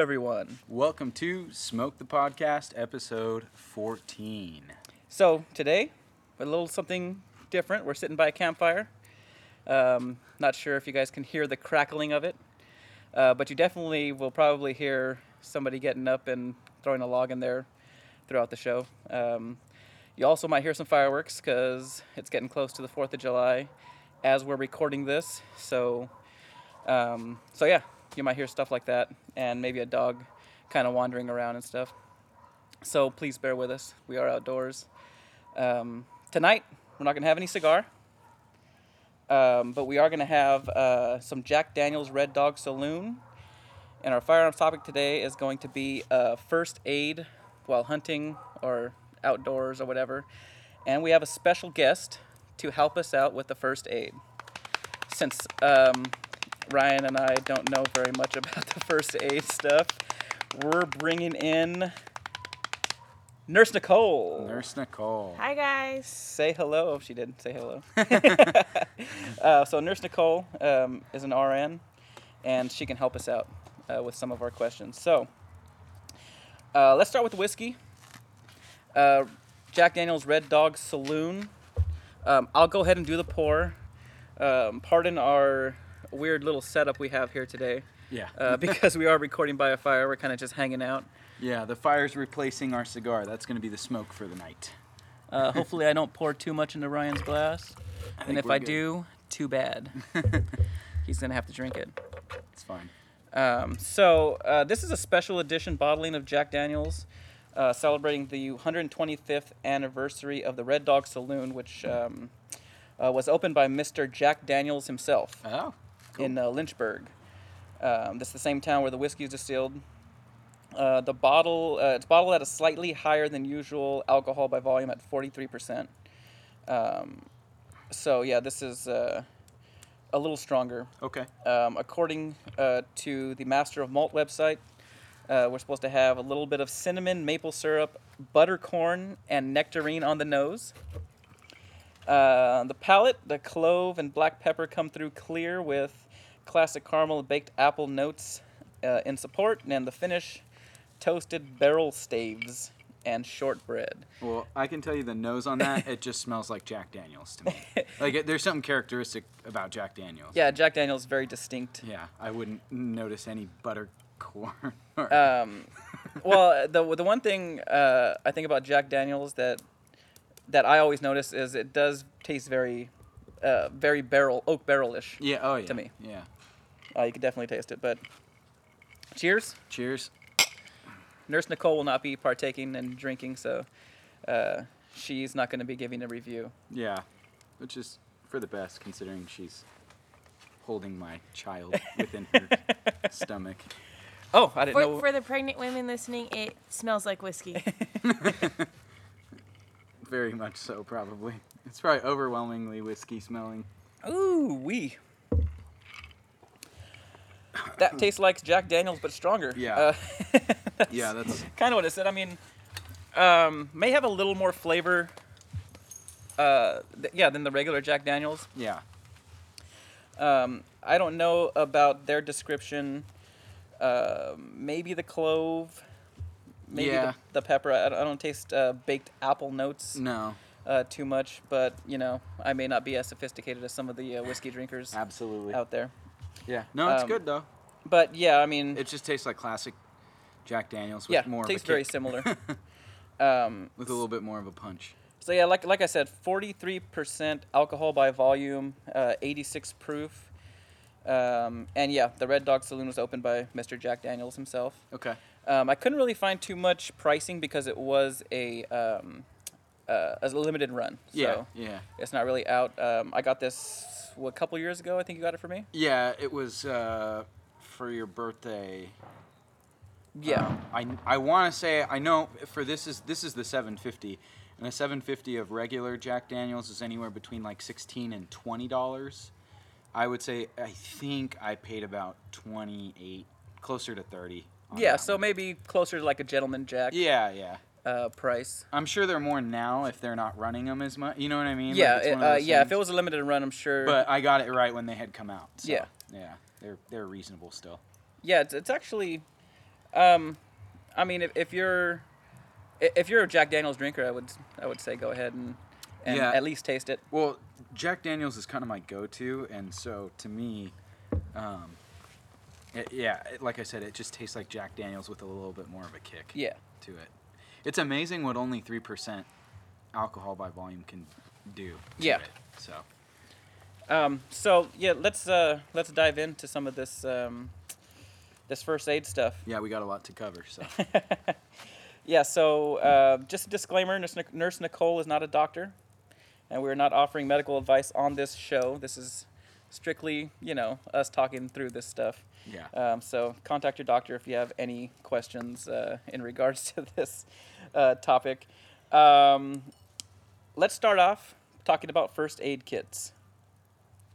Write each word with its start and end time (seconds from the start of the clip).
Everyone. 0.00 0.60
Welcome 0.66 1.12
to 1.12 1.52
Smoke 1.52 1.98
the 1.98 2.06
Podcast, 2.06 2.72
episode 2.74 3.48
14. 3.52 4.62
So, 5.10 5.44
today, 5.52 5.92
a 6.38 6.46
little 6.46 6.66
something 6.66 7.20
different. 7.50 7.84
We're 7.84 7.92
sitting 7.92 8.16
by 8.16 8.28
a 8.28 8.32
campfire. 8.32 8.88
Um, 9.66 10.16
not 10.38 10.54
sure 10.54 10.78
if 10.78 10.86
you 10.86 10.94
guys 10.94 11.10
can 11.10 11.22
hear 11.22 11.46
the 11.46 11.58
crackling 11.58 12.14
of 12.14 12.24
it, 12.24 12.34
uh, 13.12 13.34
but 13.34 13.50
you 13.50 13.56
definitely 13.56 14.10
will 14.12 14.30
probably 14.30 14.72
hear 14.72 15.18
somebody 15.42 15.78
getting 15.78 16.08
up 16.08 16.28
and 16.28 16.54
throwing 16.82 17.02
a 17.02 17.06
log 17.06 17.30
in 17.30 17.38
there 17.38 17.66
throughout 18.26 18.48
the 18.48 18.56
show. 18.56 18.86
Um, 19.10 19.58
you 20.16 20.26
also 20.26 20.48
might 20.48 20.62
hear 20.62 20.72
some 20.72 20.86
fireworks 20.86 21.42
because 21.42 22.00
it's 22.16 22.30
getting 22.30 22.48
close 22.48 22.72
to 22.72 22.80
the 22.80 22.88
4th 22.88 23.12
of 23.12 23.20
July 23.20 23.68
as 24.24 24.44
we're 24.44 24.56
recording 24.56 25.04
this. 25.04 25.42
So, 25.58 26.08
um, 26.86 27.38
so 27.52 27.66
yeah, 27.66 27.82
you 28.20 28.24
might 28.24 28.36
hear 28.36 28.46
stuff 28.46 28.70
like 28.70 28.84
that 28.84 29.08
and 29.34 29.62
maybe 29.62 29.78
a 29.78 29.86
dog 29.86 30.22
kind 30.68 30.86
of 30.86 30.92
wandering 30.92 31.30
around 31.30 31.54
and 31.54 31.64
stuff. 31.64 31.90
So 32.82 33.08
please 33.08 33.38
bear 33.38 33.56
with 33.56 33.70
us. 33.70 33.94
We 34.08 34.18
are 34.18 34.28
outdoors. 34.28 34.84
Um, 35.56 36.04
tonight, 36.30 36.62
we're 36.98 37.04
not 37.04 37.14
going 37.14 37.22
to 37.22 37.28
have 37.28 37.38
any 37.38 37.46
cigar, 37.46 37.86
um, 39.30 39.72
but 39.72 39.86
we 39.86 39.96
are 39.96 40.10
going 40.10 40.18
to 40.18 40.26
have 40.26 40.68
uh, 40.68 41.18
some 41.20 41.42
Jack 41.42 41.74
Daniels 41.74 42.10
Red 42.10 42.34
Dog 42.34 42.58
Saloon. 42.58 43.16
And 44.04 44.12
our 44.12 44.20
firearms 44.20 44.56
topic 44.56 44.84
today 44.84 45.22
is 45.22 45.34
going 45.34 45.56
to 45.56 45.68
be 45.68 46.02
uh, 46.10 46.36
first 46.36 46.78
aid 46.84 47.26
while 47.64 47.84
hunting 47.84 48.36
or 48.60 48.92
outdoors 49.24 49.80
or 49.80 49.86
whatever. 49.86 50.26
And 50.86 51.02
we 51.02 51.12
have 51.12 51.22
a 51.22 51.26
special 51.26 51.70
guest 51.70 52.18
to 52.58 52.70
help 52.70 52.98
us 52.98 53.14
out 53.14 53.32
with 53.32 53.46
the 53.46 53.54
first 53.54 53.88
aid. 53.90 54.12
Since 55.08 55.38
um, 55.62 56.04
Ryan 56.72 57.04
and 57.06 57.16
I 57.16 57.34
don't 57.44 57.68
know 57.70 57.82
very 57.94 58.12
much 58.16 58.36
about 58.36 58.66
the 58.66 58.80
first 58.80 59.16
aid 59.20 59.42
stuff, 59.44 59.88
we're 60.62 60.86
bringing 60.86 61.34
in 61.34 61.90
Nurse 63.48 63.74
Nicole. 63.74 64.44
Nurse 64.46 64.76
Nicole. 64.76 65.34
Hi 65.38 65.54
guys. 65.54 66.06
Say 66.06 66.52
hello. 66.52 66.92
Oh, 66.94 66.98
she 67.00 67.14
didn't 67.14 67.42
say 67.42 67.52
hello. 67.52 67.82
uh, 69.42 69.64
so 69.64 69.80
Nurse 69.80 70.02
Nicole 70.02 70.46
um, 70.60 71.02
is 71.12 71.24
an 71.24 71.34
RN, 71.34 71.80
and 72.44 72.70
she 72.70 72.86
can 72.86 72.96
help 72.96 73.16
us 73.16 73.28
out 73.28 73.48
uh, 73.88 74.02
with 74.02 74.14
some 74.14 74.30
of 74.30 74.40
our 74.40 74.52
questions. 74.52 75.00
So 75.00 75.26
uh, 76.74 76.94
let's 76.94 77.10
start 77.10 77.24
with 77.24 77.34
whiskey. 77.34 77.76
Uh, 78.94 79.24
Jack 79.72 79.94
Daniel's 79.94 80.26
Red 80.26 80.48
Dog 80.48 80.76
Saloon. 80.76 81.48
Um, 82.24 82.48
I'll 82.54 82.68
go 82.68 82.82
ahead 82.82 82.96
and 82.96 83.06
do 83.06 83.16
the 83.16 83.24
pour. 83.24 83.74
Um, 84.38 84.80
pardon 84.80 85.18
our 85.18 85.74
weird 86.10 86.44
little 86.44 86.60
setup 86.60 86.98
we 86.98 87.08
have 87.10 87.32
here 87.32 87.46
today. 87.46 87.82
Yeah. 88.10 88.28
Uh, 88.36 88.56
because 88.66 88.96
we 88.96 89.06
are 89.06 89.18
recording 89.18 89.56
by 89.56 89.70
a 89.70 89.76
fire, 89.76 90.08
we're 90.08 90.16
kind 90.16 90.32
of 90.32 90.38
just 90.38 90.54
hanging 90.54 90.82
out. 90.82 91.04
yeah, 91.40 91.64
the 91.64 91.76
fire's 91.76 92.16
replacing 92.16 92.74
our 92.74 92.84
cigar. 92.84 93.24
That's 93.24 93.46
going 93.46 93.56
to 93.56 93.62
be 93.62 93.68
the 93.68 93.78
smoke 93.78 94.12
for 94.12 94.26
the 94.26 94.36
night. 94.36 94.70
Uh, 95.30 95.52
hopefully, 95.52 95.86
I 95.86 95.92
don't 95.92 96.12
pour 96.12 96.34
too 96.34 96.52
much 96.52 96.74
into 96.74 96.88
Ryan's 96.88 97.22
glass. 97.22 97.74
And 98.26 98.36
if 98.38 98.50
I 98.50 98.58
good. 98.58 98.66
do, 98.66 99.06
too 99.28 99.46
bad. 99.48 99.90
He's 101.06 101.18
gonna 101.18 101.34
have 101.34 101.46
to 101.46 101.52
drink 101.52 101.76
it. 101.76 101.88
It's 102.52 102.62
fine. 102.64 102.88
Um, 103.32 103.78
so 103.78 104.38
uh, 104.44 104.64
this 104.64 104.82
is 104.82 104.90
a 104.90 104.96
special 104.96 105.38
edition 105.38 105.76
bottling 105.76 106.14
of 106.16 106.24
Jack 106.24 106.50
Daniel's, 106.50 107.06
uh, 107.56 107.72
celebrating 107.72 108.26
the 108.26 108.50
125th 108.50 109.52
anniversary 109.64 110.42
of 110.42 110.56
the 110.56 110.64
Red 110.64 110.84
Dog 110.84 111.06
Saloon, 111.06 111.54
which 111.54 111.84
um, 111.84 112.30
uh, 113.02 113.12
was 113.12 113.28
opened 113.28 113.54
by 113.54 113.68
Mr. 113.68 114.10
Jack 114.10 114.46
Daniels 114.46 114.88
himself 114.88 115.40
Oh, 115.44 115.74
cool. 116.12 116.26
in 116.26 116.38
uh, 116.38 116.48
Lynchburg. 116.48 117.06
Um, 117.80 118.18
this 118.18 118.28
is 118.28 118.32
the 118.32 118.38
same 118.38 118.60
town 118.60 118.82
where 118.82 118.90
the 118.90 118.98
whiskey 118.98 119.24
is 119.24 119.30
distilled. 119.30 119.72
Uh, 120.74 121.00
the 121.00 121.12
bottle, 121.12 121.78
uh, 121.82 121.94
it's 121.94 122.06
bottled 122.06 122.34
at 122.34 122.42
a 122.42 122.46
slightly 122.46 122.92
higher 122.92 123.28
than 123.28 123.44
usual 123.44 124.04
alcohol 124.08 124.48
by 124.48 124.60
volume 124.60 124.90
at 124.90 125.00
43%. 125.10 125.88
Um, 126.68 127.22
so 127.90 128.22
yeah, 128.22 128.40
this 128.40 128.62
is 128.62 128.86
uh, 128.86 129.22
a 130.12 130.18
little 130.18 130.36
stronger. 130.36 130.86
okay. 131.02 131.26
Um, 131.44 131.76
according 131.76 132.36
uh, 132.58 132.82
to 132.96 133.34
the 133.34 133.44
Master 133.44 133.82
of 133.82 133.90
Malt 133.90 134.12
website, 134.12 134.58
uh, 135.28 135.48
we're 135.50 135.58
supposed 135.58 135.82
to 135.82 135.88
have 135.88 136.18
a 136.18 136.22
little 136.22 136.46
bit 136.46 136.60
of 136.60 136.68
cinnamon, 136.68 137.24
maple 137.24 137.52
syrup, 137.52 138.00
buttercorn, 138.34 139.16
and 139.28 139.54
nectarine 139.54 140.02
on 140.02 140.18
the 140.18 140.24
nose. 140.24 140.74
Uh, 142.10 142.64
the 142.64 142.74
palate, 142.74 143.16
the 143.24 143.38
clove 143.38 143.98
and 143.98 144.12
black 144.12 144.40
pepper 144.40 144.66
come 144.66 144.90
through 144.90 145.10
clear 145.10 145.62
with 145.62 146.08
classic 146.44 146.84
caramel 146.84 147.22
baked 147.22 147.52
apple 147.56 147.86
notes 147.86 148.40
uh, 148.82 149.00
in 149.06 149.16
support, 149.16 149.60
and 149.68 149.86
the 149.86 149.92
finish, 149.92 150.42
toasted 150.98 151.58
barrel 151.58 151.92
staves 151.92 152.72
and 153.06 153.24
shortbread. 153.24 154.04
Well, 154.20 154.46
I 154.56 154.66
can 154.66 154.80
tell 154.82 154.94
you 154.94 155.02
the 155.04 155.14
nose 155.14 155.46
on 155.46 155.58
that, 155.58 155.86
it 155.88 156.00
just 156.00 156.20
smells 156.20 156.50
like 156.50 156.64
Jack 156.64 156.90
Daniels 156.90 157.36
to 157.36 157.44
me. 157.44 157.54
like, 158.00 158.14
it, 158.14 158.26
there's 158.26 158.42
something 158.42 158.60
characteristic 158.62 159.24
about 159.46 159.70
Jack 159.70 159.94
Daniels. 159.94 160.32
Yeah, 160.34 160.50
Jack 160.50 160.74
Daniel's 160.74 161.02
is 161.02 161.06
very 161.06 161.26
distinct. 161.26 161.82
Yeah, 161.86 162.06
I 162.20 162.30
wouldn't 162.32 162.60
notice 162.72 163.28
any 163.28 163.48
buttercorn. 163.64 164.72
or- 164.96 165.14
Um, 165.14 165.64
well, 166.24 166.66
the 166.68 166.94
the 166.96 167.04
one 167.04 167.20
thing 167.20 167.60
uh, 167.60 168.16
I 168.26 168.32
think 168.32 168.44
about 168.46 168.64
Jack 168.64 168.88
Daniels 168.90 169.34
that 169.34 169.62
that 170.50 170.66
I 170.66 170.78
always 170.78 171.00
notice 171.02 171.32
is 171.32 171.54
it 171.54 171.72
does 171.72 172.04
taste 172.22 172.48
very, 172.48 172.90
uh, 173.42 173.68
very 173.70 174.02
barrel 174.02 174.42
oak 174.46 174.66
barrelish. 174.66 175.16
yeah, 175.20 175.38
oh 175.42 175.56
yeah. 175.56 175.66
to 175.66 175.74
me. 175.74 175.90
Yeah. 176.00 176.22
Uh, 176.96 177.02
you 177.04 177.12
can 177.12 177.22
definitely 177.22 177.54
taste 177.54 177.70
it. 177.72 177.80
But 177.80 177.98
cheers, 179.14 179.54
Cheers. 179.68 180.10
Nurse 181.28 181.48
Nicole 181.48 181.76
will 181.76 181.84
not 181.84 182.02
be 182.02 182.16
partaking 182.16 182.74
and 182.74 182.96
drinking, 182.96 183.36
so 183.36 183.64
uh, 184.26 184.62
she's 184.96 185.34
not 185.36 185.48
going 185.50 185.60
to 185.60 185.64
be 185.64 185.76
giving 185.76 186.02
a 186.02 186.08
review. 186.08 186.50
Yeah, 186.70 186.98
which 187.58 187.76
is 187.76 187.98
for 188.28 188.40
the 188.40 188.48
best 188.48 188.80
considering 188.80 189.26
she's 189.28 189.64
holding 190.66 190.98
my 190.98 191.20
child 191.32 191.76
within 191.96 192.26
her 192.34 192.48
stomach. 193.12 193.56
Oh, 194.34 194.52
I 194.56 194.64
didn't 194.64 194.74
For, 194.74 194.80
know. 194.82 194.98
for 194.98 195.12
the 195.12 195.20
pregnant 195.22 195.58
women 195.58 195.86
listening, 195.86 196.26
it 196.32 196.56
smells 196.68 197.06
like 197.06 197.22
whiskey. 197.22 197.62
Very 200.10 200.32
much 200.32 200.56
so, 200.56 200.82
probably. 200.82 201.34
It's 201.66 201.80
probably 201.80 202.02
overwhelmingly 202.02 202.80
whiskey 202.82 203.20
smelling. 203.20 203.64
Ooh, 204.08 204.58
wee. 204.62 204.96
That 207.78 207.98
tastes 207.98 208.18
like 208.18 208.42
Jack 208.42 208.68
Daniels, 208.68 208.98
but 209.00 209.12
stronger. 209.12 209.52
Yeah. 209.56 209.76
Uh, 209.78 209.92
Yeah, 210.90 211.12
that's 211.12 211.44
kind 211.56 211.72
of 211.74 211.76
what 211.76 211.84
it 211.84 211.90
said. 211.92 212.06
I 212.06 212.10
mean, 212.10 212.38
um, 213.14 213.68
may 213.74 213.90
have 213.90 214.02
a 214.04 214.08
little 214.08 214.34
more 214.34 214.50
flavor. 214.52 215.10
Uh, 216.38 216.80
th- 217.00 217.12
yeah, 217.12 217.28
than 217.28 217.44
the 217.44 217.50
regular 217.50 217.80
Jack 217.82 218.04
Daniels. 218.04 218.48
yeah. 218.56 218.80
Um, 220.18 220.64
I 220.82 220.96
don't 220.98 221.16
know 221.18 221.50
about 221.54 222.06
their 222.06 222.20
description. 222.22 223.04
Uh, 223.80 224.32
maybe 224.38 224.92
the 224.94 225.02
clove, 225.02 225.82
maybe 226.70 226.90
Yeah. 226.90 227.06
the, 227.32 227.40
the 227.40 227.42
pepper. 227.42 227.72
I, 227.72 227.86
I 227.86 227.88
don't 227.90 228.20
taste 228.20 228.52
uh, 228.52 228.72
baked 228.86 229.10
apple 229.20 229.50
notes 229.52 229.96
No, 229.96 230.34
uh, 230.66 230.84
too 230.88 231.04
much, 231.04 231.42
but 231.48 231.74
you 231.86 231.98
know, 231.98 232.20
I 232.44 232.52
may 232.52 232.68
not 232.68 232.84
be 232.84 232.96
as 232.96 233.06
sophisticated 233.06 233.62
as 233.64 233.72
some 233.72 233.88
of 233.88 233.96
the 233.96 234.18
uh, 234.18 234.22
whiskey 234.22 234.50
drinkers 234.50 234.94
absolutely. 234.94 235.54
out 235.54 235.70
there. 235.70 235.90
Yeah. 236.46 236.64
No, 236.74 236.88
it's 236.94 237.02
Um, 237.02 237.08
good 237.08 237.26
though. 237.26 237.42
But 237.86 238.14
yeah, 238.14 238.38
I 238.38 238.46
mean, 238.46 238.76
It 238.76 238.86
just 238.86 239.04
tastes 239.04 239.26
like 239.26 239.36
classic 239.36 239.74
Jack 240.44 240.68
Daniels 240.70 241.08
with 241.08 241.14
yeah, 241.14 241.22
more 241.26 241.44
tastes 241.44 241.62
of 241.64 241.68
a 241.68 241.72
very 241.72 241.84
similar. 241.84 242.22
um, 243.20 243.70
with 243.76 243.88
a 243.88 243.92
little 243.92 244.08
bit 244.08 244.22
more 244.22 244.38
of 244.38 244.46
a 244.46 244.52
punch. 244.52 244.94
So 245.20 245.32
yeah, 245.32 245.44
like 245.44 245.64
like 245.66 245.82
I 245.82 245.86
said, 245.86 246.08
43% 246.26 247.40
alcohol 247.52 247.92
by 247.92 248.10
volume, 248.10 248.74
uh, 248.94 249.14
86 249.20 249.74
proof, 249.74 250.30
um, 251.06 251.66
and 251.76 251.92
yeah, 251.92 252.10
the 252.18 252.26
Red 252.26 252.44
Dog 252.44 252.64
Saloon 252.64 252.86
was 252.86 252.98
opened 252.98 253.22
by 253.22 253.46
Mr. 253.54 253.78
Jack 253.78 254.02
Daniels 254.02 254.36
himself. 254.36 254.74
Okay. 254.92 255.14
Um, 255.46 255.70
I 255.70 255.74
couldn't 255.74 255.98
really 255.98 256.14
find 256.14 256.40
too 256.40 256.56
much 256.56 256.96
pricing 256.96 257.40
because 257.40 257.66
it 257.66 257.76
was 257.76 258.22
a 258.30 258.64
um, 258.66 259.24
uh, 259.88 260.14
a 260.22 260.28
limited 260.28 260.70
run. 260.70 260.98
So 261.12 261.18
Yeah. 261.18 261.44
Yeah. 261.54 261.78
it's 261.98 262.12
not 262.12 262.24
really 262.24 262.46
out. 262.46 262.78
Um, 262.78 263.12
I 263.14 263.22
got 263.22 263.40
this 263.40 263.84
what, 264.16 264.28
a 264.28 264.32
couple 264.32 264.58
years 264.58 264.80
ago. 264.80 264.98
I 264.98 265.02
think 265.02 265.18
you 265.18 265.22
got 265.22 265.34
it 265.34 265.40
for 265.40 265.48
me. 265.48 265.66
Yeah. 265.72 266.12
It 266.18 266.32
was 266.32 266.64
uh, 266.64 267.24
for 267.58 267.90
your 267.90 268.06
birthday. 268.06 268.90
Yeah. 270.20 270.46
Um, 270.46 270.98
I 271.06 271.14
I 271.14 271.16
want 271.18 271.52
to 271.52 271.58
say 271.58 271.84
I 271.88 271.98
know 271.98 272.28
for 272.46 272.64
this 272.64 272.86
is 272.86 273.00
this 273.00 273.24
is 273.24 273.34
the 273.34 273.44
750, 273.44 274.18
and 274.58 274.66
the 274.66 274.72
750 274.72 275.36
of 275.36 275.50
regular 275.50 275.96
Jack 275.96 276.28
Daniels 276.28 276.68
is 276.70 276.82
anywhere 276.82 277.10
between 277.10 277.42
like 277.42 277.62
16 277.62 278.12
and 278.12 278.30
20 278.30 278.68
dollars. 278.68 279.32
I 279.94 280.06
would 280.06 280.22
say 280.22 280.46
I 280.56 280.68
think 280.70 281.36
I 281.42 281.56
paid 281.56 281.82
about 281.82 282.16
28, 282.30 283.26
closer 283.60 283.94
to 283.96 284.02
30. 284.04 284.46
Yeah. 284.76 284.96
So 284.96 285.14
one. 285.14 285.20
maybe 285.22 285.54
closer 285.66 285.98
to 285.98 286.04
like 286.04 286.20
a 286.20 286.24
gentleman 286.24 286.66
Jack 286.66 286.92
Yeah, 286.94 287.30
yeah. 287.30 287.56
uh, 287.84 288.08
price. 288.10 288.64
I'm 288.72 288.86
sure 288.86 289.06
they're 289.06 289.20
more 289.20 289.40
now 289.40 289.84
if 289.86 290.00
they're 290.00 290.16
not 290.16 290.38
running 290.38 290.66
them 290.66 290.82
as 290.82 290.96
much. 290.98 291.18
You 291.18 291.28
know 291.28 291.38
what 291.38 291.46
I 291.46 291.54
mean? 291.54 291.74
Yeah. 291.76 291.96
it's 291.98 292.06
it- 292.06 292.22
uh, 292.22 292.36
yeah. 292.36 292.62
If 292.62 292.72
it 292.72 292.78
was 292.78 292.88
a 292.88 292.94
limited 292.94 293.22
run, 293.24 293.42
I'm 293.42 293.50
sure. 293.50 293.84
But 293.86 294.08
I 294.08 294.20
got 294.20 294.40
it 294.40 294.50
right 294.52 294.74
when 294.74 294.86
they 294.86 294.94
had 294.94 295.12
come 295.12 295.30
out. 295.30 295.48
so, 295.58 295.72
Yeah. 295.72 295.84
Yeah. 296.12 296.34
They're 296.60 296.76
they're 296.90 297.06
reasonable 297.06 297.50
still. 297.52 297.80
Yeah, 298.22 298.40
it's, 298.42 298.52
it's 298.54 298.68
actually 298.70 299.22
Um, 299.94 300.36
I 300.96 301.04
mean, 301.04 301.22
if, 301.22 301.30
if 301.34 301.52
you're 301.52 302.02
if 302.80 303.08
you're 303.08 303.22
a 303.22 303.28
Jack 303.28 303.50
Daniel's 303.50 303.76
drinker, 303.76 304.04
I 304.04 304.10
would 304.10 304.30
I 304.60 304.66
would 304.66 304.80
say 304.80 304.96
go 304.96 305.10
ahead 305.10 305.32
and, 305.34 305.54
and 306.04 306.16
Yeah. 306.16 306.32
at 306.32 306.42
least 306.42 306.64
taste 306.64 306.88
it. 306.90 307.00
Well, 307.10 307.38
Jack 307.74 308.02
Daniels 308.02 308.36
is 308.36 308.46
kind 308.46 308.62
of 308.62 308.68
my 308.68 308.78
go-to, 308.80 309.46
and 309.50 309.72
so 309.74 310.10
to 310.18 310.28
me, 310.28 310.72
um, 311.36 311.76
it, 312.74 312.92
yeah, 312.92 313.22
it- 313.32 313.42
like 313.42 313.58
I 313.58 313.62
said, 313.62 313.82
it 313.82 313.94
just 313.94 314.12
tastes 314.14 314.36
like 314.36 314.48
Jack 314.48 314.74
Daniels 314.76 315.08
with 315.08 315.22
a 315.22 315.26
little 315.26 315.52
bit 315.52 315.68
more 315.68 315.84
of 315.84 315.94
a 315.94 316.00
kick 316.00 316.30
Yeah. 316.34 316.54
to 316.82 316.92
it. 316.92 317.08
It's 317.64 317.78
amazing 317.78 318.22
what 318.24 318.36
only 318.36 318.60
three 318.60 318.80
percent 318.80 319.26
alcohol 319.94 320.34
by 320.34 320.48
volume 320.50 320.84
can 320.86 321.06
do. 321.54 321.70
To 321.70 321.76
Yeah. 321.98 322.16
It, 322.16 322.22
so 322.58 322.72
Um, 323.88 324.22
so 324.30 324.68
yeah, 324.78 324.92
let's 324.96 325.28
uh, 325.28 325.60
let's 325.74 325.90
dive 325.90 326.16
into 326.18 326.46
some 326.46 326.66
of 326.66 326.74
this 326.76 327.04
um, 327.04 327.50
this 328.48 328.62
first 328.62 328.88
aid 328.88 329.04
stuff. 329.06 329.34
yeah, 329.46 329.58
we 329.60 329.68
got 329.68 329.82
a 329.82 329.84
lot 329.84 330.04
to 330.04 330.12
cover. 330.12 330.44
So 330.48 330.62
Yeah. 332.06 332.22
So 332.22 332.76
uh, 332.76 333.18
just 333.28 333.46
a 333.46 333.50
disclaimer: 333.50 333.98
Nurse, 333.98 334.16
Nic- 334.16 334.32
Nurse 334.34 334.60
Nicole 334.60 335.00
is 335.00 335.06
not 335.06 335.22
a 335.22 335.26
doctor, 335.26 335.72
and 336.50 336.62
we're 336.62 336.74
not 336.74 336.92
offering 336.92 337.26
medical 337.28 337.58
advice 337.58 337.92
on 337.94 338.14
this 338.14 338.34
show. 338.34 338.78
This 338.80 338.96
is 338.96 339.26
strictly, 339.70 340.30
you 340.40 340.54
know, 340.54 340.78
us 340.94 341.08
talking 341.10 341.48
through 341.48 341.70
this 341.70 341.86
stuff. 341.86 342.24
Yeah, 342.52 342.92
Um, 342.92 343.00
so 343.00 343.34
contact 343.44 343.78
your 343.78 343.84
doctor 343.84 344.14
if 344.14 344.26
you 344.26 344.34
have 344.36 344.52
any 344.58 344.90
questions 345.02 345.68
uh, 345.68 345.98
in 346.08 346.22
regards 346.22 346.72
to 346.76 346.86
this 346.96 347.26
uh, 347.74 347.94
topic. 347.96 348.46
Um, 348.92 349.62
let's 350.56 350.74
start 350.74 350.98
off 350.98 351.34
talking 351.64 351.90
about 351.90 352.14
first 352.14 352.40
aid 352.42 352.64
kits. 352.64 353.12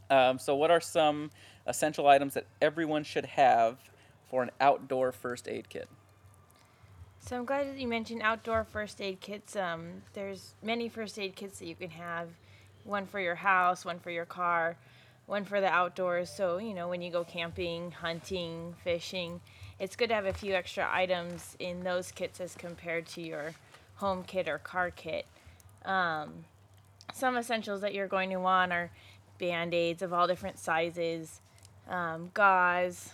Um, 0.10 0.38
so, 0.38 0.56
what 0.56 0.70
are 0.70 0.82
some 0.82 1.32
essential 1.66 2.08
items 2.08 2.36
that 2.36 2.46
everyone 2.62 3.04
should 3.04 3.26
have 3.26 3.78
for 4.30 4.44
an 4.44 4.52
outdoor 4.60 5.12
first 5.12 5.48
aid 5.48 5.70
kit? 5.70 5.88
So 7.26 7.36
I'm 7.36 7.46
glad 7.46 7.68
that 7.68 7.80
you 7.80 7.88
mentioned 7.88 8.22
outdoor 8.22 8.64
first 8.66 9.02
aid 9.02 9.20
kits. 9.20 9.56
Um, 9.56 10.04
there's 10.14 10.54
many 10.62 10.90
first 10.90 11.18
aid 11.18 11.36
kits 11.36 11.58
that 11.58 11.66
you 11.66 11.74
can 11.74 11.90
have. 11.90 12.30
One 12.84 13.08
for 13.08 13.20
your 13.20 13.34
house, 13.34 13.84
one 13.84 13.98
for 13.98 14.12
your 14.12 14.26
car, 14.26 14.78
one 15.26 15.46
for 15.46 15.62
the 15.62 15.68
outdoors. 15.68 16.30
So 16.30 16.58
you 16.58 16.74
know 16.74 16.88
when 16.88 17.02
you 17.02 17.12
go 17.12 17.24
camping, 17.24 17.92
hunting, 17.92 18.76
fishing, 18.84 19.42
it's 19.80 19.96
good 19.96 20.10
to 20.10 20.16
have 20.16 20.26
a 20.26 20.34
few 20.34 20.54
extra 20.54 20.88
items 20.92 21.56
in 21.60 21.84
those 21.84 22.12
kits 22.12 22.40
as 22.40 22.56
compared 22.56 23.08
to 23.08 23.22
your 23.22 23.54
home 23.96 24.24
kit 24.24 24.48
or 24.48 24.58
car 24.58 24.92
kit. 24.92 25.26
Um, 25.84 26.46
some 27.14 27.38
essentials 27.38 27.82
that 27.82 27.94
you're 27.94 28.08
going 28.08 28.30
to 28.32 28.38
want 28.38 28.72
are 28.72 28.92
band-aids 29.38 30.02
of 30.02 30.14
all 30.14 30.28
different 30.28 30.58
sizes, 30.60 31.42
um, 31.90 32.32
gauze 32.34 33.10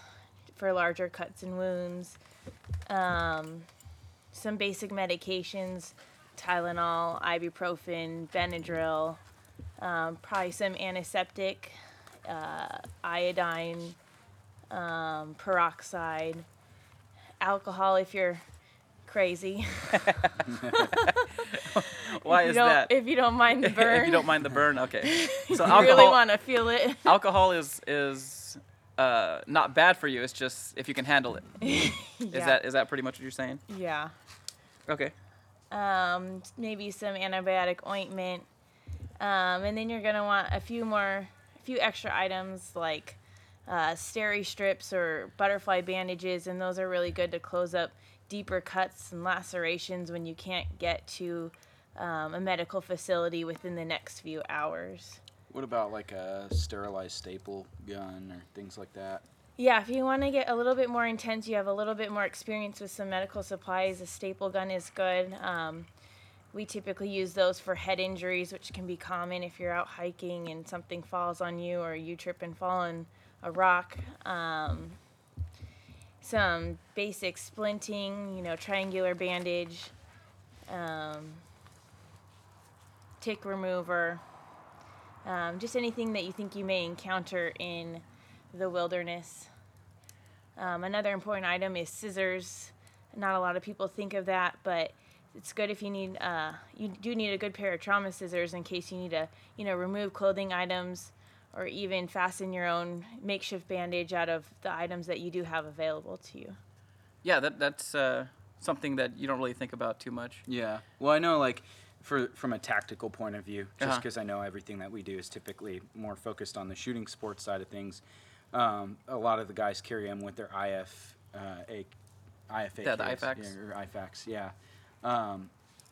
for 0.55 0.71
larger 0.71 1.09
cuts 1.09 1.43
and 1.43 1.57
wounds. 1.57 2.17
Um, 2.89 3.63
some 4.31 4.57
basic 4.57 4.91
medications 4.91 5.93
Tylenol, 6.41 7.21
ibuprofen, 7.21 8.27
Benadryl, 8.29 9.17
um, 9.79 10.17
probably 10.21 10.51
some 10.51 10.75
antiseptic, 10.75 11.71
uh, 12.27 12.77
iodine, 13.03 13.95
um, 14.69 15.35
peroxide, 15.37 16.43
alcohol 17.39 17.95
if 17.95 18.13
you're 18.13 18.39
crazy. 19.07 19.65
Why 22.23 22.43
is 22.43 22.55
that? 22.55 22.91
If 22.91 23.07
you 23.07 23.15
don't 23.15 23.33
mind 23.35 23.63
the 23.63 23.69
burn. 23.69 24.01
if 24.01 24.05
you 24.07 24.11
don't 24.11 24.25
mind 24.25 24.45
the 24.45 24.49
burn, 24.49 24.77
okay. 24.79 25.27
So 25.47 25.65
you 25.65 25.71
alcohol, 25.71 25.81
really 25.81 26.03
want 26.09 26.29
to 26.29 26.37
feel 26.37 26.69
it. 26.69 26.95
alcohol 27.05 27.51
is 27.51 27.81
is 27.87 28.57
uh, 28.97 29.41
not 29.47 29.73
bad 29.75 29.97
for 29.97 30.07
you. 30.07 30.21
It's 30.21 30.33
just 30.33 30.77
if 30.77 30.87
you 30.87 30.93
can 30.93 31.05
handle 31.05 31.35
it. 31.35 31.43
Is 31.61 31.91
yeah. 32.19 32.45
that 32.45 32.65
is 32.65 32.73
that 32.73 32.87
pretty 32.87 33.03
much 33.03 33.15
what 33.15 33.21
you're 33.21 33.31
saying? 33.31 33.59
Yeah. 33.77 34.09
Okay. 34.89 35.11
um, 35.71 36.41
maybe 36.57 36.91
some 36.91 37.15
antibiotic 37.15 37.85
ointment, 37.87 38.43
um, 39.21 39.63
and 39.63 39.77
then 39.77 39.89
you're 39.89 40.01
gonna 40.01 40.23
want 40.23 40.47
a 40.51 40.59
few 40.59 40.83
more, 40.85 41.27
few 41.63 41.79
extra 41.79 42.11
items 42.13 42.71
like 42.75 43.17
uh, 43.67 43.91
steri 43.91 44.45
strips 44.45 44.91
or 44.93 45.31
butterfly 45.37 45.81
bandages, 45.81 46.47
and 46.47 46.59
those 46.59 46.79
are 46.79 46.89
really 46.89 47.11
good 47.11 47.31
to 47.31 47.39
close 47.39 47.73
up 47.73 47.91
deeper 48.29 48.61
cuts 48.61 49.11
and 49.11 49.23
lacerations 49.23 50.11
when 50.11 50.25
you 50.25 50.33
can't 50.33 50.79
get 50.79 51.05
to 51.05 51.51
um, 51.97 52.33
a 52.33 52.39
medical 52.39 52.81
facility 52.81 53.43
within 53.43 53.75
the 53.75 53.85
next 53.85 54.21
few 54.21 54.41
hours. 54.49 55.19
what 55.51 55.63
about 55.63 55.91
like 55.91 56.11
a 56.11 56.47
sterilized 56.51 57.11
staple 57.11 57.67
gun 57.87 58.31
or 58.33 58.41
things 58.53 58.77
like 58.77 58.91
that? 58.93 59.21
Yeah, 59.57 59.81
if 59.81 59.89
you 59.89 60.03
want 60.05 60.23
to 60.23 60.31
get 60.31 60.49
a 60.49 60.55
little 60.55 60.75
bit 60.75 60.89
more 60.89 61.05
intense, 61.05 61.47
you 61.47 61.55
have 61.55 61.67
a 61.67 61.73
little 61.73 61.93
bit 61.93 62.11
more 62.11 62.23
experience 62.23 62.79
with 62.79 62.89
some 62.89 63.09
medical 63.09 63.43
supplies, 63.43 64.01
a 64.01 64.07
staple 64.07 64.49
gun 64.49 64.71
is 64.71 64.89
good. 64.95 65.35
Um, 65.41 65.85
we 66.53 66.65
typically 66.65 67.09
use 67.09 67.33
those 67.33 67.59
for 67.59 67.75
head 67.75 67.99
injuries, 67.99 68.51
which 68.51 68.73
can 68.73 68.85
be 68.85 68.97
common 68.97 69.43
if 69.43 69.59
you're 69.59 69.71
out 69.71 69.87
hiking 69.87 70.49
and 70.49 70.67
something 70.67 71.01
falls 71.01 71.39
on 71.41 71.59
you 71.59 71.79
or 71.79 71.95
you 71.95 72.15
trip 72.15 72.41
and 72.41 72.57
fall 72.57 72.81
on 72.81 73.05
a 73.43 73.51
rock. 73.51 73.97
Um, 74.25 74.91
some 76.19 76.77
basic 76.93 77.37
splinting, 77.37 78.35
you 78.35 78.41
know, 78.41 78.55
triangular 78.55 79.15
bandage, 79.15 79.89
um, 80.69 81.33
tick 83.21 83.45
remover, 83.45 84.19
um, 85.25 85.57
just 85.59 85.75
anything 85.75 86.13
that 86.13 86.25
you 86.25 86.31
think 86.31 86.55
you 86.55 86.65
may 86.65 86.85
encounter 86.85 87.53
in 87.59 88.01
the 88.53 88.69
wilderness. 88.69 89.47
Um, 90.57 90.83
another 90.83 91.13
important 91.13 91.45
item 91.45 91.75
is 91.75 91.89
scissors. 91.89 92.71
Not 93.15 93.35
a 93.35 93.39
lot 93.39 93.55
of 93.55 93.63
people 93.63 93.87
think 93.87 94.13
of 94.13 94.25
that, 94.25 94.57
but 94.63 94.91
it's 95.35 95.53
good 95.53 95.69
if 95.69 95.81
you 95.81 95.89
need. 95.89 96.17
Uh, 96.21 96.53
you 96.75 96.89
do 96.89 97.15
need 97.15 97.31
a 97.31 97.37
good 97.37 97.53
pair 97.53 97.73
of 97.73 97.79
trauma 97.79 98.11
scissors 98.11 98.53
in 98.53 98.63
case 98.63 98.91
you 98.91 98.97
need 98.97 99.11
to, 99.11 99.27
you 99.57 99.65
know, 99.65 99.75
remove 99.75 100.13
clothing 100.13 100.51
items, 100.53 101.11
or 101.55 101.65
even 101.65 102.07
fasten 102.07 102.53
your 102.53 102.67
own 102.67 103.05
makeshift 103.21 103.67
bandage 103.67 104.13
out 104.13 104.29
of 104.29 104.45
the 104.61 104.73
items 104.73 105.07
that 105.07 105.19
you 105.19 105.31
do 105.31 105.43
have 105.43 105.65
available 105.65 106.17
to 106.17 106.39
you. 106.39 106.55
Yeah, 107.23 107.39
that 107.39 107.59
that's 107.59 107.93
uh, 107.95 108.25
something 108.59 108.95
that 108.97 109.17
you 109.17 109.27
don't 109.27 109.37
really 109.37 109.53
think 109.53 109.73
about 109.73 109.99
too 109.99 110.11
much. 110.11 110.41
Yeah. 110.47 110.79
Well, 110.99 111.13
I 111.13 111.19
know 111.19 111.37
like 111.39 111.61
for 112.01 112.27
from 112.33 112.53
a 112.53 112.59
tactical 112.59 113.09
point 113.09 113.35
of 113.35 113.45
view, 113.45 113.67
just 113.79 113.89
Uh-huh. 113.91 113.99
because 113.99 114.17
I 114.17 114.23
know 114.23 114.41
everything 114.41 114.79
that 114.79 114.91
we 114.91 115.01
do 115.03 115.17
is 115.17 115.29
typically 115.29 115.81
more 115.95 116.15
focused 116.15 116.57
on 116.57 116.67
the 116.67 116.75
shooting 116.75 117.07
sports 117.07 117.43
side 117.43 117.61
of 117.61 117.67
things. 117.67 118.01
Um, 118.53 118.97
a 119.07 119.15
lot 119.15 119.39
of 119.39 119.47
the 119.47 119.53
guys 119.53 119.79
carry 119.79 120.07
them 120.07 120.19
with 120.19 120.35
their 120.35 120.49
IF, 120.53 121.15
uh, 121.33 121.37
a, 121.69 121.85
IFA. 122.49 122.83
Yeah, 122.83 122.95
the 122.97 123.03
kits, 123.05 123.23
Yeah, 123.55 123.61
or 123.61 123.87
IFAKs, 123.87 124.27
yeah. 124.27 124.49
Um, 125.03 125.49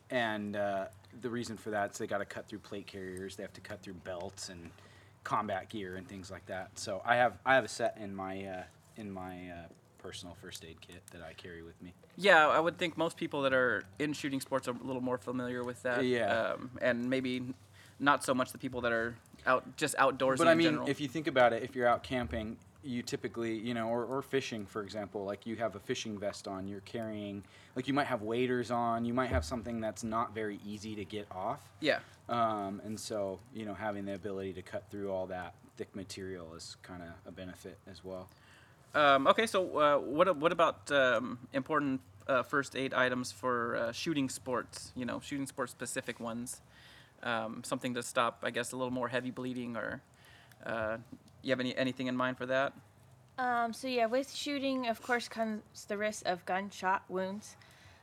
and 0.10 0.56
uh, 0.56 0.86
the 1.22 1.30
reason 1.30 1.58
for 1.58 1.72
that 1.72 1.92
is 1.92 1.98
they 1.98 2.08
got 2.08 2.20
to 2.20 2.25
cut 2.25 2.48
through 2.48 2.60
plate 2.60 2.88
carriers. 2.88 3.36
They 3.36 3.44
have 3.44 3.54
to 3.54 3.62
cut 3.62 3.82
through 3.82 3.94
belts 3.94 4.50
and 4.50 4.70
combat 5.24 5.70
gear 5.70 5.96
and 5.96 6.08
things 6.08 6.32
like 6.32 6.46
that. 6.48 6.72
So 6.75 7.01
I 7.06 7.16
have 7.16 7.38
I 7.46 7.56
have 7.56 7.66
a 7.66 7.70
set 7.70 7.98
in 8.00 8.16
my 8.16 8.46
uh, 8.46 8.63
in 8.98 9.12
my 9.12 9.50
uh, 9.50 9.68
personal 10.00 10.36
first 10.42 10.66
aid 10.66 10.78
kit 10.82 11.01
that 11.12 11.22
I 11.22 11.34
carry 11.34 11.62
with 11.62 11.82
me. 11.82 11.94
Yeah, 12.18 12.48
I 12.48 12.60
would 12.60 12.78
think 12.78 12.98
most 12.98 13.18
people 13.18 13.44
that 13.44 13.54
are 13.54 13.84
in 14.00 14.13
shooting 14.13 14.42
sports 14.42 14.68
are 14.68 14.72
a 14.72 14.86
little 14.86 15.01
more 15.01 15.18
familiar 15.18 15.63
with 15.63 15.84
that. 15.84 16.04
Yeah. 16.06 16.54
Um, 16.54 16.72
and 16.82 17.10
maybe 17.10 17.44
not 18.00 18.24
so 18.24 18.34
much 18.34 18.51
the 18.51 18.58
people 18.58 18.82
that 18.82 18.92
are 18.92 19.16
out 19.46 19.78
just 19.78 19.96
outdoors. 19.98 20.39
But 20.39 20.48
I 20.48 20.56
mean, 20.56 20.68
general. 20.68 20.89
if 20.89 21.00
you 21.00 21.08
think 21.08 21.28
about 21.28 21.54
it, 21.54 21.63
if 21.63 21.75
you're 21.75 21.88
out 21.88 22.04
camping, 22.04 22.58
you 22.83 23.01
typically, 23.01 23.57
you 23.57 23.74
know, 23.74 23.88
or, 23.88 24.05
or 24.05 24.21
fishing, 24.21 24.65
for 24.65 24.81
example, 24.83 25.25
like 25.25 25.45
you 25.45 25.55
have 25.57 25.75
a 25.75 25.79
fishing 25.79 26.17
vest 26.17 26.48
on, 26.48 26.67
you're 26.67 26.79
carrying, 26.81 27.43
like 27.75 27.88
you 27.88 27.93
might 27.93 28.07
have 28.07 28.21
waders 28.21 28.71
on, 28.71 29.03
you 29.05 29.13
might 29.13 29.29
have 29.29 29.43
something 29.43 29.81
that's 29.81 30.03
not 30.03 30.33
very 30.33 30.59
easy 30.65 30.95
to 30.95 31.05
get 31.05 31.27
off. 31.31 31.62
yeah. 31.81 32.00
Um, 32.29 32.79
and 32.86 33.00
so, 33.00 33.39
you 33.55 33.65
know, 33.65 33.74
having 33.74 34.05
the 34.05 34.13
ability 34.13 34.53
to 34.53 34.62
cut 34.62 34.83
through 34.91 35.12
all 35.12 35.25
that 35.27 35.55
thick 35.77 35.95
material 35.95 36.53
is 36.55 36.77
kind 36.83 37.01
of 37.01 37.09
a 37.27 37.31
benefit 37.31 37.77
as 37.89 38.03
well. 38.03 38.27
Um, 38.93 39.27
okay, 39.27 39.48
so 39.48 39.77
uh, 39.77 39.98
what 39.98 40.36
what 40.38 40.51
about 40.51 40.91
um, 40.91 41.39
important 41.53 42.01
uh, 42.27 42.43
first 42.43 42.75
aid 42.75 42.93
items 42.93 43.31
for 43.31 43.75
uh, 43.75 43.91
shooting 43.91 44.29
sports? 44.29 44.91
You 44.95 45.05
know, 45.05 45.19
shooting 45.19 45.48
sport 45.48 45.69
specific 45.69 46.19
ones. 46.19 46.62
Um, 47.21 47.63
something 47.63 47.93
to 47.95 48.03
stop, 48.03 48.39
I 48.43 48.51
guess, 48.51 48.71
a 48.71 48.77
little 48.77 48.93
more 48.93 49.07
heavy 49.07 49.31
bleeding, 49.31 49.75
or 49.75 50.01
uh, 50.65 50.98
you 51.43 51.51
have 51.51 51.60
any 51.60 51.75
anything 51.77 52.08
in 52.08 52.15
mind 52.15 52.38
for 52.38 52.46
that? 52.46 52.74
Um, 53.38 53.72
so 53.72 53.88
yeah, 53.88 54.05
with 54.05 54.34
shooting, 54.34 54.88
of 54.88 55.01
course, 55.01 55.27
comes 55.27 55.62
the 55.88 55.98
risk 55.98 56.27
of 56.27 56.46
gunshot 56.46 57.03
wounds. 57.08 57.55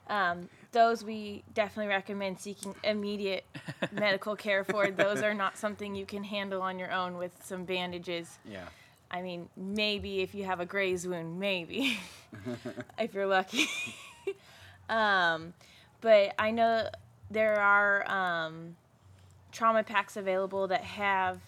Um, 0.08 0.48
those 0.72 1.04
we 1.04 1.42
definitely 1.52 1.88
recommend 1.88 2.40
seeking 2.40 2.74
immediate 2.84 3.44
medical 3.92 4.36
care 4.36 4.64
for. 4.64 4.90
Those 4.90 5.22
are 5.22 5.34
not 5.34 5.58
something 5.58 5.94
you 5.94 6.06
can 6.06 6.24
handle 6.24 6.62
on 6.62 6.78
your 6.78 6.92
own 6.92 7.18
with 7.18 7.32
some 7.44 7.64
bandages. 7.64 8.38
Yeah. 8.48 8.64
I 9.10 9.22
mean, 9.22 9.48
maybe 9.56 10.20
if 10.20 10.34
you 10.34 10.44
have 10.44 10.60
a 10.60 10.66
graze 10.66 11.06
wound, 11.06 11.38
maybe 11.38 11.98
if 12.98 13.14
you're 13.14 13.26
lucky. 13.26 13.68
um, 14.88 15.52
but 16.00 16.34
I 16.38 16.50
know 16.50 16.88
there 17.30 17.60
are 17.60 18.10
um, 18.10 18.76
trauma 19.52 19.82
packs 19.82 20.16
available 20.16 20.68
that 20.68 20.82
have 20.82 21.38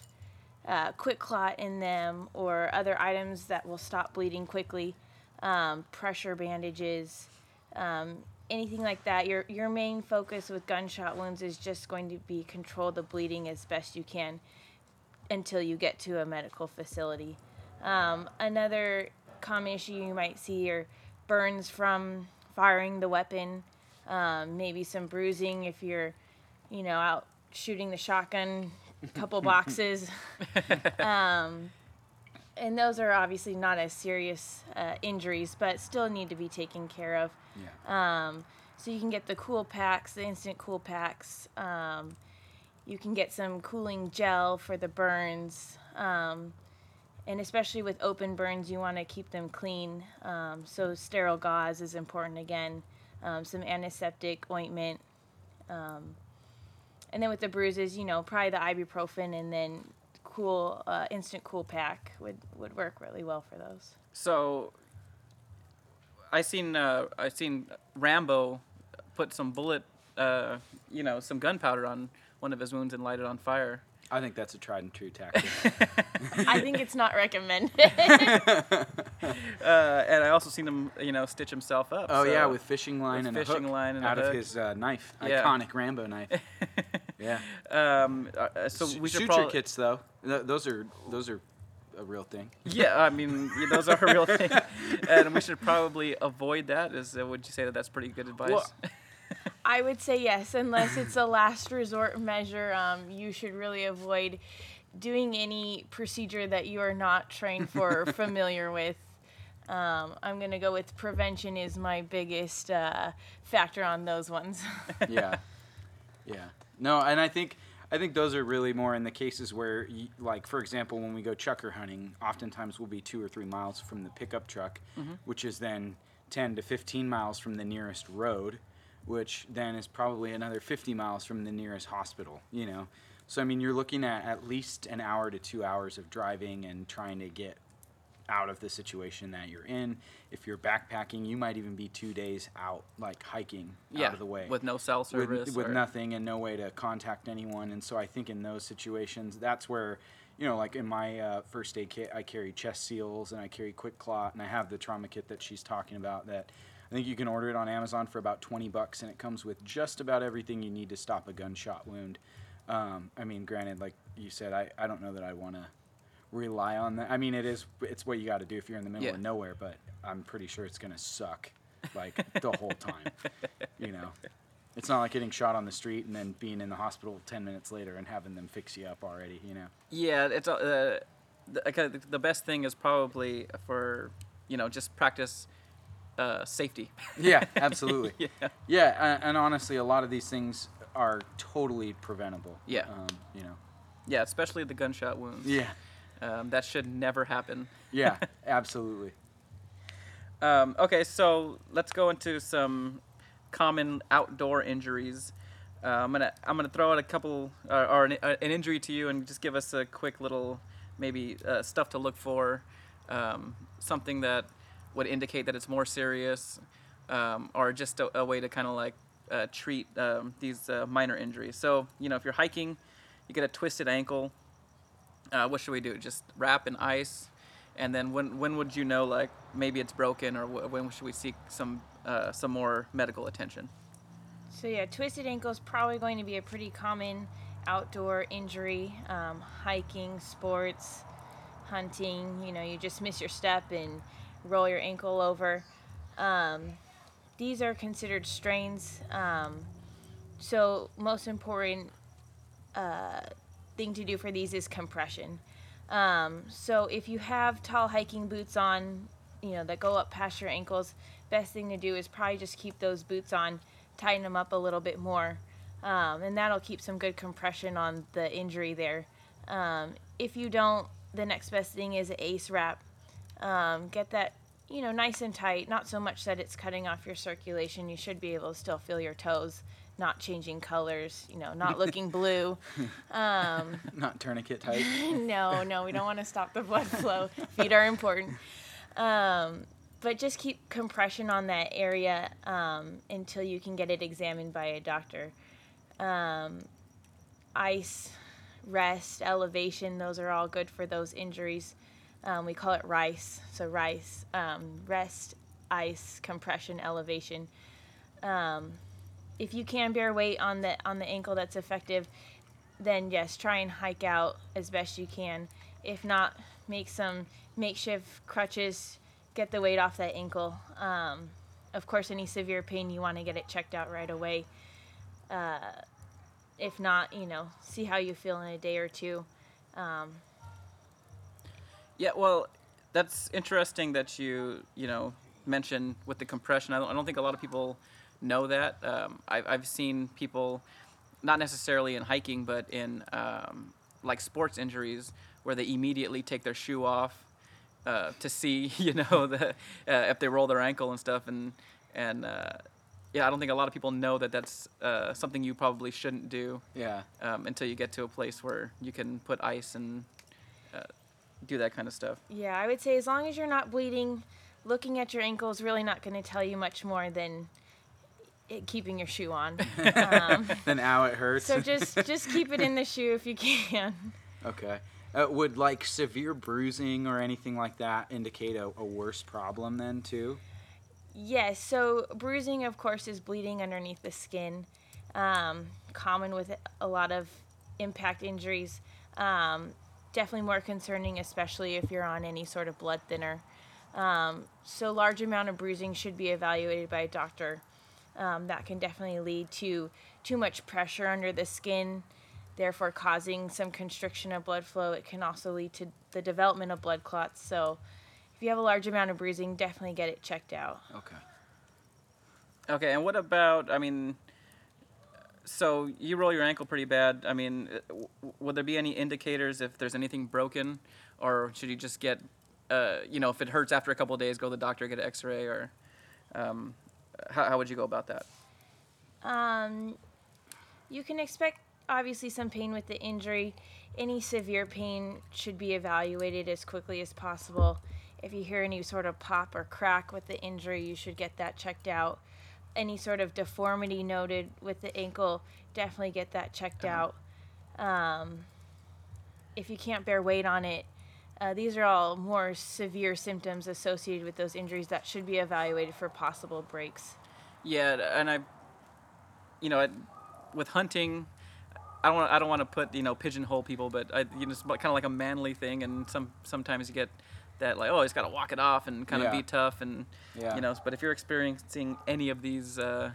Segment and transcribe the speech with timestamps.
[0.69, 4.95] uh, quick clot in them or other items that will stop bleeding quickly.
[5.41, 7.27] um, pressure bandages,
[7.75, 8.17] um,
[8.49, 9.27] anything like that.
[9.27, 13.47] Your your main focus with gunshot wounds is just going to be control the bleeding
[13.47, 14.39] as best you can
[15.29, 17.37] until you get to a medical facility.
[17.83, 19.09] Um, another
[19.41, 20.87] common issue you might see are
[21.27, 23.63] burns from firing the weapon,
[24.07, 26.13] um, maybe some bruising if you're,
[26.69, 28.71] you know, out shooting the shotgun,
[29.07, 30.09] couple boxes.
[30.99, 31.71] um,
[32.57, 36.87] and those are obviously not as serious uh, injuries, but still need to be taken
[36.87, 37.31] care of.
[37.55, 38.27] Yeah.
[38.27, 38.45] Um,
[38.77, 41.49] so you can get the cool packs, the instant cool packs.
[41.57, 42.15] Um,
[42.85, 45.77] you can get some cooling gel for the burns.
[45.95, 46.53] Um,
[47.27, 50.03] and especially with open burns, you want to keep them clean.
[50.23, 52.81] Um, so sterile gauze is important again.
[53.21, 54.99] Um, some antiseptic ointment.
[55.69, 56.15] Um,
[57.11, 59.83] and then with the bruises, you know, probably the ibuprofen and then
[60.23, 63.95] cool, uh, instant cool pack would, would work really well for those.
[64.13, 64.73] So,
[66.31, 68.61] I seen uh, I seen Rambo
[69.15, 69.83] put some bullet,
[70.17, 70.57] uh,
[70.91, 73.81] you know, some gunpowder on one of his wounds and light it on fire.
[74.11, 75.45] I think that's a tried and true tactic.
[76.47, 77.71] I think it's not recommended.
[79.61, 82.05] Uh, and I also seen him, you know, stitch himself up.
[82.09, 84.33] oh yeah, with fishing line with and fishing a hook line and a out of
[84.33, 85.43] his uh, knife, Yeah.
[85.43, 86.29] iconic Rambo knife.
[87.19, 87.39] yeah.
[87.69, 89.51] Um, uh, so Su- we should suture probably.
[89.51, 89.99] kits though.
[90.25, 91.41] Th- those are those are
[91.97, 92.49] a real thing.
[92.65, 94.49] Yeah, I mean, yeah, those are a real thing,
[95.09, 96.95] and we should probably avoid that.
[96.95, 98.49] Is uh, would you say that that's pretty good advice?
[98.51, 98.71] Well,
[99.65, 102.73] I would say yes, unless it's a last resort measure.
[102.73, 104.39] Um, you should really avoid
[104.97, 108.95] doing any procedure that you are not trained for or familiar with.
[109.67, 113.11] Um, I'm gonna go with prevention is my biggest uh,
[113.43, 114.63] factor on those ones.
[115.09, 115.37] yeah,
[116.25, 116.45] yeah.
[116.79, 117.55] No, and I think
[117.91, 121.13] I think those are really more in the cases where, y like for example, when
[121.13, 124.79] we go chukar hunting, oftentimes we'll be two or three miles from the pickup truck,
[125.25, 125.95] which is then
[126.31, 128.57] ten to fifteen miles from the nearest road,
[129.05, 132.41] which then is probably another fifty miles from the nearest hospital.
[132.51, 132.87] You know,
[133.27, 136.65] so I mean, you're looking at at least an hour to two hours of driving
[136.65, 137.57] and trying to get
[138.29, 139.97] out of the situation that you're in.
[140.31, 144.19] If you're backpacking, you might even be two days out, like hiking yeah, out of
[144.19, 145.47] the way with no cell service.
[145.47, 147.71] with, with or- nothing and no way to contact anyone.
[147.71, 149.97] And so I think in those situations, that's where,
[150.37, 153.47] you know, like in my uh, first aid kit, I carry chest seals and I
[153.47, 156.51] carry quick clot and I have the trauma kit that she's talking about that
[156.91, 159.45] I think you can order it on Amazon for about 20 bucks and it comes
[159.45, 162.17] with just about everything you need to stop a gunshot wound.
[162.67, 165.67] Um, I mean, granted, like you said, I, I don't know that I want to
[166.31, 167.11] rely on that.
[167.11, 169.07] I mean, it is, it's what you got to do if you're in the middle
[169.07, 169.13] Yeah.
[169.13, 171.51] of nowhere, but I'm pretty sure it's going to suck
[171.95, 173.11] like the whole time,
[173.79, 174.09] you know.
[174.75, 177.43] It's not like getting shot on the street and then being in the hospital 10
[177.45, 179.65] minutes later and having them fix you up already, you know.
[179.89, 180.99] Yeah, it's uh,
[181.51, 184.09] the, the- the best thing is probably for
[184.47, 185.47] you know just practice
[186.19, 186.89] uh, safety.
[187.17, 188.11] Yeah, absolutely.
[188.41, 188.49] yeah.
[188.67, 192.59] Yeah, and, and honestly, a lot of these things are totally preventable.
[192.67, 192.81] Yeah.
[192.81, 193.55] Um, you know.
[194.07, 195.47] Yeah, especially the gunshot wounds.
[195.47, 195.67] Yeah.
[196.21, 197.67] Um, that should never happen.
[197.91, 199.11] Yeah, absolutely.
[200.41, 203.01] Um, okay, so let's go into some
[203.51, 205.31] common outdoor injuries.
[205.83, 208.79] Uh, I'm gonna I'm gonna throw out a couple uh, or an, uh, an injury
[208.81, 210.59] to you and just give us a quick little
[210.97, 212.61] maybe uh, stuff to look for,
[213.07, 214.45] um, something that
[214.95, 216.59] would indicate that it's more serious,
[217.09, 218.93] um, or just a, a way to kind of like
[219.31, 221.55] uh, treat um, these uh, minor injuries.
[221.55, 222.77] So you know if you're hiking,
[223.27, 224.31] you get a twisted ankle.
[225.31, 225.97] Uh, what should we do?
[225.97, 227.29] Just wrap in ice,
[227.75, 231.03] and then when when would you know like maybe it's broken or wh- when should
[231.03, 233.69] we seek some uh, some more medical attention?
[234.49, 237.27] So yeah, twisted ankle is probably going to be a pretty common
[237.67, 238.95] outdoor injury.
[239.07, 241.03] Um, hiking, sports,
[241.65, 242.41] hunting.
[242.43, 244.01] You know, you just miss your step and
[244.45, 245.63] roll your ankle over.
[246.17, 246.77] Um,
[247.37, 248.99] these are considered strains.
[249.11, 249.59] Um,
[250.39, 251.89] so most important
[252.75, 253.21] uh,
[253.77, 255.39] thing to do for these is compression.
[255.89, 259.07] Um, so if you have tall hiking boots on,
[259.41, 260.93] you know that go up past your ankles,
[261.29, 263.59] best thing to do is probably just keep those boots on,
[263.97, 265.37] tighten them up a little bit more,
[265.81, 269.05] um, and that'll keep some good compression on the injury there.
[269.47, 272.83] Um, if you don't, the next best thing is an ace wrap.
[273.39, 274.33] Um, get that
[274.69, 277.89] you know nice and tight, not so much that it's cutting off your circulation.
[277.89, 279.61] You should be able to still feel your toes,
[279.97, 282.57] not changing colors, you know, not looking blue.
[283.11, 284.85] Um, Not tourniquet tight.
[285.13, 287.29] no, no, we don't want to stop the blood flow.
[287.57, 288.35] Feet are important.
[288.95, 289.65] Um,
[290.01, 294.65] but just keep compression on that area um, until you can get it examined by
[294.65, 295.31] a doctor.
[295.99, 296.59] Um,
[297.55, 298.09] ice,
[298.65, 301.75] rest, elevation, those are all good for those injuries.
[302.23, 303.39] Um, we call it RICE.
[303.53, 305.35] So RICE, um, rest,
[305.71, 307.47] ice, compression, elevation.
[308.23, 308.73] Um,
[309.37, 312.07] if you can bear weight on the on the ankle that's effective,
[312.79, 315.47] then yes, try and hike out as best you can.
[315.83, 318.97] If not, make some makeshift crutches,
[319.33, 320.55] get the weight off that ankle.
[320.77, 321.29] Um,
[321.73, 324.45] of course, any severe pain, you want to get it checked out right away.
[325.29, 325.59] Uh,
[326.57, 329.23] if not, you know, see how you feel in a day or two.
[329.75, 330.11] Um,
[331.99, 332.47] Yeah, well,
[332.93, 335.13] that's interesting that you you know
[335.45, 336.73] mention with the compression.
[336.73, 337.77] I don't, I don't think a lot of people
[338.21, 338.77] know that.
[338.81, 340.61] Um, I've I've seen people,
[341.21, 345.11] not necessarily in hiking, but in um, like sports injuries,
[345.43, 347.13] where they immediately take their shoe off
[347.85, 349.49] uh, to see you know the
[349.87, 351.51] uh, if they roll their ankle and stuff, and
[351.93, 352.53] and uh,
[353.13, 355.91] yeah, I don't think a lot of people know that that's uh, something you probably
[355.91, 357.01] shouldn't do Yeah.
[357.21, 360.05] um, until you get to a place where you can put ice and
[360.73, 360.81] uh,
[361.45, 362.17] do that kind of stuff.
[362.29, 364.23] yeah, I would say as long as you're not bleeding,
[364.65, 367.47] looking at your ankle is really not going to tell you much more than
[368.49, 369.57] it, keeping your shoe on.
[369.95, 371.45] um, Then ow, it hurts.
[371.45, 373.93] so just just keep it in the shoe if you can.
[374.45, 374.79] okay.
[375.15, 380.01] Uh, would like severe bruising or anything like that indicate a, a worse problem then
[380.03, 380.37] too?
[381.15, 384.65] Yes, so bruising, of course, is bleeding underneath the skin.
[385.15, 387.27] Um, common with a lot of
[387.79, 388.81] impact injuries.
[389.17, 389.71] Um,
[390.13, 393.41] definitely more concerning, especially if you're on any sort of blood thinner.
[393.95, 397.61] Um, so, large amount of bruising should be evaluated by a doctor.
[398.17, 399.89] Um, that can definitely lead to
[400.23, 402.03] too much pressure under the skin,
[402.57, 404.91] therefore causing some constriction of blood flow.
[404.91, 407.41] It can also lead to the development of blood clots.
[407.41, 407.77] So,
[408.35, 410.81] if you have a large amount of bruising, definitely get it checked out.
[410.95, 411.15] Okay.
[412.69, 413.71] Okay, and what about?
[413.71, 414.15] I mean,
[415.49, 417.25] so you roll your ankle pretty bad.
[417.27, 417.95] I mean, uh,
[418.39, 420.79] would there be any indicators if there's anything broken,
[421.17, 422.19] or should you just get,
[422.69, 424.99] uh, you know, if it hurts after a couple days, go to the doctor, get
[424.99, 425.71] an X-ray, or
[426.35, 426.73] um,
[427.29, 428.25] how, how would you go about that?
[429.23, 429.95] Um,
[430.89, 431.59] you can expect
[431.89, 433.53] obviously some pain with the injury.
[433.97, 437.79] Any severe pain should be evaluated as quickly as possible.
[438.21, 441.37] If you hear any sort of pop or crack with the injury, you should get
[441.37, 442.19] that checked out.
[442.75, 445.41] Any sort of deformity noted with the ankle,
[445.73, 447.15] definitely get that checked out.
[447.77, 448.45] Um,
[449.55, 450.85] if you can't bear weight on it,
[451.41, 455.95] uh, these are all more severe symptoms associated with those injuries that should be evaluated
[455.95, 457.15] for possible breaks.
[457.63, 458.39] Yeah, and I,
[459.61, 459.87] you know, I,
[460.53, 461.27] with hunting,
[462.03, 464.45] I don't want, I don't want to put you know pigeonhole people, but I you
[464.45, 467.09] know it's kind of like a manly thing, and some sometimes you get
[467.59, 469.37] that like oh he's got to walk it off and kind of Yeah.
[469.39, 470.55] be tough and Yeah.
[470.55, 470.73] you know.
[470.83, 473.11] But if you're experiencing any of these uh,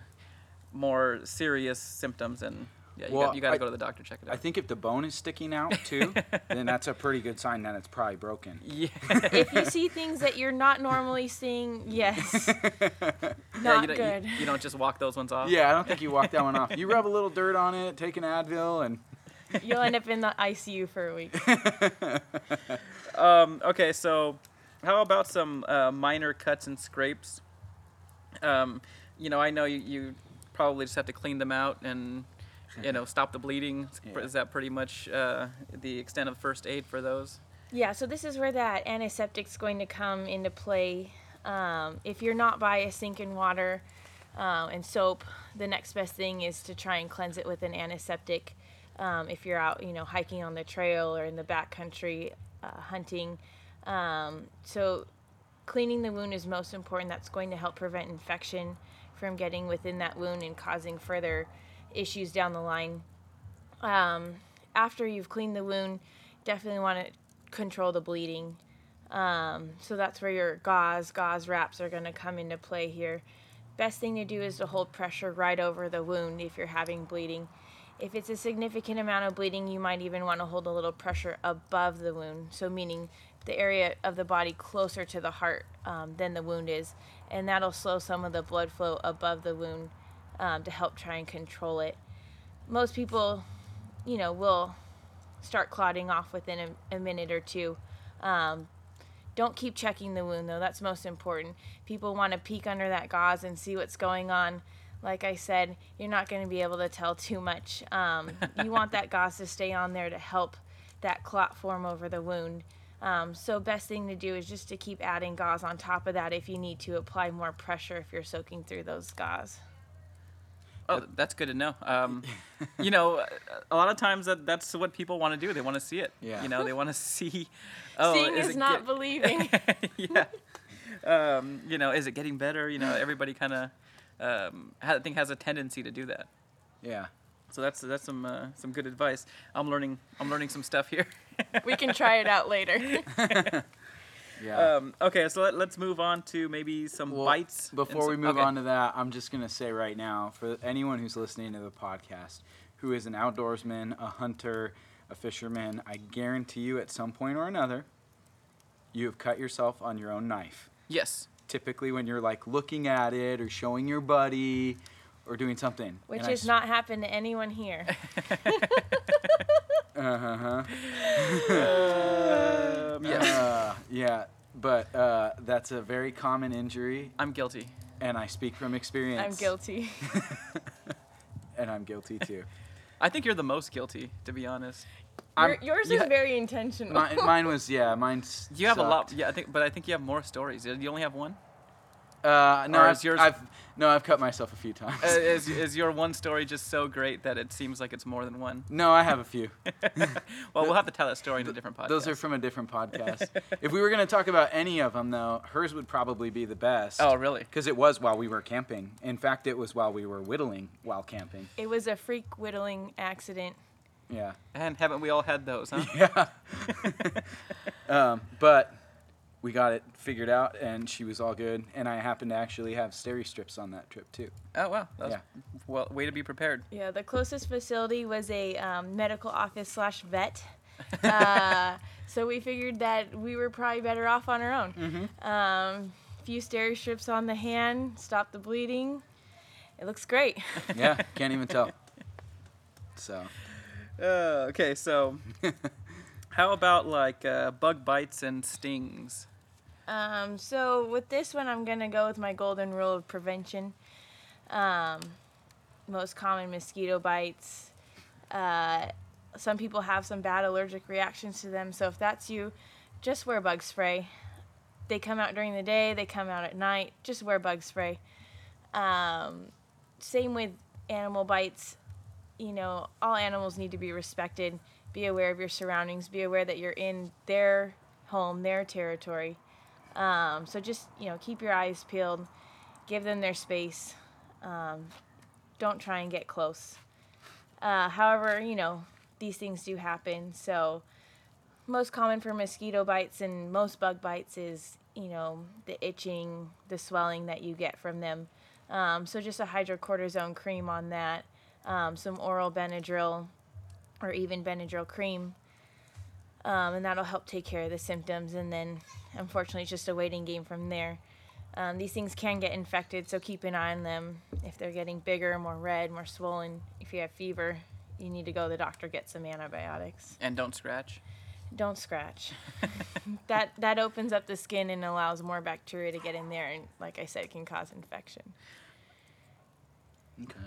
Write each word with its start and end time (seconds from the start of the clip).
more 0.73 1.21
serious 1.25 1.79
symptoms, 1.79 2.41
then 2.41 2.69
yeah, 2.97 3.09
you 3.09 3.15
Well, 3.15 3.27
got 3.29 3.35
you 3.35 3.41
got 3.41 3.51
to 3.51 3.59
go 3.59 3.65
to 3.65 3.71
the 3.73 3.79
doctor 3.79 4.05
check 4.05 4.21
it 4.23 4.29
out. 4.29 4.35
I 4.35 4.37
think 4.37 4.57
if 4.57 4.69
the 4.69 4.77
bone 4.77 5.05
is 5.05 5.15
sticking 5.17 5.53
out 5.53 5.73
too, 5.85 6.15
then 6.49 6.65
that's 6.67 6.87
a 6.87 6.95
pretty 6.95 7.21
good 7.21 7.41
sign 7.41 7.63
that 7.65 7.75
it's 7.75 7.89
probably 7.89 8.15
broken. 8.17 8.61
yeah. 8.65 8.87
if 9.11 9.53
you 9.53 9.65
see 9.65 9.89
things 9.89 10.21
that 10.21 10.39
you're 10.39 10.53
not 10.53 10.81
normally 10.81 11.27
seeing, 11.27 11.83
yes, 11.89 12.49
yeah, 12.81 13.33
not 13.63 13.89
you 13.89 13.97
good. 13.97 14.25
You, 14.25 14.31
you 14.41 14.47
don't 14.47 14.63
just 14.63 14.77
walk 14.79 15.01
those 15.01 15.17
ones 15.17 15.33
off. 15.33 15.49
Yeah, 15.51 15.69
I 15.71 15.73
don't 15.73 15.89
think 15.89 16.03
you 16.03 16.11
walk 16.13 16.31
that 16.31 16.43
one 16.45 16.55
off. 16.55 16.77
You 16.77 16.87
rub 16.87 17.05
a 17.07 17.09
little 17.09 17.31
dirt 17.31 17.57
on 17.57 17.75
it, 17.75 17.97
take 17.97 18.17
an 18.17 18.23
Advil, 18.23 18.87
and 18.87 18.99
You'll 19.63 19.81
end 19.83 19.95
up 19.95 20.09
in 20.09 20.21
the 20.21 20.35
ICU 20.37 20.89
for 20.89 21.09
a 21.11 21.15
week. 21.15 21.33
Um, 23.17 23.61
okay, 23.65 23.93
so 23.93 24.39
how 24.83 25.03
about 25.03 25.27
some 25.27 25.65
uh, 25.69 25.91
minor 25.91 26.33
cuts 26.33 26.67
and 26.67 26.79
scrapes? 26.79 27.41
Um, 28.43 28.81
you 29.19 29.31
know, 29.31 29.41
I 29.41 29.51
know 29.51 29.65
you, 29.65 29.79
you 29.79 30.15
probably 30.53 30.85
just 30.87 30.97
have 30.97 31.07
to 31.07 31.13
clean 31.13 31.39
them 31.39 31.53
out 31.53 31.79
and 31.83 32.25
you 32.83 32.93
know 32.93 33.05
stop 33.05 33.33
the 33.33 33.39
bleeding. 33.39 33.89
Yeah. 34.05 34.21
Is 34.21 34.33
that 34.33 34.51
pretty 34.51 34.71
much 34.71 35.09
uh, 35.09 35.47
the 35.73 35.99
extent 35.99 36.29
of 36.29 36.37
first 36.37 36.67
aid 36.67 36.87
for 36.87 37.01
those? 37.01 37.41
Yeah, 37.73 37.93
so 37.93 38.07
this 38.07 38.25
is 38.25 38.39
where 38.39 38.53
that 38.53 38.87
antiseptic's 38.87 39.57
going 39.57 39.79
to 39.81 39.87
come 39.87 40.27
into 40.27 40.51
play. 40.51 41.13
Um, 41.45 42.01
if 42.05 42.23
you're 42.23 42.35
not 42.35 42.59
by 42.59 42.79
a 42.79 42.93
sink 42.93 43.21
in 43.21 43.35
water 43.35 43.83
um, 44.37 44.71
and 44.71 44.85
soap, 44.85 45.25
the 45.57 45.67
next 45.67 45.93
best 45.93 46.15
thing 46.15 46.43
is 46.43 46.63
to 46.63 46.75
try 46.75 46.99
and 46.99 47.11
cleanse 47.11 47.37
it 47.37 47.47
with 47.47 47.63
an 47.63 47.75
antiseptic. 47.75 48.55
Um, 48.99 49.29
if 49.29 49.45
you're 49.45 49.59
out, 49.59 49.83
you 49.83 49.93
know, 49.93 50.05
hiking 50.05 50.45
on 50.45 50.55
the 50.55 50.63
trail 50.63 51.17
or 51.17 51.25
in 51.25 51.35
the 51.35 51.43
backcountry 51.43 52.33
uh, 52.65 52.81
hunting, 52.81 53.39
um, 53.87 54.45
so 54.65 55.07
cleaning 55.67 56.03
the 56.03 56.13
wound 56.13 56.33
is 56.35 56.47
most 56.47 56.75
important. 56.75 57.11
That's 57.11 57.29
going 57.29 57.51
to 57.51 57.57
help 57.57 57.77
prevent 57.77 58.11
infection 58.11 58.77
from 59.17 59.37
getting 59.37 59.67
within 59.67 59.99
that 59.99 60.19
wound 60.19 60.43
and 60.43 60.57
causing 60.57 60.99
further 60.99 61.47
issues 61.95 62.33
down 62.33 62.53
the 62.53 62.61
line. 62.61 63.03
Um, 63.81 64.35
after 64.75 65.07
you've 65.07 65.29
cleaned 65.29 65.57
the 65.57 65.65
wound, 65.65 66.01
definitely 66.45 66.81
want 66.81 67.07
to 67.07 67.13
control 67.51 67.93
the 67.93 68.01
bleeding. 68.01 68.57
Um, 69.11 69.71
so 69.81 69.97
that's 69.97 70.21
where 70.21 70.31
your 70.31 70.57
gauze, 70.57 71.13
gauze 71.13 71.47
wraps 71.47 71.81
are 71.81 71.89
going 71.89 72.05
to 72.05 72.13
come 72.13 72.39
into 72.39 72.59
play 72.59 72.89
here. 72.89 73.23
Best 73.77 74.01
thing 74.01 74.17
to 74.17 74.25
do 74.25 74.43
is 74.43 74.59
to 74.59 74.67
hold 74.67 74.93
pressure 74.93 75.33
right 75.33 75.59
over 75.59 75.89
the 75.89 76.03
wound 76.03 76.41
if 76.41 76.57
you're 76.57 76.67
having 76.67 77.05
bleeding. 77.05 77.49
If 78.01 78.15
it's 78.15 78.29
a 78.29 78.37
significant 78.37 78.99
amount 78.99 79.25
of 79.25 79.35
bleeding, 79.35 79.69
you 79.69 79.79
might 79.79 80.03
even 80.03 80.25
want 80.25 80.41
to 80.41 80.47
hold 80.47 80.67
a 80.67 80.73
little 80.73 80.93
pressure 80.93 81.37
above 81.45 82.01
the 82.01 82.13
wound. 82.13 82.49
So, 82.51 82.69
meaning 82.69 83.09
the 83.45 83.59
area 83.59 83.95
of 84.03 84.17
the 84.17 84.25
body 84.25 84.53
closer 84.53 85.05
to 85.05 85.21
the 85.21 85.31
heart 85.31 85.67
um, 85.85 86.15
than 86.17 86.35
the 86.35 86.43
wound 86.43 86.69
is. 86.69 86.95
And 87.31 87.49
that'll 87.49 87.73
slow 87.73 87.99
some 87.99 88.25
of 88.25 88.33
the 88.33 88.43
blood 88.43 88.73
flow 88.73 88.99
above 89.05 89.43
the 89.43 89.55
wound 89.55 89.91
um, 90.41 90.63
to 90.65 90.71
help 90.71 90.97
try 90.97 91.17
and 91.17 91.27
control 91.27 91.81
it. 91.81 91.97
Most 92.69 92.95
people, 92.95 93.45
you 94.07 94.17
know, 94.17 94.33
will 94.33 94.75
start 95.41 95.71
clotting 95.71 96.11
off 96.11 96.33
within 96.33 96.59
a, 96.59 96.97
a 96.97 96.99
minute 96.99 97.31
or 97.31 97.41
two. 97.41 97.77
Um, 98.23 98.69
don't 99.35 99.57
keep 99.57 99.75
checking 99.75 100.15
the 100.15 100.25
wound 100.25 100.49
though, 100.49 100.61
that's 100.61 100.81
most 100.81 101.05
important. 101.05 101.57
People 101.87 102.15
want 102.15 102.33
to 102.33 102.39
peek 102.39 102.67
under 102.67 102.89
that 102.89 103.09
gauze 103.09 103.45
and 103.45 103.59
see 103.59 103.77
what's 103.77 103.97
going 103.97 104.31
on. 104.31 104.63
Like 105.05 105.23
I 105.23 105.35
said, 105.37 105.77
you're 105.99 106.09
not 106.09 106.29
going 106.29 106.43
to 106.43 106.49
be 106.49 106.63
able 106.63 106.79
to 106.79 106.89
tell 106.89 107.15
too 107.15 107.41
much. 107.41 107.85
Um, 107.93 108.31
you 108.65 108.71
want 108.71 108.91
that 108.93 109.11
gauze 109.11 109.37
to 109.37 109.47
stay 109.47 109.73
on 109.73 109.93
there 109.93 110.09
to 110.11 110.19
help 110.19 110.57
that 111.03 111.23
clot 111.23 111.57
form 111.57 111.85
over 111.85 112.09
the 112.09 112.23
wound. 112.23 112.65
Um, 113.03 113.35
so 113.35 113.61
best 113.61 113.87
thing 113.87 114.09
to 114.09 114.15
do 114.15 114.35
is 114.35 114.47
just 114.47 114.69
to 114.71 114.79
keep 114.79 115.05
adding 115.07 115.37
gauze 115.37 115.63
on 115.63 115.77
top 115.77 116.07
of 116.07 116.15
that 116.15 116.33
if 116.33 116.49
you 116.49 116.57
need 116.57 116.79
to 116.81 116.97
apply 116.97 117.31
more 117.31 117.53
pressure 117.53 117.99
if 117.99 118.13
you're 118.13 118.25
soaking 118.25 118.65
through 118.65 118.85
those 118.85 119.11
gauze. 119.11 119.59
Oh, 120.89 121.03
that's 121.15 121.35
good 121.35 121.49
to 121.49 121.55
know. 121.55 121.75
Um, 121.83 122.23
you 122.79 122.91
know, 122.91 123.19
a- 123.19 123.27
a 123.71 123.77
lot 123.77 123.91
of 123.91 123.97
times 123.99 124.25
that 124.27 124.47
that's 124.47 124.75
what 124.75 124.95
people 124.95 125.19
want 125.19 125.39
to 125.39 125.47
do. 125.47 125.53
They 125.53 125.61
want 125.61 125.75
to 125.75 125.81
see 125.81 126.01
it. 126.01 126.13
Yeah. 126.23 126.43
You 126.43 126.49
know, 126.49 126.65
they 126.65 126.73
want 126.73 126.89
to 126.89 126.95
see. 127.17 127.47
Oh, 127.99 128.15
Seeing 128.15 128.35
is 128.37 128.49
is 128.49 128.57
not 128.57 128.79
get- 128.79 128.87
believing. 128.87 129.51
yeah. 129.99 130.25
Um, 131.05 131.61
you 131.69 131.77
know, 131.77 131.91
is 131.91 132.07
it 132.07 132.13
getting 132.13 132.39
better? 132.39 132.71
You 132.71 132.79
know, 132.79 132.95
everybody 132.95 133.35
kind 133.35 133.53
of, 133.53 133.71
um, 134.25 134.73
I 134.83 134.99
think 134.99 135.17
has 135.17 135.31
a 135.31 135.37
tendency 135.37 135.83
to 135.83 135.91
do 135.91 136.07
that. 136.07 136.27
Yeah. 136.83 137.07
So 137.51 137.61
that's 137.61 137.81
that's 137.81 138.03
some 138.05 138.25
uh, 138.25 138.47
some 138.57 138.73
good 138.73 138.87
advice. 138.87 139.27
I'm 139.55 139.71
learning 139.71 139.99
I'm 140.19 140.31
learning 140.31 140.49
some 140.49 140.63
stuff 140.63 140.89
here. 140.89 141.07
we 141.65 141.77
can 141.77 141.95
try 141.95 142.17
it 142.17 142.27
out 142.27 142.49
later. 142.49 143.03
Yeah. 144.43 144.77
um, 144.77 144.95
okay, 145.01 145.29
so 145.29 145.43
let, 145.43 145.55
let's 145.55 145.79
move 145.79 146.01
on 146.01 146.23
to 146.23 146.49
maybe 146.49 146.89
some 146.89 147.13
Well, 147.13 147.25
bites. 147.25 147.71
Before 147.71 148.03
some- 148.03 148.11
we 148.11 148.17
move 148.17 148.37
okay. 148.37 148.45
on 148.45 148.57
to 148.57 148.63
that, 148.63 148.93
I'm 148.97 149.11
just 149.13 149.31
gonna 149.31 149.49
say 149.49 149.71
right 149.71 149.97
now, 149.97 150.33
for 150.35 150.59
anyone 150.63 150.99
who's 150.99 151.17
listening 151.17 151.53
to 151.53 151.61
the 151.61 151.71
podcast, 151.71 152.41
who 152.79 152.93
is 152.93 153.07
an 153.07 153.13
outdoorsman, 153.15 153.93
a 153.99 154.07
hunter, 154.07 154.75
a 155.09 155.15
fisherman, 155.15 155.81
I 155.87 155.97
guarantee 155.97 156.61
you, 156.63 156.79
at 156.79 156.91
some 156.91 157.13
point 157.13 157.37
or 157.39 157.47
another, 157.47 157.85
you 158.93 159.07
have 159.07 159.19
cut 159.19 159.39
yourself 159.39 159.81
on 159.81 159.99
your 159.99 160.11
own 160.11 160.27
knife. 160.29 160.69
Yes. 160.89 161.29
Typically, 161.59 161.93
when 161.93 162.05
you're 162.09 162.21
like 162.21 162.49
looking 162.49 162.89
at 162.89 163.15
it 163.15 163.41
or 163.41 163.49
showing 163.49 163.87
your 163.87 164.01
buddy 164.01 164.77
or 165.25 165.37
doing 165.37 165.57
something, 165.57 165.97
Which 166.09 166.19
And 166.23 166.31
has 166.31 166.41
s- 166.41 166.47
not 166.49 166.65
happened 166.65 167.05
to 167.05 167.09
anyone 167.09 167.49
here. 167.51 167.87
Uh-huh. 169.97 170.65
Um, 172.95 173.05
yes. 173.05 173.25
Uh, 173.25 173.75
yeah, 173.91 174.25
but 174.61 174.93
uh, 174.95 175.31
that's 175.47 175.71
a 175.71 175.81
very 175.81 176.11
common 176.11 176.53
injury, 176.53 177.13
I'm 177.21 177.31
guilty. 177.31 177.69
and 178.01 178.17
I 178.19 178.27
speak 178.27 178.57
from 178.57 178.75
experience. 178.75 179.23
I'm 179.25 179.35
guilty. 179.39 179.91
and 181.59 181.71
I'm 181.71 181.85
guilty 181.85 182.19
too. 182.19 182.43
I 183.05 183.11
think 183.11 183.27
you're 183.27 183.35
the 183.35 183.43
most 183.43 183.71
guilty, 183.71 184.11
to 184.25 184.33
be 184.33 184.47
honest. 184.47 184.87
Your, 185.37 185.59
yours 185.61 185.91
you 185.91 185.97
is 185.97 186.03
ha- 186.03 186.09
very 186.09 186.39
intentional. 186.39 186.95
Mine, 186.95 187.17
mine 187.23 187.47
was 187.47 187.69
yeah, 187.69 187.95
mine's. 187.95 188.49
You 188.57 188.67
have 188.69 188.79
a 188.79 188.83
lot. 188.83 189.13
Yeah, 189.13 189.29
I 189.29 189.33
think, 189.33 189.53
but 189.53 189.63
I 189.63 189.69
think 189.69 189.87
you 189.87 189.93
have 189.93 190.01
more 190.01 190.23
stories. 190.23 190.65
You 190.65 190.89
only 190.89 191.03
have 191.03 191.15
one. 191.15 191.37
Uh, 192.25 192.67
no, 192.71 192.79
Or 192.79 192.89
I've, 192.89 193.05
yours- 193.05 193.21
I've 193.21 193.39
no, 193.77 193.89
I've 193.89 194.05
cut 194.05 194.21
myself 194.21 194.53
a 194.53 194.57
few 194.57 194.73
times. 194.73 195.03
Uh, 195.03 195.09
is 195.09 195.49
is 195.49 195.77
your 195.77 195.91
one 195.91 196.15
story 196.15 196.45
just 196.45 196.69
so 196.69 196.87
great 196.87 197.25
that 197.25 197.37
it 197.39 197.53
seems 197.53 197.81
like 197.81 197.93
it's 197.93 198.07
more 198.07 198.25
than 198.25 198.39
one? 198.39 198.63
no, 198.71 198.93
I 198.93 199.03
have 199.03 199.19
a 199.19 199.25
few. 199.25 199.51
well, 199.97 200.65
we'll 200.65 200.75
have 200.75 200.87
to 200.87 200.93
tell 200.93 201.09
that 201.09 201.19
story 201.19 201.41
in 201.41 201.49
a 201.49 201.53
different 201.53 201.77
podcast. 201.77 201.89
Those 201.89 202.07
are 202.07 202.15
from 202.15 202.33
a 202.33 202.39
different 202.39 202.71
podcast. 202.71 203.29
if 203.61 203.73
we 203.73 203.81
were 203.81 203.91
gonna 203.91 204.07
talk 204.07 204.29
about 204.29 204.51
any 204.53 204.79
of 204.79 204.93
them, 204.93 205.11
though, 205.11 205.43
hers 205.53 205.75
would 205.75 205.89
probably 205.89 206.31
be 206.31 206.45
the 206.45 206.55
best. 206.55 207.01
Oh, 207.03 207.15
really? 207.17 207.41
Because 207.41 207.67
it 207.67 207.77
was 207.77 208.01
while 208.01 208.17
we 208.17 208.29
were 208.29 208.43
camping. 208.43 208.93
In 209.03 209.17
fact, 209.17 209.47
it 209.49 209.59
was 209.59 209.75
while 209.75 209.93
we 209.93 210.07
were 210.07 210.23
whittling 210.23 210.69
while 210.85 211.03
camping. 211.03 211.49
It 211.57 211.69
was 211.69 211.89
a 211.89 211.97
freak 211.97 212.39
whittling 212.39 212.95
accident. 212.97 213.57
Yeah. 214.09 214.33
And 214.55 214.77
haven't 214.77 215.01
we 215.01 215.11
all 215.11 215.23
had 215.23 215.47
those, 215.47 215.71
huh? 215.71 215.85
Yeah. 215.97 216.27
um, 217.89 218.21
but 218.39 218.73
we 219.45 219.53
got 219.53 219.75
it 219.75 219.83
figured 219.93 220.31
out, 220.31 220.57
and 220.59 220.89
she 220.89 221.05
was 221.05 221.21
all 221.21 221.35
good. 221.35 221.65
And 221.75 221.87
I 221.87 221.97
happened 221.97 222.31
to 222.31 222.35
actually 222.35 222.75
have 222.77 222.93
steri 222.93 223.27
strips 223.27 223.59
on 223.59 223.73
that 223.73 223.91
trip 223.91 224.11
too. 224.11 224.31
Oh 224.57 224.71
wow. 224.71 224.89
That's, 224.99 225.13
Yeah. 225.13 225.21
Well, 225.67 225.87
way 225.93 226.07
to 226.07 226.13
be 226.13 226.23
prepared. 226.23 226.63
Yeah, 226.71 226.91
the 226.91 227.03
closest 227.03 227.51
facility 227.51 228.07
was 228.07 228.31
a 228.31 228.57
um, 228.57 228.97
medical 228.97 229.31
office 229.31 229.69
slash 229.69 230.01
vet. 230.01 230.43
Uh, 231.05 231.77
so 232.09 232.27
we 232.27 232.41
figured 232.41 232.81
that 232.81 233.15
we 233.17 233.37
were 233.37 233.49
probably 233.49 233.81
better 233.81 234.09
off 234.09 234.29
on 234.29 234.43
our 234.43 234.53
own. 234.53 234.73
Mm-hmm. 234.73 235.29
Um, 235.29 235.93
few 236.25 236.41
steri 236.41 236.77
strips 236.77 237.09
on 237.09 237.27
the 237.27 237.35
hand, 237.35 237.93
stop 237.97 238.33
the 238.33 238.41
bleeding. 238.41 239.01
It 239.79 239.87
looks 239.87 240.05
great. 240.05 240.39
Yeah, 240.77 240.97
can't 241.15 241.33
even 241.33 241.47
tell. 241.47 241.71
So. 242.97 243.23
Uh, 244.01 244.49
okay, 244.49 244.75
so 244.75 245.19
how 246.31 246.53
about 246.53 246.87
like 246.89 247.25
uh, 247.25 247.53
bug 247.53 247.85
bites 247.85 248.25
and 248.25 248.45
stings? 248.45 249.29
Um, 249.87 250.39
so 250.39 250.87
with 250.87 251.09
this 251.09 251.35
one, 251.35 251.47
I'm 251.47 251.65
gonna 251.65 251.89
go 251.89 252.07
with 252.07 252.19
my 252.19 252.33
golden 252.33 252.73
rule 252.73 252.93
of 252.93 253.07
prevention. 253.07 253.75
Um, 254.51 255.01
most 255.89 256.17
common 256.17 256.51
mosquito 256.51 256.99
bites. 256.99 257.71
Uh, 258.31 258.87
some 259.37 259.59
people 259.59 259.83
have 259.83 260.07
some 260.07 260.21
bad 260.21 260.45
allergic 260.45 260.89
reactions 260.89 261.41
to 261.43 261.49
them, 261.49 261.73
so 261.73 261.89
if 261.89 261.99
that's 261.99 262.31
you, 262.31 262.53
just 263.03 263.27
wear 263.27 263.41
bug 263.41 263.63
spray. 263.63 264.09
They 264.89 264.99
come 264.99 265.19
out 265.19 265.35
during 265.35 265.55
the 265.55 265.63
day, 265.63 265.95
they 265.95 266.07
come 266.07 266.29
out 266.29 266.45
at 266.45 266.57
night. 266.57 266.93
Just 267.03 267.23
wear 267.23 267.39
bug 267.39 267.63
spray. 267.63 267.99
Um, 268.73 269.47
same 269.99 270.35
with 270.35 270.51
animal 270.89 271.25
bites. 271.25 271.77
You 272.39 272.53
know, 272.53 272.89
all 273.01 273.17
animals 273.17 273.57
need 273.57 273.71
to 273.71 273.79
be 273.79 273.93
respected. 273.93 274.59
Be 274.93 275.07
aware 275.07 275.31
of 275.31 275.39
your 275.39 275.49
surroundings. 275.49 276.09
Be 276.09 276.23
aware 276.23 276.45
that 276.45 276.59
you're 276.59 276.73
in 276.73 277.11
their 277.27 277.75
home, 278.07 278.43
their 278.43 278.65
territory. 278.65 279.37
Um, 279.97 280.47
so 280.47 280.61
just 280.61 280.89
you 280.99 281.07
know, 281.07 281.19
keep 281.21 281.43
your 281.43 281.53
eyes 281.53 281.85
peeled. 281.89 282.27
Give 282.87 283.05
them 283.05 283.21
their 283.21 283.35
space. 283.35 283.95
Um, 284.43 284.87
don't 285.59 285.79
try 285.79 286.01
and 286.01 286.11
get 286.11 286.27
close. 286.27 286.77
Uh, 287.63 287.89
however, 287.89 288.41
you 288.41 288.57
know 288.57 288.85
these 289.19 289.37
things 289.37 289.63
do 289.65 289.77
happen. 289.77 290.35
So 290.35 290.83
most 291.67 291.93
common 291.93 292.21
for 292.21 292.35
mosquito 292.35 292.85
bites 292.85 293.21
and 293.21 293.51
most 293.51 293.81
bug 293.81 294.01
bites 294.01 294.37
is 294.37 294.77
you 294.95 295.09
know 295.09 295.45
the 295.67 295.83
itching, 295.87 296.51
the 296.69 296.79
swelling 296.79 297.27
that 297.27 297.43
you 297.43 297.55
get 297.55 297.79
from 297.79 298.01
them. 298.01 298.29
Um, 298.71 299.07
so 299.07 299.21
just 299.21 299.41
a 299.41 299.45
hydrocortisone 299.45 300.35
cream 300.35 300.69
on 300.69 300.91
that, 300.91 301.25
um, 301.67 301.97
some 301.97 302.19
oral 302.19 302.51
Benadryl, 302.51 303.27
or 304.01 304.13
even 304.13 304.43
Benadryl 304.43 304.87
cream, 304.87 305.35
um, 306.45 306.75
and 306.75 306.85
that'll 306.85 307.05
help 307.05 307.27
take 307.27 307.45
care 307.45 307.63
of 307.63 307.71
the 307.71 307.79
symptoms. 307.79 308.35
And 308.35 308.53
then, 308.53 308.81
unfortunately, 309.17 309.63
it's 309.63 309.71
just 309.71 309.89
a 309.89 309.95
waiting 309.95 310.25
game 310.25 310.45
from 310.45 310.69
there. 310.69 310.99
Um, 311.57 311.79
these 311.79 311.93
things 311.93 312.15
can 312.15 312.41
get 312.41 312.53
infected, 312.53 313.09
so 313.09 313.21
keep 313.21 313.45
an 313.45 313.55
eye 313.55 313.73
on 313.73 313.85
them. 313.85 314.21
If 314.45 314.59
they're 314.59 314.73
getting 314.73 314.99
bigger, 314.99 315.39
more 315.39 315.57
red, 315.57 315.91
more 315.91 316.07
swollen, 316.07 316.61
if 316.81 316.93
you 316.93 317.01
have 317.01 317.13
fever, 317.13 317.57
you 317.99 318.11
need 318.11 318.25
to 318.27 318.33
go 318.33 318.45
to 318.45 318.49
the 318.49 318.57
doctor 318.57 318.89
get 318.89 319.09
some 319.09 319.25
antibiotics. 319.25 320.19
And 320.21 320.37
don't 320.37 320.55
scratch. 320.55 321.01
Don't 321.55 321.79
scratch. 321.79 322.33
that 323.29 323.53
that 323.59 323.79
opens 323.79 324.13
up 324.13 324.27
the 324.27 324.37
skin 324.37 324.71
and 324.71 324.85
allows 324.85 325.23
more 325.23 325.41
bacteria 325.41 325.93
to 325.93 325.99
get 326.01 326.17
in 326.17 326.29
there, 326.29 326.49
and 326.49 326.65
like 326.81 326.99
I 326.99 327.05
said, 327.05 327.31
can 327.31 327.45
cause 327.45 327.71
infection. 327.71 328.33
Okay. 330.25 330.41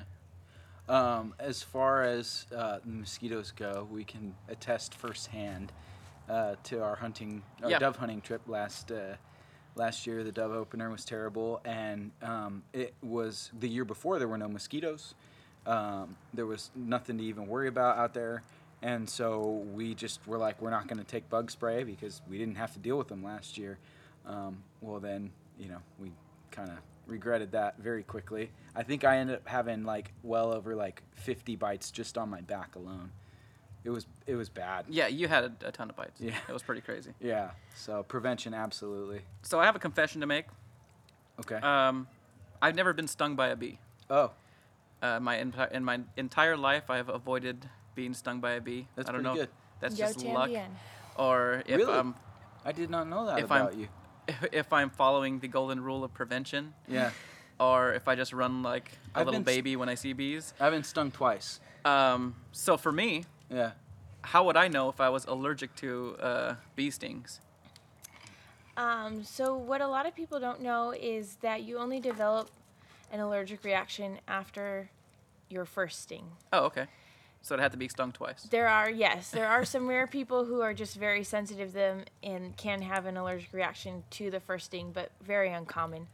Um, 0.90 1.34
as 1.40 1.64
far 1.64 2.04
as 2.04 2.46
uh, 2.56 2.80
the 2.84 2.92
mosquitoes 2.92 3.52
go, 3.52 3.88
we 3.92 4.04
can 4.04 4.34
attest 4.50 4.94
firsthand 4.94 5.72
uh, 6.30 6.56
to 6.64 6.82
our 6.84 6.96
hunting, 6.96 7.42
our 7.64 7.70
Yeah. 7.72 7.80
dove 7.80 7.96
hunting 7.98 8.22
trip 8.22 8.42
last 8.48 8.92
uh, 8.92 9.16
last 9.76 10.08
year. 10.08 10.24
The 10.24 10.32
dove 10.32 10.52
opener 10.52 10.90
was 10.90 11.06
terrible, 11.06 11.62
and 11.66 12.12
um, 12.22 12.64
it 12.74 12.94
was 13.02 13.52
the 13.60 13.70
year 13.70 13.86
before. 13.86 14.20
There 14.20 14.28
were 14.28 14.38
no 14.38 14.48
mosquitoes. 14.50 15.14
Um, 15.66 16.16
there 16.34 16.46
was 16.46 16.72
nothing 16.76 17.18
to 17.18 17.24
even 17.24 17.48
worry 17.48 17.68
about 17.68 17.98
out 17.98 18.14
there, 18.14 18.42
and 18.82 19.10
so 19.10 19.66
we 19.74 19.94
just 19.94 20.26
were 20.28 20.38
like, 20.38 20.62
we're 20.62 20.70
not 20.70 20.88
going 20.88 21.00
to 21.00 21.04
take 21.04 21.30
bug 21.30 21.52
spray 21.52 21.84
because 21.84 22.22
we 22.30 22.38
didn't 22.38 22.56
have 22.56 22.72
to 22.74 22.80
deal 22.80 22.98
with 22.98 23.08
them 23.10 23.24
last 23.24 23.58
year. 23.58 23.78
Um, 24.26 24.64
well, 24.82 25.00
then 25.00 25.32
you 25.60 25.70
know 25.70 25.80
we 26.00 26.12
kind 26.52 26.70
of 26.70 26.78
regretted 27.06 27.52
that 27.54 27.78
very 27.80 28.04
quickly. 28.04 28.50
I 28.76 28.84
think 28.84 29.04
I 29.06 29.18
ended 29.18 29.38
up 29.38 29.48
having 29.48 29.84
like 29.84 30.12
well 30.24 30.52
over 30.54 30.76
like 30.76 31.04
50 31.16 31.56
bites 31.56 31.90
just 31.92 32.18
on 32.18 32.30
my 32.30 32.42
back 32.42 32.76
alone. 32.76 33.12
It 33.88 33.92
was 33.92 34.06
it 34.26 34.36
was 34.36 34.50
bad. 34.50 34.84
Yeah, 34.90 35.08
you 35.08 35.30
had 35.30 35.46
a, 35.46 35.70
a 35.70 35.72
ton 35.72 35.90
of 35.90 35.96
bites. 35.96 36.20
Yeah. 36.20 36.36
It 36.50 36.52
was 36.52 36.62
pretty 36.62 36.82
crazy. 36.82 37.12
Yeah. 37.22 37.52
So 37.74 38.04
prevention 38.04 38.54
absolutely. 38.54 39.22
So 39.44 39.62
I 39.62 39.66
have 39.66 39.78
a 39.78 39.80
confession 39.80 40.20
to 40.20 40.28
make. 40.28 40.46
Okay. 41.40 41.56
Um, 41.56 42.08
I've 42.62 42.76
never 42.76 42.92
been 42.92 43.08
stung 43.08 43.36
by 43.38 43.48
a 43.48 43.56
bee. 43.56 43.80
oh, 44.10 44.32
Uh, 45.02 45.20
my 45.22 45.38
enti- 45.38 45.72
in 45.72 45.84
my 45.86 46.02
entire 46.18 46.58
life, 46.58 46.90
I 46.90 46.98
have 46.98 47.08
avoided 47.08 47.70
being 47.96 48.14
stung 48.14 48.42
by 48.42 48.54
a 48.60 48.62
bee. 48.62 48.88
That's 48.96 49.08
I 49.08 49.14
don't 49.14 49.24
pretty 49.24 49.36
know. 49.40 49.42
good. 49.46 49.50
If 49.76 49.80
that's 49.80 49.98
Yo 50.00 50.06
just 50.08 50.26
luck, 50.26 50.50
también. 50.50 50.68
or 51.16 51.64
if 51.66 51.78
Really? 51.78 51.94
I'm 51.94 52.14
I 52.66 52.74
did 52.74 52.90
not 52.90 53.08
know 53.08 53.26
that 53.28 53.40
If 53.40 53.52
I'm- 53.52 53.62
about 53.68 53.78
you. 53.78 53.88
if 54.52 54.74
I'm 54.74 54.90
following 54.90 55.40
the 55.40 55.48
golden 55.48 55.80
rule 55.82 56.04
of 56.04 56.12
prevention, 56.14 56.74
Yeah. 56.90 57.12
or 57.60 57.94
if 57.94 58.06
I 58.10 58.16
just 58.16 58.34
run 58.34 58.64
like 58.64 58.92
a 59.16 59.20
I've 59.20 59.26
little 59.28 59.40
been 59.40 59.48
s- 59.48 59.56
baby 59.56 59.78
when 59.78 59.88
I 59.88 59.96
see 59.96 60.12
bees. 60.12 60.54
I've 60.60 60.74
been 60.74 60.84
stung 60.84 61.10
twice. 61.12 61.62
Um, 61.86 62.36
so 62.52 62.76
for 62.76 62.92
me, 62.92 63.24
Yeah. 63.50 63.72
how 64.22 64.44
would 64.46 64.58
I 64.58 64.68
know 64.68 64.90
if 64.90 65.00
I 65.00 65.10
was 65.10 65.26
allergic 65.26 65.76
to 65.78 66.18
uh, 66.20 66.56
bee 66.76 66.92
stings? 66.92 67.40
Um, 68.76 69.24
so 69.24 69.56
what 69.56 69.82
a 69.82 69.88
lot 69.88 70.06
of 70.06 70.16
people 70.16 70.40
don't 70.40 70.62
know 70.62 70.92
is 70.92 71.38
that 71.42 71.64
you 71.64 71.78
only 71.80 72.00
develop 72.00 72.50
an 73.12 73.20
allergic 73.20 73.64
reaction 73.64 74.20
after 74.28 74.90
your 75.50 75.66
first 75.66 76.02
sting. 76.02 76.26
Oh, 76.54 76.66
okay. 76.66 76.86
So 77.42 77.56
it 77.56 77.62
had 77.62 77.72
to 77.72 77.78
be 77.78 77.88
stung 77.88 78.12
twice. 78.12 78.44
There 78.44 78.68
are 78.68 78.90
yes, 78.90 79.32
there 79.32 79.48
are 79.48 79.64
some 79.64 79.88
rare 79.88 80.06
people 80.06 80.46
who 80.46 80.62
are 80.62 80.74
just 80.74 80.98
very 80.98 81.24
sensitive 81.24 81.70
to 81.70 81.74
them 81.74 82.04
and 82.22 82.56
can 82.58 82.82
have 82.82 83.06
an 83.06 83.16
allergic 83.16 83.54
reaction 83.54 84.04
to 84.12 84.30
the 84.30 84.40
first 84.40 84.66
sting, 84.66 84.92
but 84.94 85.12
very 85.22 85.52
uncommon. 85.52 86.08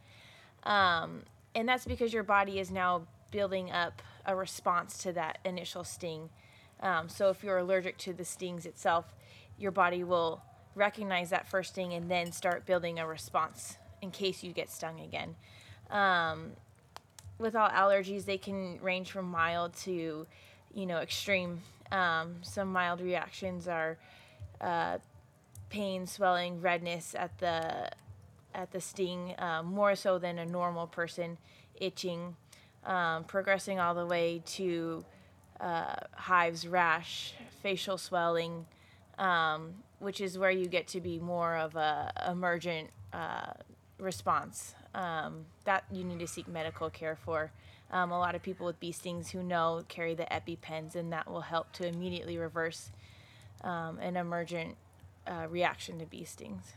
Um, 0.62 1.22
and 1.54 1.68
that's 1.68 1.84
because 1.84 2.12
your 2.12 2.22
body 2.22 2.60
is 2.60 2.70
now 2.70 3.02
building 3.30 3.70
up 3.72 4.00
a 4.26 4.36
response 4.36 4.96
to 4.98 5.12
that 5.12 5.38
initial 5.44 5.82
sting. 5.84 6.30
Um, 6.80 7.08
so 7.08 7.30
if 7.30 7.42
you're 7.42 7.58
allergic 7.58 7.98
to 7.98 8.12
the 8.12 8.24
stings 8.24 8.66
itself, 8.66 9.06
your 9.58 9.70
body 9.70 10.04
will 10.04 10.42
recognize 10.74 11.30
that 11.30 11.46
first 11.46 11.70
sting 11.70 11.92
and 11.92 12.10
then 12.10 12.32
start 12.32 12.66
building 12.66 12.98
a 12.98 13.06
response 13.06 13.78
in 14.02 14.10
case 14.10 14.42
you 14.42 14.52
get 14.52 14.70
stung 14.70 15.00
again. 15.00 15.36
Um, 15.90 16.52
with 17.38 17.54
all 17.56 17.68
allergies, 17.68 18.24
they 18.24 18.38
can 18.38 18.78
range 18.80 19.10
from 19.10 19.26
mild 19.26 19.74
to, 19.84 20.26
you 20.74 20.86
know, 20.86 20.98
extreme. 20.98 21.62
Um, 21.90 22.36
some 22.42 22.72
mild 22.72 23.00
reactions 23.00 23.68
are 23.68 23.98
uh, 24.60 24.98
pain, 25.70 26.06
swelling, 26.06 26.60
redness 26.60 27.14
at 27.14 27.38
the 27.38 27.90
at 28.54 28.70
the 28.70 28.80
sting, 28.80 29.34
uh, 29.38 29.62
more 29.64 29.96
so 29.96 30.16
than 30.16 30.38
a 30.38 30.46
normal 30.46 30.86
person, 30.86 31.36
itching, 31.80 32.36
um, 32.84 33.24
progressing 33.24 33.80
all 33.80 33.94
the 33.94 34.06
way 34.06 34.40
to 34.46 35.04
uh, 35.60 35.96
hives, 36.12 36.66
rash, 36.66 37.34
facial 37.62 37.98
swelling, 37.98 38.66
um, 39.18 39.74
which 39.98 40.20
is 40.20 40.38
where 40.38 40.50
you 40.50 40.66
get 40.66 40.86
to 40.88 41.00
be 41.00 41.18
more 41.18 41.56
of 41.56 41.76
a 41.76 42.12
emergent 42.30 42.90
uh, 43.12 43.52
response. 43.98 44.74
Um, 44.94 45.46
that 45.64 45.84
you 45.90 46.04
need 46.04 46.20
to 46.20 46.26
seek 46.28 46.46
medical 46.46 46.88
care 46.88 47.16
for. 47.16 47.50
Um, 47.90 48.12
a 48.12 48.18
lot 48.18 48.34
of 48.34 48.42
people 48.42 48.66
with 48.66 48.78
bee 48.78 48.92
stings 48.92 49.30
who 49.30 49.42
know 49.42 49.84
carry 49.88 50.14
the 50.14 50.24
EpiPens, 50.24 50.94
and 50.94 51.12
that 51.12 51.28
will 51.28 51.40
help 51.42 51.72
to 51.74 51.86
immediately 51.86 52.38
reverse 52.38 52.90
um, 53.62 53.98
an 53.98 54.16
emergent 54.16 54.76
uh, 55.26 55.46
reaction 55.48 55.98
to 55.98 56.06
bee 56.06 56.24
stings. 56.24 56.74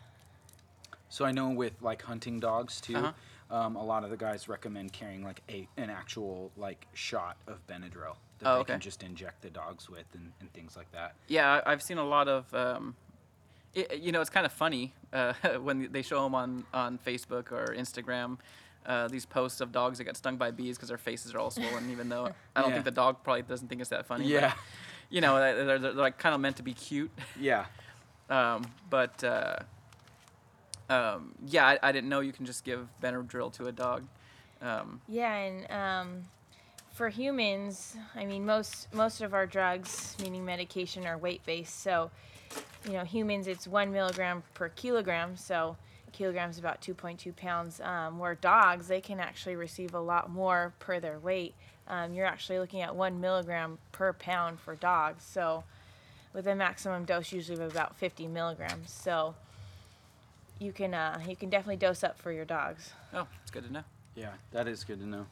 So 1.09 1.25
I 1.25 1.31
know 1.31 1.49
with 1.49 1.73
like 1.81 2.03
hunting 2.03 2.39
dogs 2.39 2.81
too, 2.81 2.95
Uh-huh. 2.97 3.11
Um, 3.49 3.75
a 3.75 3.83
lot 3.83 4.03
of 4.03 4.09
the 4.09 4.17
guys 4.17 4.47
recommend 4.49 4.91
carrying 4.93 5.23
like 5.23 5.41
a 5.49 5.67
an 5.77 5.89
actual 5.89 6.51
like 6.57 6.85
shot 6.93 7.37
of 7.47 7.65
Benadryl 7.67 8.15
that 8.39 8.47
Oh, 8.49 8.55
they 8.55 8.59
okay. 8.61 8.73
can 8.73 8.79
just 8.81 9.03
inject 9.03 9.41
the 9.41 9.49
dogs 9.49 9.89
with 9.89 10.05
and, 10.13 10.31
and 10.39 10.51
things 10.53 10.75
like 10.77 10.91
that. 10.91 11.15
Yeah, 11.27 11.61
I- 11.65 11.71
I've 11.71 11.81
seen 11.81 11.97
a 11.97 12.05
lot 12.05 12.27
of. 12.27 12.53
Um, 12.53 12.95
it, 13.73 13.99
you 13.99 14.11
know, 14.11 14.21
it's 14.21 14.29
kind 14.29 14.45
of 14.45 14.51
funny 14.51 14.93
uh, 15.13 15.33
when 15.61 15.91
they 15.91 16.01
show 16.01 16.23
them 16.23 16.35
on 16.35 16.65
on 16.73 16.99
Facebook 17.05 17.51
or 17.51 17.73
Instagram. 17.77 18.37
Uh, 18.85 19.07
these 19.09 19.25
posts 19.25 19.59
of 19.59 19.71
dogs 19.73 19.97
that 19.97 20.05
got 20.05 20.15
stung 20.15 20.37
by 20.37 20.49
bees 20.49 20.77
because 20.77 20.87
their 20.89 20.97
faces 20.97 21.33
are 21.35 21.39
all 21.39 21.51
swollen, 21.51 21.89
even 21.91 22.07
though 22.07 22.25
I 22.55 22.61
don't 22.61 22.69
Yeah. 22.69 22.75
think 22.75 22.85
the 22.85 22.91
dog 22.91 23.21
probably 23.23 23.41
doesn't 23.41 23.67
think 23.67 23.81
it's 23.81 23.89
that 23.89 24.05
funny. 24.05 24.23
but, 24.23 24.29
Yeah, 24.31 24.53
you 25.09 25.19
know, 25.19 25.35
they're, 25.37 25.65
they're, 25.65 25.79
they're 25.79 25.91
like 25.93 26.17
kind 26.17 26.33
of 26.33 26.39
meant 26.39 26.55
to 26.57 26.63
be 26.63 26.73
cute. 26.73 27.11
yeah. 27.39 27.65
Um, 28.29 28.65
but 28.89 29.23
uh, 29.23 29.59
um, 30.89 31.33
yeah, 31.45 31.65
I, 31.65 31.79
I 31.83 31.91
didn't 31.91 32.09
know 32.09 32.21
you 32.21 32.33
can 32.33 32.45
just 32.45 32.63
give 32.63 32.87
Benadryl 33.01 33.51
to 33.53 33.67
a 33.67 33.71
dog. 33.71 34.05
Um, 34.61 35.01
Yeah, 35.07 35.33
and 35.33 35.71
um, 35.71 36.23
for 36.91 37.09
humans, 37.09 37.95
I 38.15 38.25
mean, 38.25 38.45
most 38.45 38.93
most 38.93 39.21
of 39.21 39.33
our 39.33 39.45
drugs, 39.45 40.15
meaning 40.21 40.45
medication, 40.45 41.05
are 41.05 41.17
weight 41.17 41.45
based. 41.45 41.81
So, 41.81 42.09
you 42.85 42.93
know, 42.93 43.03
humans, 43.03 43.47
it's 43.47 43.67
one 43.67 43.91
milligram 43.91 44.43
per 44.53 44.69
kilogram. 44.69 45.35
So, 45.35 45.77
kilograms 46.11 46.57
about 46.57 46.81
2.2 46.81 47.35
pounds. 47.35 47.81
Um, 47.81 48.17
where 48.17 48.35
dogs, 48.35 48.87
they 48.87 49.01
can 49.01 49.19
actually 49.19 49.55
receive 49.55 49.93
a 49.93 49.99
lot 49.99 50.29
more 50.29 50.73
per 50.79 50.99
their 50.99 51.19
weight. 51.19 51.53
Um, 51.87 52.13
you're 52.13 52.25
actually 52.25 52.59
looking 52.59 52.81
at 52.81 52.95
one 52.95 53.21
milligram 53.21 53.77
per 53.91 54.13
pound 54.13 54.59
for 54.59 54.75
dogs. 54.75 55.23
So, 55.23 55.63
with 56.33 56.47
a 56.47 56.55
maximum 56.55 57.05
dose 57.05 57.31
usually 57.31 57.61
of 57.61 57.71
about 57.71 57.95
50 57.95 58.27
milligrams. 58.27 58.91
So, 58.91 59.35
you 60.59 60.71
can 60.71 60.93
uh, 60.93 61.19
you 61.27 61.35
can 61.35 61.49
definitely 61.49 61.77
dose 61.77 62.03
up 62.03 62.19
for 62.19 62.31
your 62.31 62.45
dogs. 62.45 62.91
oh, 63.13 63.27
it's 63.41 63.51
good 63.51 63.65
to 63.65 63.71
know. 63.71 63.83
Yeah, 64.15 64.31
that 64.51 64.67
is 64.67 64.83
good 64.83 64.99
to 64.99 65.05
know. 65.05 65.25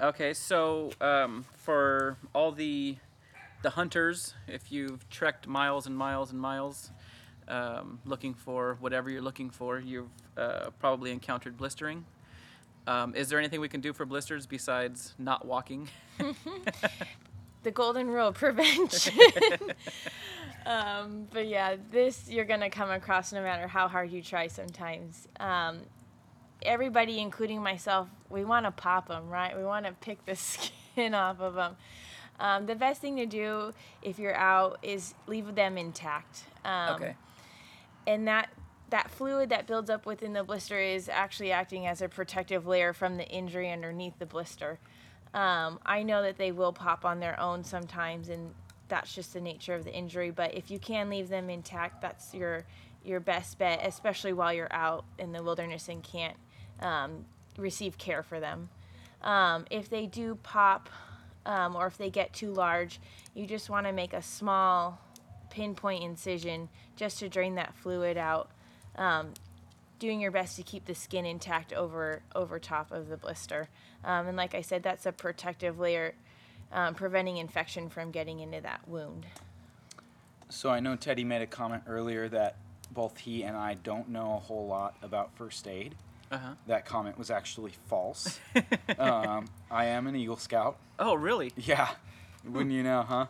Okay, 0.00 0.34
so 0.34 0.90
um, 1.00 1.44
for 1.56 2.16
all 2.34 2.52
the 2.52 2.96
the 3.62 3.70
hunters, 3.70 4.34
if 4.48 4.72
you've 4.72 5.08
trekked 5.08 5.46
miles 5.46 5.86
and 5.86 5.96
miles 5.96 6.32
and 6.32 6.40
miles 6.40 6.90
um, 7.48 8.00
looking 8.04 8.34
for 8.34 8.76
whatever 8.80 9.10
you're 9.10 9.22
looking 9.22 9.50
for, 9.50 9.78
you've 9.78 10.08
uh, 10.36 10.70
probably 10.80 11.10
encountered 11.12 11.56
blistering. 11.56 12.04
Um, 12.86 13.14
is 13.14 13.28
there 13.28 13.38
anything 13.38 13.60
we 13.60 13.68
can 13.68 13.80
do 13.80 13.92
for 13.92 14.04
blisters 14.04 14.46
besides 14.46 15.14
not 15.18 15.46
walking? 15.46 15.88
the 17.62 17.70
golden 17.70 18.08
rule 18.08 18.28
of 18.28 18.34
prevention. 18.34 19.18
um, 20.66 21.26
but 21.32 21.46
yeah, 21.46 21.76
this 21.90 22.28
you're 22.28 22.44
gonna 22.44 22.70
come 22.70 22.90
across 22.90 23.32
no 23.32 23.42
matter 23.42 23.66
how 23.66 23.88
hard 23.88 24.10
you 24.10 24.22
try. 24.22 24.46
Sometimes, 24.46 25.28
um, 25.40 25.80
everybody, 26.62 27.18
including 27.18 27.62
myself, 27.62 28.08
we 28.30 28.44
want 28.44 28.66
to 28.66 28.70
pop 28.70 29.08
them, 29.08 29.28
right? 29.28 29.56
We 29.56 29.64
want 29.64 29.86
to 29.86 29.92
pick 29.92 30.24
the 30.26 30.36
skin 30.94 31.14
off 31.14 31.40
of 31.40 31.54
them. 31.54 31.76
Um, 32.40 32.66
the 32.66 32.74
best 32.74 33.00
thing 33.00 33.16
to 33.16 33.26
do 33.26 33.72
if 34.02 34.18
you're 34.18 34.34
out 34.34 34.78
is 34.82 35.14
leave 35.26 35.54
them 35.54 35.78
intact. 35.78 36.44
Um, 36.64 36.94
okay. 36.96 37.14
and 38.06 38.26
that 38.26 38.50
that 38.90 39.10
fluid 39.10 39.48
that 39.48 39.66
builds 39.66 39.88
up 39.88 40.04
within 40.04 40.34
the 40.34 40.44
blister 40.44 40.78
is 40.78 41.08
actually 41.08 41.50
acting 41.50 41.86
as 41.86 42.02
a 42.02 42.08
protective 42.08 42.66
layer 42.66 42.92
from 42.92 43.16
the 43.16 43.26
injury 43.26 43.70
underneath 43.70 44.18
the 44.18 44.26
blister. 44.26 44.78
Um, 45.34 45.78
I 45.86 46.02
know 46.02 46.22
that 46.22 46.36
they 46.36 46.52
will 46.52 46.72
pop 46.72 47.04
on 47.04 47.20
their 47.20 47.38
own 47.40 47.64
sometimes, 47.64 48.28
and 48.28 48.52
that's 48.88 49.14
just 49.14 49.32
the 49.32 49.40
nature 49.40 49.74
of 49.74 49.84
the 49.84 49.92
injury. 49.92 50.30
But 50.30 50.54
if 50.54 50.70
you 50.70 50.78
can 50.78 51.08
leave 51.08 51.28
them 51.28 51.48
intact, 51.48 52.02
that's 52.02 52.34
your 52.34 52.64
your 53.04 53.20
best 53.20 53.58
bet, 53.58 53.80
especially 53.84 54.32
while 54.32 54.52
you're 54.52 54.72
out 54.72 55.04
in 55.18 55.32
the 55.32 55.42
wilderness 55.42 55.88
and 55.88 56.02
can't 56.04 56.36
um, 56.80 57.24
receive 57.58 57.98
care 57.98 58.22
for 58.22 58.38
them. 58.38 58.68
Um, 59.22 59.64
if 59.70 59.88
they 59.88 60.06
do 60.06 60.36
pop, 60.42 60.88
um, 61.46 61.74
or 61.74 61.86
if 61.86 61.98
they 61.98 62.10
get 62.10 62.32
too 62.32 62.52
large, 62.52 63.00
you 63.34 63.46
just 63.46 63.70
want 63.70 63.86
to 63.86 63.92
make 63.92 64.12
a 64.12 64.22
small 64.22 65.00
pinpoint 65.50 66.04
incision 66.04 66.68
just 66.96 67.18
to 67.18 67.28
drain 67.28 67.56
that 67.56 67.74
fluid 67.74 68.16
out. 68.16 68.50
Doing 70.02 70.20
your 70.20 70.32
best 70.32 70.56
to 70.56 70.64
keep 70.64 70.86
the 70.86 70.96
skin 70.96 71.24
intact 71.24 71.72
over 71.72 72.22
over 72.34 72.58
top 72.58 72.90
of 72.90 73.08
the 73.08 73.16
blister. 73.16 73.68
Um, 74.02 74.26
and 74.26 74.36
like 74.36 74.52
I 74.52 74.60
said, 74.60 74.82
that's 74.82 75.06
a 75.06 75.12
protective 75.12 75.78
layer, 75.78 76.14
um, 76.72 76.96
preventing 76.96 77.36
infection 77.36 77.88
from 77.88 78.10
getting 78.10 78.40
into 78.40 78.60
that 78.62 78.80
wound. 78.88 79.26
So 80.48 80.70
I 80.70 80.80
know 80.80 80.96
Teddy 80.96 81.22
made 81.22 81.40
a 81.40 81.46
comment 81.46 81.84
earlier 81.86 82.28
that 82.30 82.56
both 82.90 83.16
he 83.16 83.44
and 83.44 83.56
I 83.56 83.74
don't 83.74 84.08
know 84.08 84.34
a 84.34 84.40
whole 84.40 84.66
lot 84.66 84.96
about 85.02 85.36
first 85.36 85.68
aid. 85.68 85.94
Uh 86.32 86.38
huh. 86.38 86.54
That 86.66 86.84
comment 86.84 87.16
was 87.16 87.30
actually 87.30 87.70
false. 87.86 88.40
um, 88.98 89.46
I 89.70 89.84
am 89.84 90.08
an 90.08 90.16
Eagle 90.16 90.36
Scout. 90.36 90.78
Oh, 90.98 91.14
really? 91.14 91.52
Yeah, 91.56 91.90
wouldn't 92.44 92.72
you 92.72 92.82
know, 92.82 93.02
huh? 93.02 93.26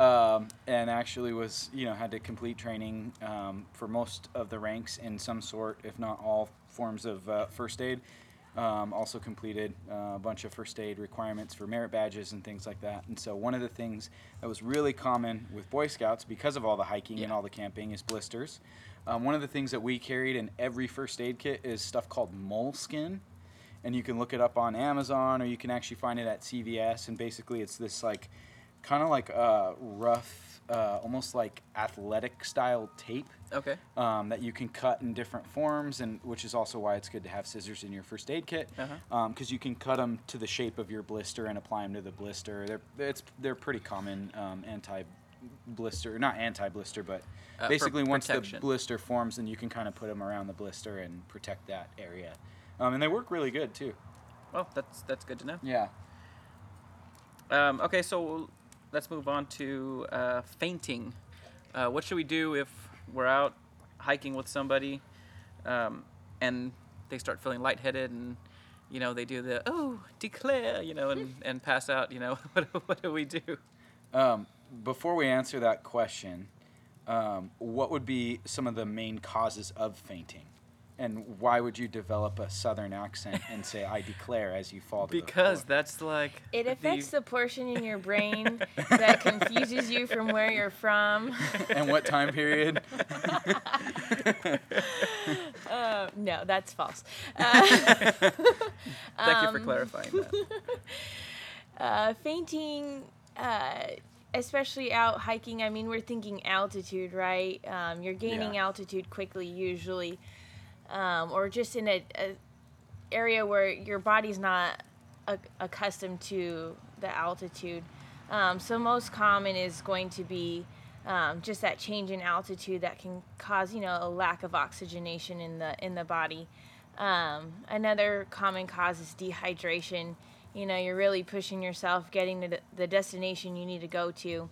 Um, 0.00 0.48
and 0.66 0.88
actually 0.88 1.34
was, 1.34 1.68
you 1.74 1.84
know, 1.84 1.92
had 1.92 2.10
to 2.12 2.18
complete 2.18 2.56
training 2.56 3.12
um, 3.20 3.66
for 3.74 3.86
most 3.86 4.30
of 4.34 4.48
the 4.48 4.58
ranks 4.58 4.96
in 4.96 5.18
some 5.18 5.42
sort, 5.42 5.78
if 5.84 5.98
not 5.98 6.18
all 6.24 6.48
forms 6.68 7.04
of 7.04 7.28
uh, 7.28 7.46
first 7.48 7.82
aid. 7.82 8.00
Um, 8.56 8.94
also 8.94 9.18
completed 9.18 9.74
uh, 9.90 10.14
a 10.14 10.18
bunch 10.18 10.44
of 10.44 10.54
first 10.54 10.80
aid 10.80 10.98
requirements 10.98 11.52
for 11.54 11.66
merit 11.66 11.92
badges 11.92 12.32
and 12.32 12.42
things 12.42 12.66
like 12.66 12.80
that. 12.80 13.04
And 13.08 13.18
so 13.18 13.36
one 13.36 13.52
of 13.52 13.60
the 13.60 13.68
things 13.68 14.08
that 14.40 14.48
was 14.48 14.62
really 14.62 14.94
common 14.94 15.46
with 15.52 15.68
Boy 15.68 15.86
Scouts 15.86 16.24
because 16.24 16.56
of 16.56 16.64
all 16.64 16.78
the 16.78 16.84
hiking 16.84 17.18
and 17.18 17.28
Yeah. 17.28 17.34
all 17.34 17.42
the 17.42 17.50
camping 17.50 17.92
is 17.92 18.00
blisters. 18.02 18.58
Um, 19.06 19.22
one 19.22 19.34
of 19.34 19.42
the 19.42 19.48
things 19.48 19.70
that 19.70 19.82
we 19.82 19.98
carried 19.98 20.34
in 20.34 20.50
every 20.58 20.86
first 20.86 21.20
aid 21.20 21.38
kit 21.38 21.60
is 21.62 21.82
stuff 21.82 22.08
called 22.08 22.32
moleskin 22.32 23.20
and 23.84 23.94
you 23.94 24.02
can 24.02 24.18
look 24.18 24.32
it 24.32 24.40
up 24.40 24.58
on 24.58 24.74
Amazon 24.74 25.42
or 25.42 25.44
you 25.44 25.56
can 25.56 25.70
actually 25.70 25.96
find 25.96 26.18
it 26.18 26.26
at 26.26 26.40
CVS. 26.40 27.08
And 27.08 27.16
basically, 27.16 27.60
it's 27.60 27.76
this 27.76 28.02
like 28.02 28.28
kind 28.82 29.02
of 29.02 29.08
like 29.08 29.30
uh, 29.30 29.72
rough, 29.78 30.60
uh, 30.68 30.98
almost 31.02 31.34
like 31.34 31.62
athletic 31.76 32.44
style 32.44 32.88
tape 32.96 33.26
Okay. 33.52 33.76
um, 33.96 34.28
that 34.28 34.40
you 34.42 34.52
can 34.52 34.68
cut 34.68 35.02
in 35.02 35.12
different 35.12 35.46
forms, 35.46 36.00
and 36.00 36.20
which 36.22 36.44
is 36.44 36.54
also 36.54 36.78
why 36.78 36.94
it's 36.94 37.08
good 37.08 37.24
to 37.24 37.28
have 37.28 37.46
scissors 37.46 37.82
in 37.82 37.92
your 37.92 38.02
first 38.04 38.30
aid 38.30 38.46
kit 38.46 38.68
because 38.76 38.90
Uh-huh. 39.10 39.28
you 39.48 39.58
can 39.58 39.74
cut 39.74 39.96
them 39.96 40.18
to 40.28 40.38
the 40.38 40.46
shape 40.46 40.78
of 40.78 40.90
your 40.90 41.02
blister 41.02 41.46
and 41.46 41.58
apply 41.58 41.82
them 41.82 41.94
to 41.94 42.00
the 42.00 42.12
blister. 42.12 42.66
They're 42.66 43.08
it's 43.08 43.22
they're 43.40 43.56
pretty 43.56 43.80
common 43.80 44.30
um, 44.34 44.64
anti 44.66 45.02
blister, 45.66 46.18
not 46.18 46.36
anti 46.36 46.68
blister, 46.68 47.02
but 47.02 47.22
Uh, 47.58 47.68
basically 47.68 48.02
once 48.04 48.26
the 48.26 48.40
blister 48.60 48.96
forms, 48.98 49.36
then 49.36 49.46
you 49.46 49.56
can 49.56 49.68
kind 49.68 49.86
of 49.88 49.94
put 49.94 50.08
them 50.08 50.22
around 50.22 50.46
the 50.46 50.52
blister 50.52 50.98
and 51.00 51.26
protect 51.28 51.66
that 51.66 51.88
area. 51.98 52.32
Um, 52.78 52.94
and 52.94 53.02
they 53.02 53.08
work 53.08 53.30
really 53.30 53.50
good 53.50 53.74
too. 53.74 53.94
Well, 54.52 54.68
that's 54.74 55.02
that's 55.02 55.24
good 55.24 55.38
to 55.40 55.46
know. 55.46 55.58
Yeah. 55.62 55.88
Um, 57.50 57.80
okay, 57.80 58.02
so 58.02 58.48
let's 58.92 59.10
move 59.10 59.28
on 59.28 59.46
to 59.46 60.06
uh, 60.12 60.42
fainting. 60.42 61.12
Uh, 61.74 61.86
what 61.88 62.04
should 62.04 62.16
we 62.16 62.24
do 62.24 62.54
if 62.54 62.68
we're 63.12 63.26
out 63.26 63.54
hiking 63.98 64.34
with 64.34 64.48
somebody 64.48 65.00
um, 65.66 66.04
and 66.40 66.72
they 67.08 67.18
start 67.18 67.40
feeling 67.40 67.60
lightheaded 67.60 68.10
and 68.10 68.36
you 68.90 68.98
know 68.98 69.12
they 69.12 69.24
do 69.24 69.42
the 69.42 69.62
oh 69.66 70.00
declare 70.18 70.82
you 70.82 70.94
know 70.94 71.10
and, 71.10 71.34
and 71.42 71.62
pass 71.62 71.90
out 71.90 72.10
you 72.10 72.18
know 72.18 72.38
what, 72.54 72.64
what 72.86 73.02
do 73.02 73.12
we 73.12 73.24
do 73.24 73.40
Um, 74.12 74.46
before 74.82 75.14
we 75.14 75.26
answer 75.26 75.60
that 75.60 75.82
question, 75.82 76.48
um, 77.06 77.50
what 77.58 77.90
would 77.90 78.06
be 78.06 78.40
some 78.44 78.66
of 78.66 78.74
the 78.74 78.86
main 78.86 79.18
causes 79.18 79.72
of 79.76 79.96
fainting? 79.96 80.46
And 81.00 81.40
why 81.40 81.60
would 81.60 81.78
you 81.78 81.88
develop 81.88 82.38
a 82.38 82.50
southern 82.50 82.92
accent 82.92 83.40
and 83.50 83.64
say 83.64 83.86
"I 83.86 84.02
declare" 84.02 84.54
as 84.54 84.70
you 84.70 84.82
fall 84.82 85.06
to 85.06 85.10
Because 85.10 85.62
the 85.62 85.66
floor? 85.66 85.76
that's 85.78 86.00
like. 86.02 86.42
It 86.52 86.66
affects 86.66 87.08
the 87.08 87.22
portion 87.22 87.68
in 87.68 87.82
your 87.82 87.96
brain 87.96 88.60
that 88.90 89.20
confuses 89.22 89.90
you 89.90 90.06
from 90.06 90.30
where 90.30 90.50
you're 90.52 90.68
from. 90.68 91.32
and 91.70 91.88
what 91.88 92.04
time 92.04 92.32
period? 92.34 92.82
Uh, 95.70 96.08
no, 96.16 96.42
that's 96.44 96.72
false. 96.72 97.04
Uh, 97.36 97.60
Thank 97.62 99.42
you 99.42 99.48
for 99.50 99.58
um, 99.58 99.64
clarifying 99.64 100.10
that. 100.12 100.34
uh, 101.78 102.14
fainting, 102.24 103.04
uh, 103.36 103.82
especially 104.34 104.92
out 104.92 105.18
hiking. 105.20 105.62
I 105.62 105.70
mean, 105.70 105.88
we're 105.88 106.00
thinking 106.00 106.44
altitude, 106.44 107.12
right? 107.12 107.60
Um, 107.68 108.02
you're 108.02 108.14
gaining 108.14 108.54
Yeah. 108.54 108.64
altitude 108.66 109.10
quickly, 109.10 109.46
usually, 109.46 110.18
um, 110.90 111.32
or 111.32 111.48
just 111.48 111.76
in 111.76 111.88
a, 111.88 112.04
a 112.16 112.36
area 113.12 113.44
where 113.44 113.68
your 113.68 113.98
body's 113.98 114.38
not 114.38 114.82
a- 115.28 115.38
accustomed 115.58 116.20
to 116.20 116.76
the 117.00 117.16
altitude. 117.16 117.82
Um, 118.30 118.60
so 118.60 118.78
most 118.78 119.12
common 119.12 119.56
is 119.56 119.80
going 119.82 120.10
to 120.10 120.24
be 120.24 120.64
um, 121.06 121.40
just 121.40 121.62
that 121.62 121.78
change 121.78 122.10
in 122.10 122.20
altitude 122.20 122.82
that 122.82 122.98
can 122.98 123.22
cause, 123.38 123.74
you 123.74 123.80
know, 123.80 123.98
a 124.00 124.08
lack 124.08 124.42
of 124.42 124.54
oxygenation 124.54 125.40
in 125.40 125.58
the 125.58 125.74
in 125.84 125.94
the 125.94 126.04
body. 126.04 126.46
Um, 126.98 127.52
another 127.68 128.26
common 128.30 128.66
cause 128.66 129.00
is 129.00 129.14
dehydration. 129.18 130.14
You 130.54 130.66
know, 130.66 130.76
you're 130.76 130.96
really 130.96 131.22
pushing 131.22 131.62
yourself 131.62 132.10
getting 132.10 132.40
to 132.42 132.58
the- 132.76 132.86
destination 132.86 133.56
you 133.56 133.64
need 133.64 133.80
to 133.80 133.88
go 133.88 134.10
to. 134.10 134.48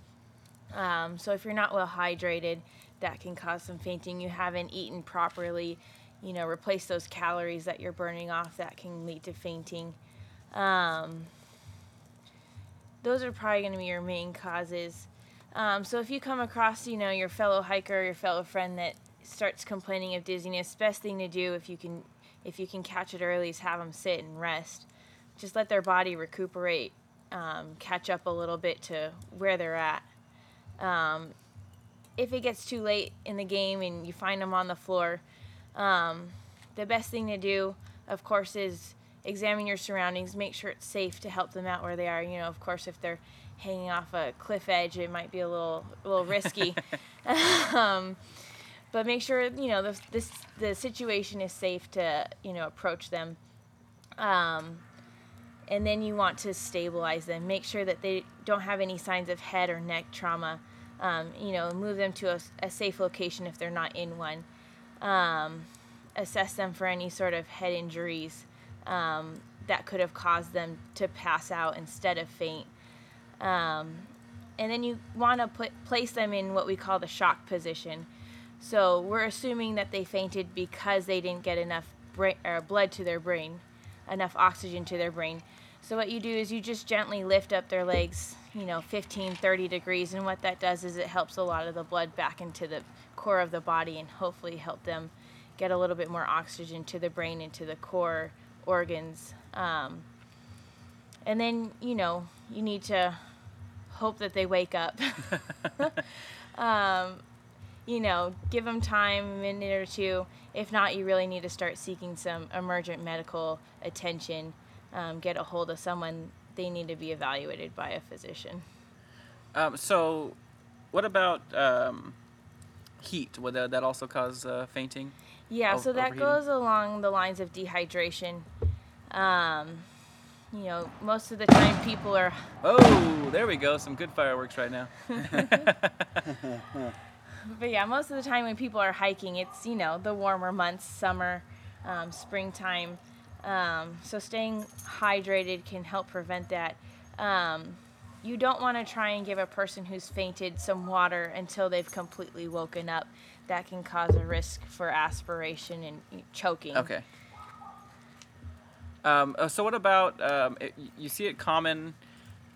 Um, 0.75 1.19
so 1.19 1.33
if 1.33 1.45
you're 1.45 1.55
not 1.55 1.75
well 1.75 1.87
hydrated, 1.87 2.59
that 3.01 3.21
can 3.21 3.35
cause 3.35 3.63
some 3.63 3.79
fainting. 3.79 4.21
You 4.21 4.29
haven't 4.29 4.73
eaten 4.73 5.03
properly. 5.03 5.79
You 6.23 6.33
know, 6.33 6.47
replace 6.47 6.87
those 6.87 7.07
calories 7.07 7.65
that 7.67 7.81
you're 7.81 7.93
burning 7.93 8.31
off. 8.31 8.57
That 8.57 8.77
can 8.77 9.07
lead 9.07 9.23
to 9.25 9.33
fainting. 9.33 9.95
Um, 10.53 11.27
those 13.03 13.23
are 13.23 13.33
probably 13.33 13.61
going 13.61 13.73
to 13.73 13.79
be 13.79 13.87
your 13.87 14.01
main 14.01 14.33
causes. 14.33 15.07
Um, 15.55 15.85
so 15.85 16.01
if 16.01 16.11
you 16.11 16.21
come 16.21 16.41
across, 16.41 16.87
you 16.87 16.97
know, 16.97 17.11
your 17.11 17.29
fellow 17.29 17.63
hiker, 17.63 18.03
your 18.03 18.15
fellow 18.15 18.43
friend 18.43 18.79
that 18.79 18.95
starts 19.23 19.65
complaining 19.65 20.15
of 20.15 20.25
dizziness, 20.25 20.75
best 20.75 21.03
thing 21.03 21.19
to 21.19 21.29
do 21.29 21.55
if 21.55 21.69
you 21.69 21.77
can, 21.77 22.03
if 22.45 22.59
you 22.59 22.67
can 22.67 22.83
catch 22.83 23.15
it 23.15 23.23
early, 23.23 23.49
is 23.51 23.61
have 23.61 23.79
them 23.79 23.93
sit 23.93 24.21
and 24.21 24.41
rest. 24.41 24.87
Just 25.39 25.55
let 25.55 25.69
their 25.69 25.83
body 25.83 26.17
recuperate, 26.17 26.93
um, 27.33 27.77
catch 27.79 28.11
up 28.11 28.27
a 28.27 28.31
little 28.31 28.59
bit 28.59 28.83
to 28.83 29.13
where 29.37 29.57
they're 29.57 29.77
at. 29.77 30.03
Um, 30.81 31.31
if 32.17 32.33
it 32.33 32.41
gets 32.41 32.65
too 32.65 32.83
late 32.83 33.13
in 33.25 33.37
the 33.37 33.45
game 33.45 33.81
and 33.81 34.07
you 34.07 34.13
find 34.13 34.43
them 34.43 34.53
on 34.53 34.67
the 34.69 34.75
floor, 34.75 35.21
um, 35.79 36.29
the 36.75 36.85
best 36.85 37.11
thing 37.11 37.29
to 37.29 37.39
do, 37.39 37.75
of 38.07 38.23
course, 38.25 38.57
is 38.57 38.95
examine 39.25 39.67
your 39.67 39.77
surroundings, 39.77 40.37
make 40.37 40.55
sure 40.55 40.71
it's 40.71 40.87
safe 40.87 41.21
to 41.21 41.31
help 41.31 41.53
them 41.53 41.67
out 41.67 41.83
where 41.83 41.97
they 41.97 42.09
are. 42.09 42.23
You 42.23 42.39
know, 42.39 42.47
of 42.47 42.61
course, 42.61 42.87
if 42.87 43.01
they're 43.01 43.19
hanging 43.59 43.91
off 43.91 44.13
a 44.13 44.33
cliff 44.39 44.69
edge, 44.69 44.99
it 44.99 45.11
might 45.11 45.31
be 45.31 45.41
a 45.41 45.49
little, 45.49 45.87
a 46.05 46.09
little 46.09 46.25
risky. 46.25 46.75
um, 47.75 48.17
but 48.93 49.07
make 49.07 49.23
sure 49.23 49.43
you 49.43 49.69
know 49.69 49.83
the 49.83 50.01
this 50.11 50.31
the 50.59 50.75
situation 50.75 51.41
is 51.41 51.53
safe 51.53 51.91
to 51.93 52.27
you 52.43 52.53
know 52.53 52.67
approach 52.67 53.11
them. 53.11 53.37
Um, 54.17 54.79
and 55.69 55.87
then 55.87 56.03
you 56.03 56.17
want 56.17 56.39
to 56.39 56.55
stabilize 56.55 57.27
them. 57.27 57.47
Make 57.47 57.63
sure 57.65 57.85
that 57.85 58.01
they 58.01 58.25
don't 58.47 58.63
have 58.63 58.81
any 58.81 58.97
signs 58.97 59.29
of 59.29 59.39
head 59.39 59.69
or 59.69 59.81
neck 59.81 60.07
trauma. 60.11 60.61
Um, 61.01 61.29
you 61.39 61.53
know, 61.53 61.71
move 61.73 61.99
them 61.99 62.13
to 62.15 62.35
a, 62.35 62.41
a 62.63 62.71
safe 62.71 62.99
location 62.99 63.47
if 63.47 63.59
they're 63.59 63.71
not 63.71 63.95
in 63.95 64.17
one. 64.17 64.45
Um, 65.01 65.63
assess 66.17 66.55
them 66.55 66.73
for 66.73 66.87
any 66.87 67.09
sort 67.09 67.33
of 67.33 67.47
head 67.47 67.73
injuries 67.73 68.45
um, 68.87 69.41
that 69.69 69.87
could 69.87 70.01
have 70.01 70.13
caused 70.13 70.53
them 70.53 70.79
to 70.97 71.09
pass 71.09 71.51
out 71.51 71.79
instead 71.79 72.19
of 72.19 72.29
faint. 72.29 72.67
Um, 73.41 73.95
and 74.59 74.73
then 74.73 74.83
you 74.83 74.99
want 75.15 75.41
to 75.41 75.47
put 75.47 75.71
place 75.85 76.11
them 76.11 76.33
in 76.33 76.53
what 76.53 76.67
we 76.67 76.75
call 76.75 76.99
the 76.99 77.07
shock 77.07 77.47
position. 77.47 78.07
So 78.61 79.01
we're 79.01 79.25
assuming 79.25 79.77
that 79.77 79.93
they 79.93 80.03
fainted 80.03 80.55
because 80.55 81.07
they 81.07 81.21
didn't 81.21 81.45
get 81.45 81.59
enough 81.59 81.87
or 82.19 82.61
blood 82.67 82.91
to 82.91 83.05
their 83.05 83.21
brain, 83.21 83.61
enough 84.11 84.35
oxygen 84.35 84.85
to 84.87 84.99
their 84.99 85.13
brain. 85.13 85.41
So 85.83 85.97
what 85.97 86.11
you 86.11 86.19
do 86.19 86.29
is 86.29 86.51
you 86.51 86.61
just 86.61 86.89
gently 86.89 87.23
lift 87.23 87.53
up 87.53 87.69
their 87.69 87.85
legs, 87.85 88.35
you 88.53 88.67
know, 88.67 88.81
15, 88.81 89.37
30 89.37 89.69
degrees, 89.69 90.15
and 90.15 90.25
what 90.25 90.43
that 90.43 90.59
does 90.59 90.83
is 90.83 90.97
it 90.97 91.07
helps 91.07 91.37
a 91.37 91.43
lot 91.45 91.69
of 91.69 91.77
the 91.77 91.85
blood 91.85 92.17
back 92.17 92.41
into 92.41 92.67
the 92.67 92.83
core 93.19 93.41
of 93.41 93.51
the 93.51 93.61
body 93.61 93.99
and 93.99 94.09
hopefully 94.09 94.59
help 94.59 94.85
them 94.85 95.11
get 95.57 95.73
a 95.73 95.77
little 95.77 95.97
bit 95.97 96.09
more 96.09 96.25
oxygen 96.25 96.85
to 96.85 97.01
the 97.01 97.11
brain 97.11 97.41
and 97.41 97.53
to 97.53 97.67
the 97.67 97.75
core 97.75 98.31
organs. 98.65 99.35
Um, 99.55 100.03
and 101.27 101.41
then, 101.41 101.73
you 101.81 101.97
know, 101.97 102.29
you 102.49 102.63
need 102.63 102.85
to 102.85 103.17
hope 103.91 104.19
that 104.19 104.35
they 104.35 104.47
wake 104.47 104.73
up. 104.73 105.01
um, 106.59 107.15
you 107.87 107.99
know, 107.99 108.35
give 108.51 108.65
them 108.65 108.81
time, 108.81 109.25
a 109.25 109.43
minute 109.43 109.73
or 109.73 109.85
two. 109.85 110.25
If 110.55 110.71
not, 110.71 110.95
you 110.95 111.05
really 111.05 111.27
need 111.27 111.43
to 111.43 111.51
start 111.51 111.77
seeking 111.77 112.17
some 112.17 112.49
emergent 112.55 113.03
medical 113.03 113.59
attention. 113.83 114.53
Um, 114.95 115.19
get 115.19 115.37
a 115.37 115.43
hold 115.43 115.71
of 115.71 115.81
someone. 115.81 116.31
They 116.55 116.71
need 116.71 116.87
to 116.87 116.97
be 116.97 117.11
evaluated 117.11 117.75
by 117.75 117.91
a 117.91 118.01
physician. 118.01 118.63
Um, 119.57 119.77
so, 119.77 120.35
what 120.93 121.05
about 121.05 121.43
um, 121.55 122.15
heat? 123.03 123.39
Would 123.39 123.55
that, 123.55 123.71
that 123.71 123.83
also 123.83 124.07
cause 124.07 124.45
uh, 124.45 124.67
fainting? 124.73 125.13
Yeah, 125.49 125.75
Ov- 125.75 125.83
so 125.83 125.93
that 125.93 126.13
overheating? 126.13 126.19
goes 126.27 126.47
along 126.47 127.01
the 127.01 127.11
lines 127.11 127.41
of 127.41 127.53
dehydration. 127.53 128.41
Um, 129.13 129.69
you 130.53 130.65
know, 130.65 130.91
most 131.03 131.31
of 131.33 131.39
the 131.39 131.47
time 131.47 131.83
people 131.85 132.17
are 132.17 132.33
Oh, 132.65 133.29
there 133.31 133.47
we 133.47 133.57
go. 133.57 133.77
Some 133.79 133.95
good 133.95 134.11
fireworks 134.13 134.57
right 134.59 134.71
now. 134.71 134.89
But 137.59 137.71
yeah, 137.71 137.87
most 137.87 138.11
of 138.11 138.23
the 138.23 138.29
time 138.29 138.45
when 138.45 138.57
people 138.57 138.79
are 138.81 138.93
hiking, 138.93 139.37
it's 139.37 139.65
you 139.65 139.75
know 139.75 139.99
the 140.03 140.13
warmer 140.13 140.53
months, 140.53 140.85
summer, 140.85 141.43
um, 141.87 142.13
springtime. 142.13 142.99
Um, 143.43 143.97
so 144.03 144.19
staying 144.19 144.67
hydrated 144.85 145.65
can 145.65 145.85
help 145.85 146.09
prevent 146.09 146.51
that. 146.51 146.77
Um, 147.19 147.77
you 148.23 148.37
don't 148.37 148.61
want 148.61 148.77
to 148.77 148.91
try 148.91 149.11
and 149.11 149.25
give 149.25 149.39
a 149.39 149.47
person 149.47 149.85
who's 149.85 150.09
fainted 150.09 150.61
some 150.61 150.87
water 150.87 151.33
until 151.37 151.71
they've 151.71 151.91
completely 151.91 152.49
woken 152.49 152.89
up. 152.89 153.07
That 153.47 153.67
can 153.67 153.83
cause 153.83 154.15
a 154.15 154.25
risk 154.25 154.65
for 154.67 154.89
aspiration 154.89 155.83
and 155.85 156.23
choking. 156.33 156.77
Okay. 156.77 157.01
Um, 159.05 159.37
uh, 159.39 159.49
so 159.49 159.65
what 159.65 159.75
about 159.75 160.21
um, 160.21 160.59
it, 160.61 160.75
you 160.99 161.09
see 161.09 161.27
it 161.27 161.39
common 161.39 161.95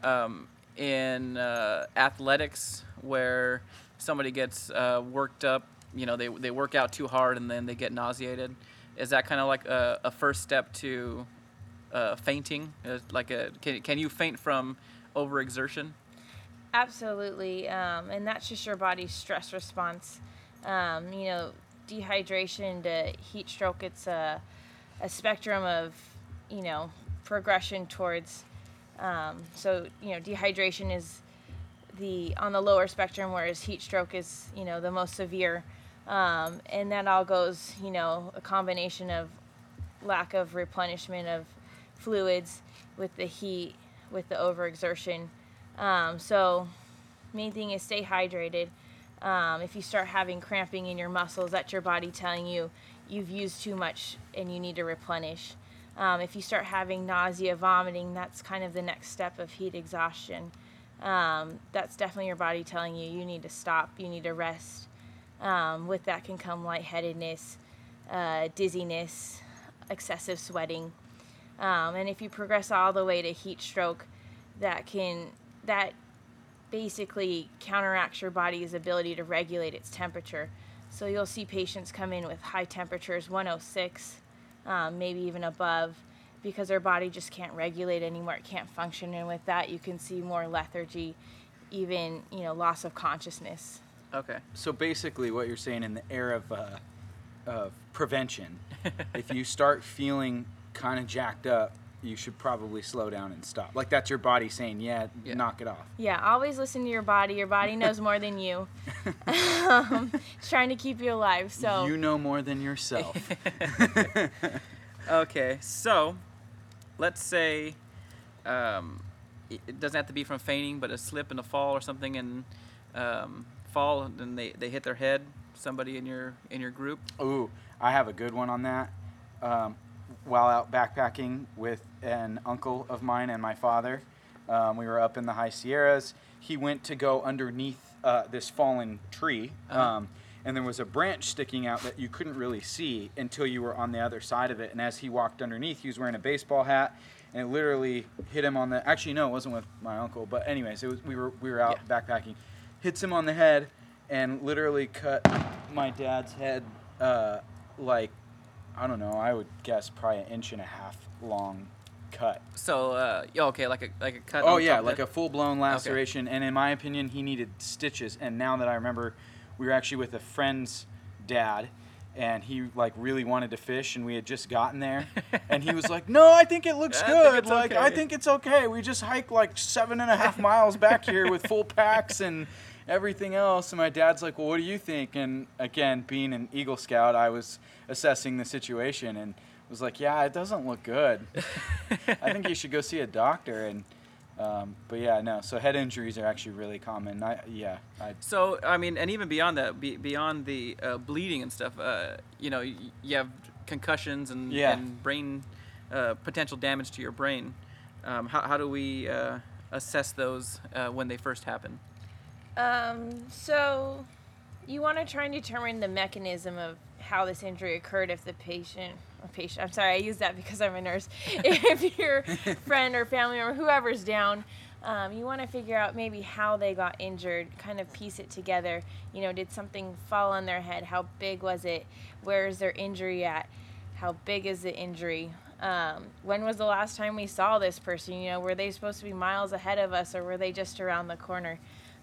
um, 0.03 0.49
in 0.77 1.37
uh, 1.37 1.87
athletics 1.97 2.85
where 3.01 3.63
somebody 3.99 4.31
gets 4.31 4.69
uh, 4.71 5.03
worked 5.11 5.45
up, 5.45 5.67
you 5.95 6.05
know, 6.05 6.17
they, 6.17 6.29
they 6.29 6.51
work 6.51 6.75
out 6.75 6.93
too 6.93 7.07
hard 7.07 7.37
and 7.37 7.51
then 7.51 7.67
they 7.67 7.75
get 7.75 7.93
nauseated. 7.93 8.55
Is 8.97 9.11
that 9.11 9.27
kind 9.27 9.41
of 9.41 9.47
like 9.47 9.67
a, 9.67 10.01
a 10.05 10.11
first 10.11 10.43
step 10.43 10.73
to 10.75 11.27
uh, 11.93 12.17
fainting? 12.17 12.73
Like 13.11 13.31
a 13.31 13.51
can, 13.63 13.81
can 13.81 13.99
you 13.99 14.09
faint 14.09 14.39
from 14.39 14.77
overexertion? 15.15 15.91
Absolutely, 16.75 17.69
um, 17.69 18.11
and 18.11 18.27
that's 18.27 18.49
just 18.49 18.65
your 18.67 18.77
body's 18.77 19.13
stress 19.13 19.53
response. 19.53 20.21
Um, 20.65 21.13
you 21.13 21.27
know, 21.27 21.51
dehydration 21.89 22.83
to 22.85 23.13
heat 23.21 23.49
stroke. 23.49 23.83
It's 23.83 24.07
a, 24.07 24.41
a 25.01 25.09
spectrum 25.09 25.65
of, 25.65 25.93
you 26.49 26.63
know, 26.63 26.91
progression 27.25 27.87
towards. 27.87 28.45
Um, 28.99 29.43
so 29.55 29.87
you 30.03 30.11
know, 30.11 30.21
dehydration 30.21 30.95
is 30.95 31.21
the 31.99 32.35
on 32.37 32.53
the 32.53 32.61
lower 32.61 32.87
spectrum, 32.87 33.33
whereas 33.33 33.63
heat 33.63 33.83
stroke 33.83 34.15
is 34.15 34.47
you 34.57 34.65
know 34.65 34.81
the 34.81 34.91
most 34.91 35.15
severe, 35.15 35.65
um, 36.07 36.61
and 36.67 36.91
that 36.93 37.07
all 37.07 37.25
goes 37.25 37.75
you 37.83 37.91
know 37.91 38.33
a 38.35 38.41
combination 38.41 39.11
of 39.11 39.29
lack 40.03 40.35
of 40.35 40.55
replenishment 40.55 41.29
of 41.29 41.45
fluids 41.95 42.63
with 42.97 43.15
the 43.17 43.27
heat, 43.27 43.75
with 44.13 44.29
the 44.29 44.35
overexertion. 44.35 45.29
Um, 45.79 46.19
so, 46.19 46.69
main 47.33 47.53
thing 47.53 47.71
is 47.71 47.83
stay 47.83 48.03
hydrated. 48.03 48.69
Um, 49.23 49.63
if 49.63 49.77
you 49.77 49.83
start 49.83 50.09
having 50.09 50.41
cramping 50.41 50.87
in 50.87 50.99
your 50.99 51.09
muscles, 51.09 51.53
that's 51.53 51.73
your 51.73 51.81
body 51.81 52.11
telling 52.11 52.47
you 52.47 52.71
you've 53.09 53.31
used 53.31 53.63
too 53.63 53.77
much 53.77 54.17
and 54.35 54.53
you 54.53 54.59
need 54.59 54.77
to 54.77 54.85
replenish. 54.85 55.55
Um, 55.97 56.21
if 56.21 56.35
you 56.35 56.43
start 56.43 56.65
having 56.65 57.07
nausea, 57.07 57.55
vomiting, 57.55 58.15
that's 58.15 58.43
kind 58.43 58.65
of 58.65 58.73
the 58.73 58.83
next 58.83 59.11
step 59.11 59.39
of 59.39 59.51
heat 59.51 59.75
exhaustion. 59.75 60.51
Um, 61.03 61.59
that's 61.73 61.97
definitely 61.97 62.29
your 62.29 62.37
body 62.37 62.65
telling 62.65 62.95
you 62.95 63.09
you 63.11 63.25
need 63.25 63.43
to 63.43 63.49
stop, 63.49 63.91
you 63.99 64.09
need 64.09 64.25
to 64.25 64.33
rest. 64.33 64.89
Um, 65.41 65.87
with 65.87 66.05
that 66.05 66.25
can 66.25 66.39
come 66.39 66.65
lightheadedness, 66.65 67.57
uh, 68.11 68.49
dizziness, 68.55 69.41
excessive 69.91 70.39
sweating. 70.39 70.93
Um, 71.59 71.95
and 71.95 72.09
if 72.09 72.21
you 72.21 72.29
progress 72.29 72.71
all 72.71 72.93
the 72.93 73.05
way 73.05 73.23
to 73.23 73.33
heat 73.33 73.61
stroke, 73.61 74.07
that 74.61 74.87
can 74.87 75.29
that 75.65 75.93
basically 76.71 77.49
counteracts 77.61 78.23
your 78.23 78.31
body's 78.31 78.75
ability 78.75 79.15
to 79.15 79.25
regulate 79.25 79.75
its 79.75 79.91
temperature. 79.91 80.49
So 80.91 81.07
you'll 81.07 81.27
see 81.27 81.45
patients 81.45 81.93
come 81.93 82.13
in 82.13 82.27
with 82.27 82.41
high 82.41 82.65
temperatures, 82.65 83.31
106, 83.31 84.17
um, 84.67 84.99
maybe 84.99 85.21
even 85.21 85.45
above, 85.45 85.95
because 86.43 86.69
their 86.69 86.81
body 86.81 87.09
just 87.09 87.31
can't 87.31 87.53
regulate 87.53 88.03
anymore. 88.03 88.35
It 88.35 88.45
can't 88.45 88.69
function, 88.71 89.15
and 89.15 89.29
with 89.29 89.45
that, 89.47 89.69
you 89.69 89.79
can 89.79 89.99
see 89.99 90.21
more 90.21 90.47
lethargy, 90.49 91.15
even 91.71 92.23
you 92.31 92.41
know 92.41 92.53
loss 92.53 92.85
of 92.85 92.95
consciousness. 92.95 93.81
Okay. 94.15 94.39
So 94.55 94.73
basically, 94.73 95.31
what 95.31 95.49
you're 95.49 95.57
saying 95.57 95.83
in 95.83 95.95
the 95.95 96.03
era 96.11 96.37
of, 96.37 96.53
uh, 96.53 96.67
of 97.47 97.73
prevention, 97.93 98.59
if 99.15 99.33
you 99.33 99.45
start 99.45 99.83
feeling 99.83 100.45
kind 100.75 100.99
of 101.01 101.07
jacked 101.07 101.47
up, 101.47 101.73
you 102.03 102.17
should 102.17 102.37
probably 102.37 102.83
slow 102.83 103.11
down 103.11 103.31
and 103.33 103.45
stop. 103.45 103.73
Like 103.75 103.89
that's 103.89 104.11
your 104.11 104.19
body 104.19 104.49
saying, 104.49 104.81
"Yeah, 104.81 105.07
Yeah. 105.25 105.35
knock 105.35 105.61
it 105.61 105.69
off." 105.69 105.87
Yeah, 105.99 106.21
always 106.21 106.59
listen 106.59 106.85
to 106.85 106.91
your 106.91 107.03
body. 107.03 107.35
Your 107.35 107.47
body 107.47 107.77
knows 107.77 108.01
more 108.01 108.19
than 108.19 108.39
you. 108.39 108.67
um, 109.27 110.11
it's 110.39 110.49
trying 110.51 110.69
to 110.71 110.75
keep 110.77 111.01
you 111.01 111.13
alive. 111.13 111.53
So 111.53 111.87
You 111.87 111.97
know 111.97 112.19
more 112.19 112.43
than 112.43 112.61
yourself. 112.61 113.17
Okay, 115.11 115.59
so 115.61 116.17
let's 116.97 117.21
say 117.23 117.75
um, 118.47 119.03
it 119.51 119.61
it 119.67 119.81
doesn't 119.81 119.97
have 119.97 120.07
to 120.07 120.13
be 120.13 120.23
from 120.23 120.39
fainting, 120.39 120.79
but 120.79 120.93
a 120.93 120.99
slip 120.99 121.33
and 121.33 121.41
a 121.41 121.43
fall 121.43 121.75
or 121.77 121.81
something, 121.81 122.17
and 122.17 122.45
um, 122.95 123.47
fall, 123.73 124.03
and 124.03 124.17
then 124.17 124.37
they, 124.37 124.53
they 124.53 124.71
hit 124.71 124.85
their 124.85 124.95
head. 124.95 125.23
Somebody 125.55 125.97
in 125.97 126.07
your 126.07 126.35
in 126.51 126.61
your 126.61 126.71
group. 126.71 127.01
Ooh, 127.21 127.51
I 127.81 127.91
have 127.91 128.07
a 128.07 128.13
good 128.13 128.33
one 128.33 128.49
on 128.49 128.63
that. 128.63 128.91
Um, 129.43 129.75
while 130.25 130.47
out 130.47 130.71
backpacking 130.71 131.47
with 131.57 131.83
an 132.03 132.41
uncle 132.47 132.87
of 132.89 133.03
mine 133.03 133.31
and 133.31 133.41
my 133.43 133.55
father, 133.55 134.03
um, 134.49 134.77
we 134.77 134.87
were 134.87 135.01
up 135.01 135.17
in 135.17 135.25
the 135.27 135.33
high 135.33 135.51
Sierras. 135.51 136.15
He 136.41 136.57
went 136.57 136.85
to 136.85 136.95
go 136.97 137.23
underneath 137.23 137.79
uh, 138.05 138.25
this 138.31 138.51
fallen 138.51 138.99
tree, 139.11 139.53
Uh-huh. 139.71 139.81
um, 139.81 140.09
and 140.45 140.57
there 140.57 140.65
was 140.65 140.81
a 140.81 140.85
branch 140.85 141.25
sticking 141.29 141.69
out 141.69 141.83
that 141.83 141.99
you 142.01 142.09
couldn't 142.09 142.37
really 142.37 142.61
see 142.61 143.11
until 143.17 143.47
you 143.47 143.63
were 143.63 143.77
on 143.77 143.93
the 143.93 144.01
other 144.01 144.21
side 144.21 144.51
of 144.51 144.59
it. 144.59 144.73
And 144.73 144.81
as 144.81 144.99
he 144.99 145.09
walked 145.09 145.41
underneath, 145.41 145.81
he 145.83 145.89
was 145.89 146.01
wearing 146.01 146.17
a 146.17 146.19
baseball 146.19 146.65
hat, 146.65 146.97
and 147.33 147.43
it 147.43 147.47
literally 147.53 148.07
hit 148.33 148.45
him 148.45 148.57
on 148.57 148.69
the. 148.71 148.85
Actually, 148.89 149.13
no, 149.15 149.29
it 149.29 149.31
wasn't 149.31 149.55
with 149.55 149.65
my 149.83 149.99
uncle, 149.99 150.27
but 150.27 150.47
anyways, 150.49 150.83
it 150.83 150.89
was. 150.89 151.05
We 151.05 151.15
were 151.15 151.31
we 151.41 151.51
were 151.53 151.61
out 151.61 151.79
backpacking, 151.89 152.35
hits 152.81 153.01
him 153.01 153.13
on 153.13 153.25
the 153.25 153.33
head, 153.33 153.69
and 154.11 154.43
literally 154.43 154.89
cut 154.89 155.25
my 155.73 155.91
dad's 155.91 156.33
head 156.33 156.65
uh, 157.01 157.39
like 157.79 158.11
I 158.77 158.87
don't 158.87 158.99
know. 158.99 159.13
I 159.13 159.33
would 159.35 159.47
guess 159.63 159.91
probably 159.91 160.21
an 160.21 160.27
inch 160.29 160.53
and 160.53 160.61
a 160.61 160.65
half 160.65 160.97
long 161.23 161.67
cut. 162.11 162.43
So 162.55 162.93
uh, 162.93 163.25
yeah, 163.35 163.45
okay, 163.45 163.67
like 163.67 163.83
a 163.83 163.89
like 164.01 164.17
a 164.17 164.21
cut. 164.21 164.45
Oh 164.45 164.59
yeah, 164.59 164.81
like 164.81 164.99
a 164.99 165.07
full 165.07 165.29
blown 165.29 165.59
laceration. 165.59 166.29
And 166.29 166.45
in 166.45 166.55
my 166.55 166.71
opinion, 166.71 167.09
he 167.09 167.23
needed 167.23 167.51
stitches. 167.59 168.19
And 168.21 168.39
now 168.39 168.57
that 168.59 168.69
I 168.69 168.75
remember, 168.75 169.15
we 169.59 169.67
were 169.67 169.73
actually 169.73 169.99
with 169.99 170.15
a 170.15 170.21
friend's 170.21 170.87
dad. 171.27 171.69
And 172.15 172.45
he 172.45 172.65
like 172.75 172.93
really 172.99 173.25
wanted 173.25 173.53
to 173.53 173.57
fish, 173.57 173.97
and 173.97 174.05
we 174.05 174.15
had 174.15 174.27
just 174.27 174.51
gotten 174.51 174.81
there, 174.81 175.07
and 175.49 175.65
he 175.65 175.73
was 175.73 175.89
like, 175.89 176.11
"No, 176.11 176.31
I 176.31 176.45
think 176.45 176.67
it 176.67 176.77
looks 176.77 177.03
I 177.03 177.07
good. 177.07 177.47
like 177.47 177.73
I 177.73 177.89
think 177.89 178.13
it's 178.13 178.29
okay. 178.29 178.67
We 178.67 178.83
just 178.83 179.01
hiked 179.01 179.33
like 179.33 179.57
seven 179.57 179.99
and 179.99 180.11
a 180.11 180.17
half 180.17 180.39
miles 180.39 180.77
back 180.77 181.07
here 181.07 181.31
with 181.31 181.47
full 181.47 181.65
packs 181.65 182.21
and 182.21 182.47
everything 182.89 183.35
else." 183.35 183.73
And 183.73 183.79
my 183.79 183.91
dad's 183.91 184.23
like, 184.23 184.39
"Well, 184.39 184.49
what 184.49 184.57
do 184.59 184.63
you 184.63 184.79
think?" 184.79 185.17
And 185.17 185.47
again, 185.59 186.05
being 186.07 186.33
an 186.33 186.49
Eagle 186.53 186.77
Scout, 186.77 187.15
I 187.15 187.29
was 187.31 187.59
assessing 187.89 188.37
the 188.37 188.45
situation 188.45 189.17
and 189.17 189.35
was 189.71 189.81
like, 189.83 190.01
"Yeah, 190.01 190.23
it 190.25 190.33
doesn't 190.33 190.67
look 190.67 190.83
good. 190.83 191.27
I 192.09 192.33
think 192.33 192.49
you 192.49 192.55
should 192.61 192.71
go 192.71 192.81
see 192.81 193.01
a 193.01 193.07
doctor." 193.07 193.67
And 193.67 193.85
um, 194.39 194.75
but 194.89 194.99
yeah, 194.99 195.21
no. 195.21 195.41
So 195.43 195.59
head 195.59 195.77
injuries 195.77 196.17
are 196.19 196.25
actually 196.27 196.53
really 196.53 196.79
common. 196.79 197.23
I, 197.23 197.41
yeah, 197.49 197.79
I, 198.01 198.15
So 198.21 198.59
I 198.63 198.77
mean, 198.79 198.97
and 198.97 199.11
even 199.11 199.29
beyond 199.29 199.59
that, 199.59 199.79
be, 199.79 199.97
beyond 199.97 200.47
the 200.47 200.77
uh, 200.83 200.97
bleeding 200.99 201.43
and 201.43 201.53
stuff, 201.53 201.79
uh, 201.79 202.17
you 202.41 202.49
know, 202.51 202.61
you 202.61 203.17
have 203.17 203.29
concussions 203.67 204.31
and, 204.31 204.51
Yeah. 204.53 204.73
and 204.73 205.01
brain 205.03 205.45
uh, 205.93 206.15
potential 206.25 206.57
damage 206.57 206.91
to 206.93 207.03
your 207.03 207.13
brain. 207.13 207.55
Um, 208.05 208.27
how, 208.27 208.41
how 208.41 208.57
do 208.57 208.67
we 208.69 209.07
uh, 209.09 209.39
assess 209.71 210.13
those 210.13 210.61
uh, 210.75 210.89
when 210.89 211.09
they 211.09 211.19
first 211.19 211.45
happen? 211.45 211.79
Um, 212.57 213.31
so 213.31 214.05
you 214.67 214.81
want 214.81 214.99
to 214.99 215.05
try 215.05 215.25
and 215.25 215.35
determine 215.35 215.81
the 215.81 215.89
mechanism 215.89 216.59
of 216.59 216.77
how 217.01 217.25
this 217.25 217.43
injury 217.43 217.77
occurred 217.77 218.11
if 218.11 218.25
the 218.25 218.33
patient 218.35 218.95
patient 219.33 219.65
I'm 219.65 219.73
sorry, 219.73 219.95
I 219.95 219.97
use 219.97 220.17
that 220.19 220.37
because 220.37 220.61
I'm 220.61 220.75
a 220.75 220.81
nurse. 220.81 221.09
if 221.29 221.99
your 221.99 222.23
friend 222.67 222.95
or 222.95 223.05
family 223.05 223.37
member, 223.37 223.55
whoever's 223.55 224.05
down, 224.05 224.45
um, 224.83 225.13
you 225.13 225.25
want 225.25 225.41
to 225.41 225.47
figure 225.47 225.77
out 225.77 225.95
maybe 225.95 226.21
how 226.21 226.57
they 226.57 226.75
got 226.75 226.97
injured, 226.99 227.47
kind 227.59 227.81
of 227.81 227.93
piece 227.93 228.19
it 228.19 228.31
together. 228.31 228.83
You 229.13 229.23
know, 229.23 229.33
did 229.33 229.53
something 229.53 229.97
fall 230.09 230.33
on 230.33 230.47
their 230.47 230.61
head? 230.61 230.85
How 230.85 231.07
big 231.19 231.43
was 231.43 231.65
it? 231.65 231.87
Where 232.25 232.49
is 232.49 232.59
their 232.59 232.73
injury 232.73 233.25
at? 233.25 233.49
How 233.95 234.15
big 234.25 234.47
is 234.47 234.63
the 234.63 234.75
injury? 234.75 235.31
Um, 235.61 236.07
when 236.25 236.43
was 236.43 236.57
the 236.57 236.65
last 236.65 236.97
time 236.97 237.15
we 237.15 237.29
saw 237.29 237.61
this 237.61 237.79
person? 237.79 238.15
You 238.15 238.33
know, 238.33 238.41
were 238.41 238.57
they 238.57 238.73
supposed 238.73 238.99
to 238.99 239.05
be 239.05 239.13
miles 239.13 239.53
ahead 239.53 239.79
of 239.79 239.93
us 239.93 240.17
or 240.17 240.25
were 240.25 240.37
they 240.37 240.51
just 240.51 240.81
around 240.81 241.07
the 241.07 241.17
corner? 241.17 241.61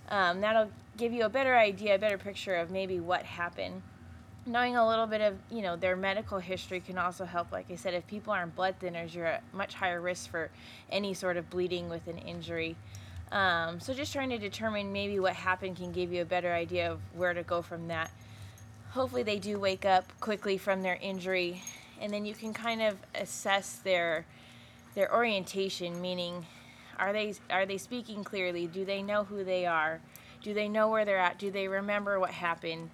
Um, 0.10 0.42
that'll 0.42 0.70
give 0.98 1.14
you 1.14 1.24
a 1.24 1.30
better 1.30 1.56
idea, 1.56 1.96
a 1.96 2.00
better 2.00 2.18
picture 2.18 2.56
of 2.56 2.72
maybe 2.72 3.00
what 3.00 3.24
happened. 3.24 3.82
Knowing 4.46 4.76
a 4.76 4.88
little 4.88 5.06
bit 5.06 5.22
of, 5.22 5.36
you 5.52 5.62
know, 5.62 5.76
their 5.76 5.96
medical 5.96 6.40
history 6.40 6.80
can 6.80 6.98
also 6.98 7.26
help. 7.26 7.52
Like 7.52 7.70
I 7.70 7.76
said, 7.76 7.94
if 7.94 8.08
people 8.08 8.34
aren't 8.34 8.56
blood 8.56 8.76
thinners, 8.82 9.14
you're 9.14 9.28
at 9.28 9.44
much 9.54 9.76
higher 9.76 10.02
risk 10.02 10.32
for 10.32 10.50
any 10.92 11.14
sort 11.14 11.38
of 11.38 11.50
bleeding 11.50 11.90
with 11.90 12.08
an 12.08 12.18
injury. 12.18 12.76
Um, 13.32 13.80
so 13.80 13.94
just 13.94 14.12
trying 14.12 14.30
to 14.30 14.40
determine 14.40 14.92
maybe 14.92 15.20
what 15.20 15.34
happened 15.34 15.78
can 15.78 15.92
give 15.92 16.12
you 16.12 16.24
a 16.24 16.26
better 16.26 16.52
idea 16.52 16.92
of 16.92 17.00
where 17.14 17.34
to 17.34 17.44
go 17.44 17.62
from 17.62 17.88
that. 17.90 18.10
Hopefully 18.92 19.22
they 19.22 19.38
do 19.38 19.60
wake 19.60 19.86
up 19.86 20.12
quickly 20.20 20.58
from 20.58 20.82
their 20.82 20.98
injury, 21.00 21.62
and 22.02 22.12
then 22.12 22.26
you 22.26 22.34
can 22.34 22.54
kind 22.54 22.82
of 22.82 22.98
assess 23.14 23.76
their 23.84 24.26
their 24.96 25.14
orientation, 25.14 26.02
meaning 26.02 26.48
are 27.00 27.14
they 27.14 27.34
are 27.50 27.66
they 27.66 27.78
speaking 27.78 28.24
clearly? 28.24 28.68
Do 28.68 28.86
they 28.86 29.02
know 29.02 29.24
who 29.24 29.44
they 29.44 29.66
are? 29.66 30.02
Do 30.44 30.54
they 30.54 30.68
know 30.68 30.90
where 30.90 31.06
they're 31.06 31.18
at? 31.18 31.40
Do 31.40 31.52
they 31.52 31.68
remember 31.68 32.20
what 32.20 32.32
happened? 32.32 32.90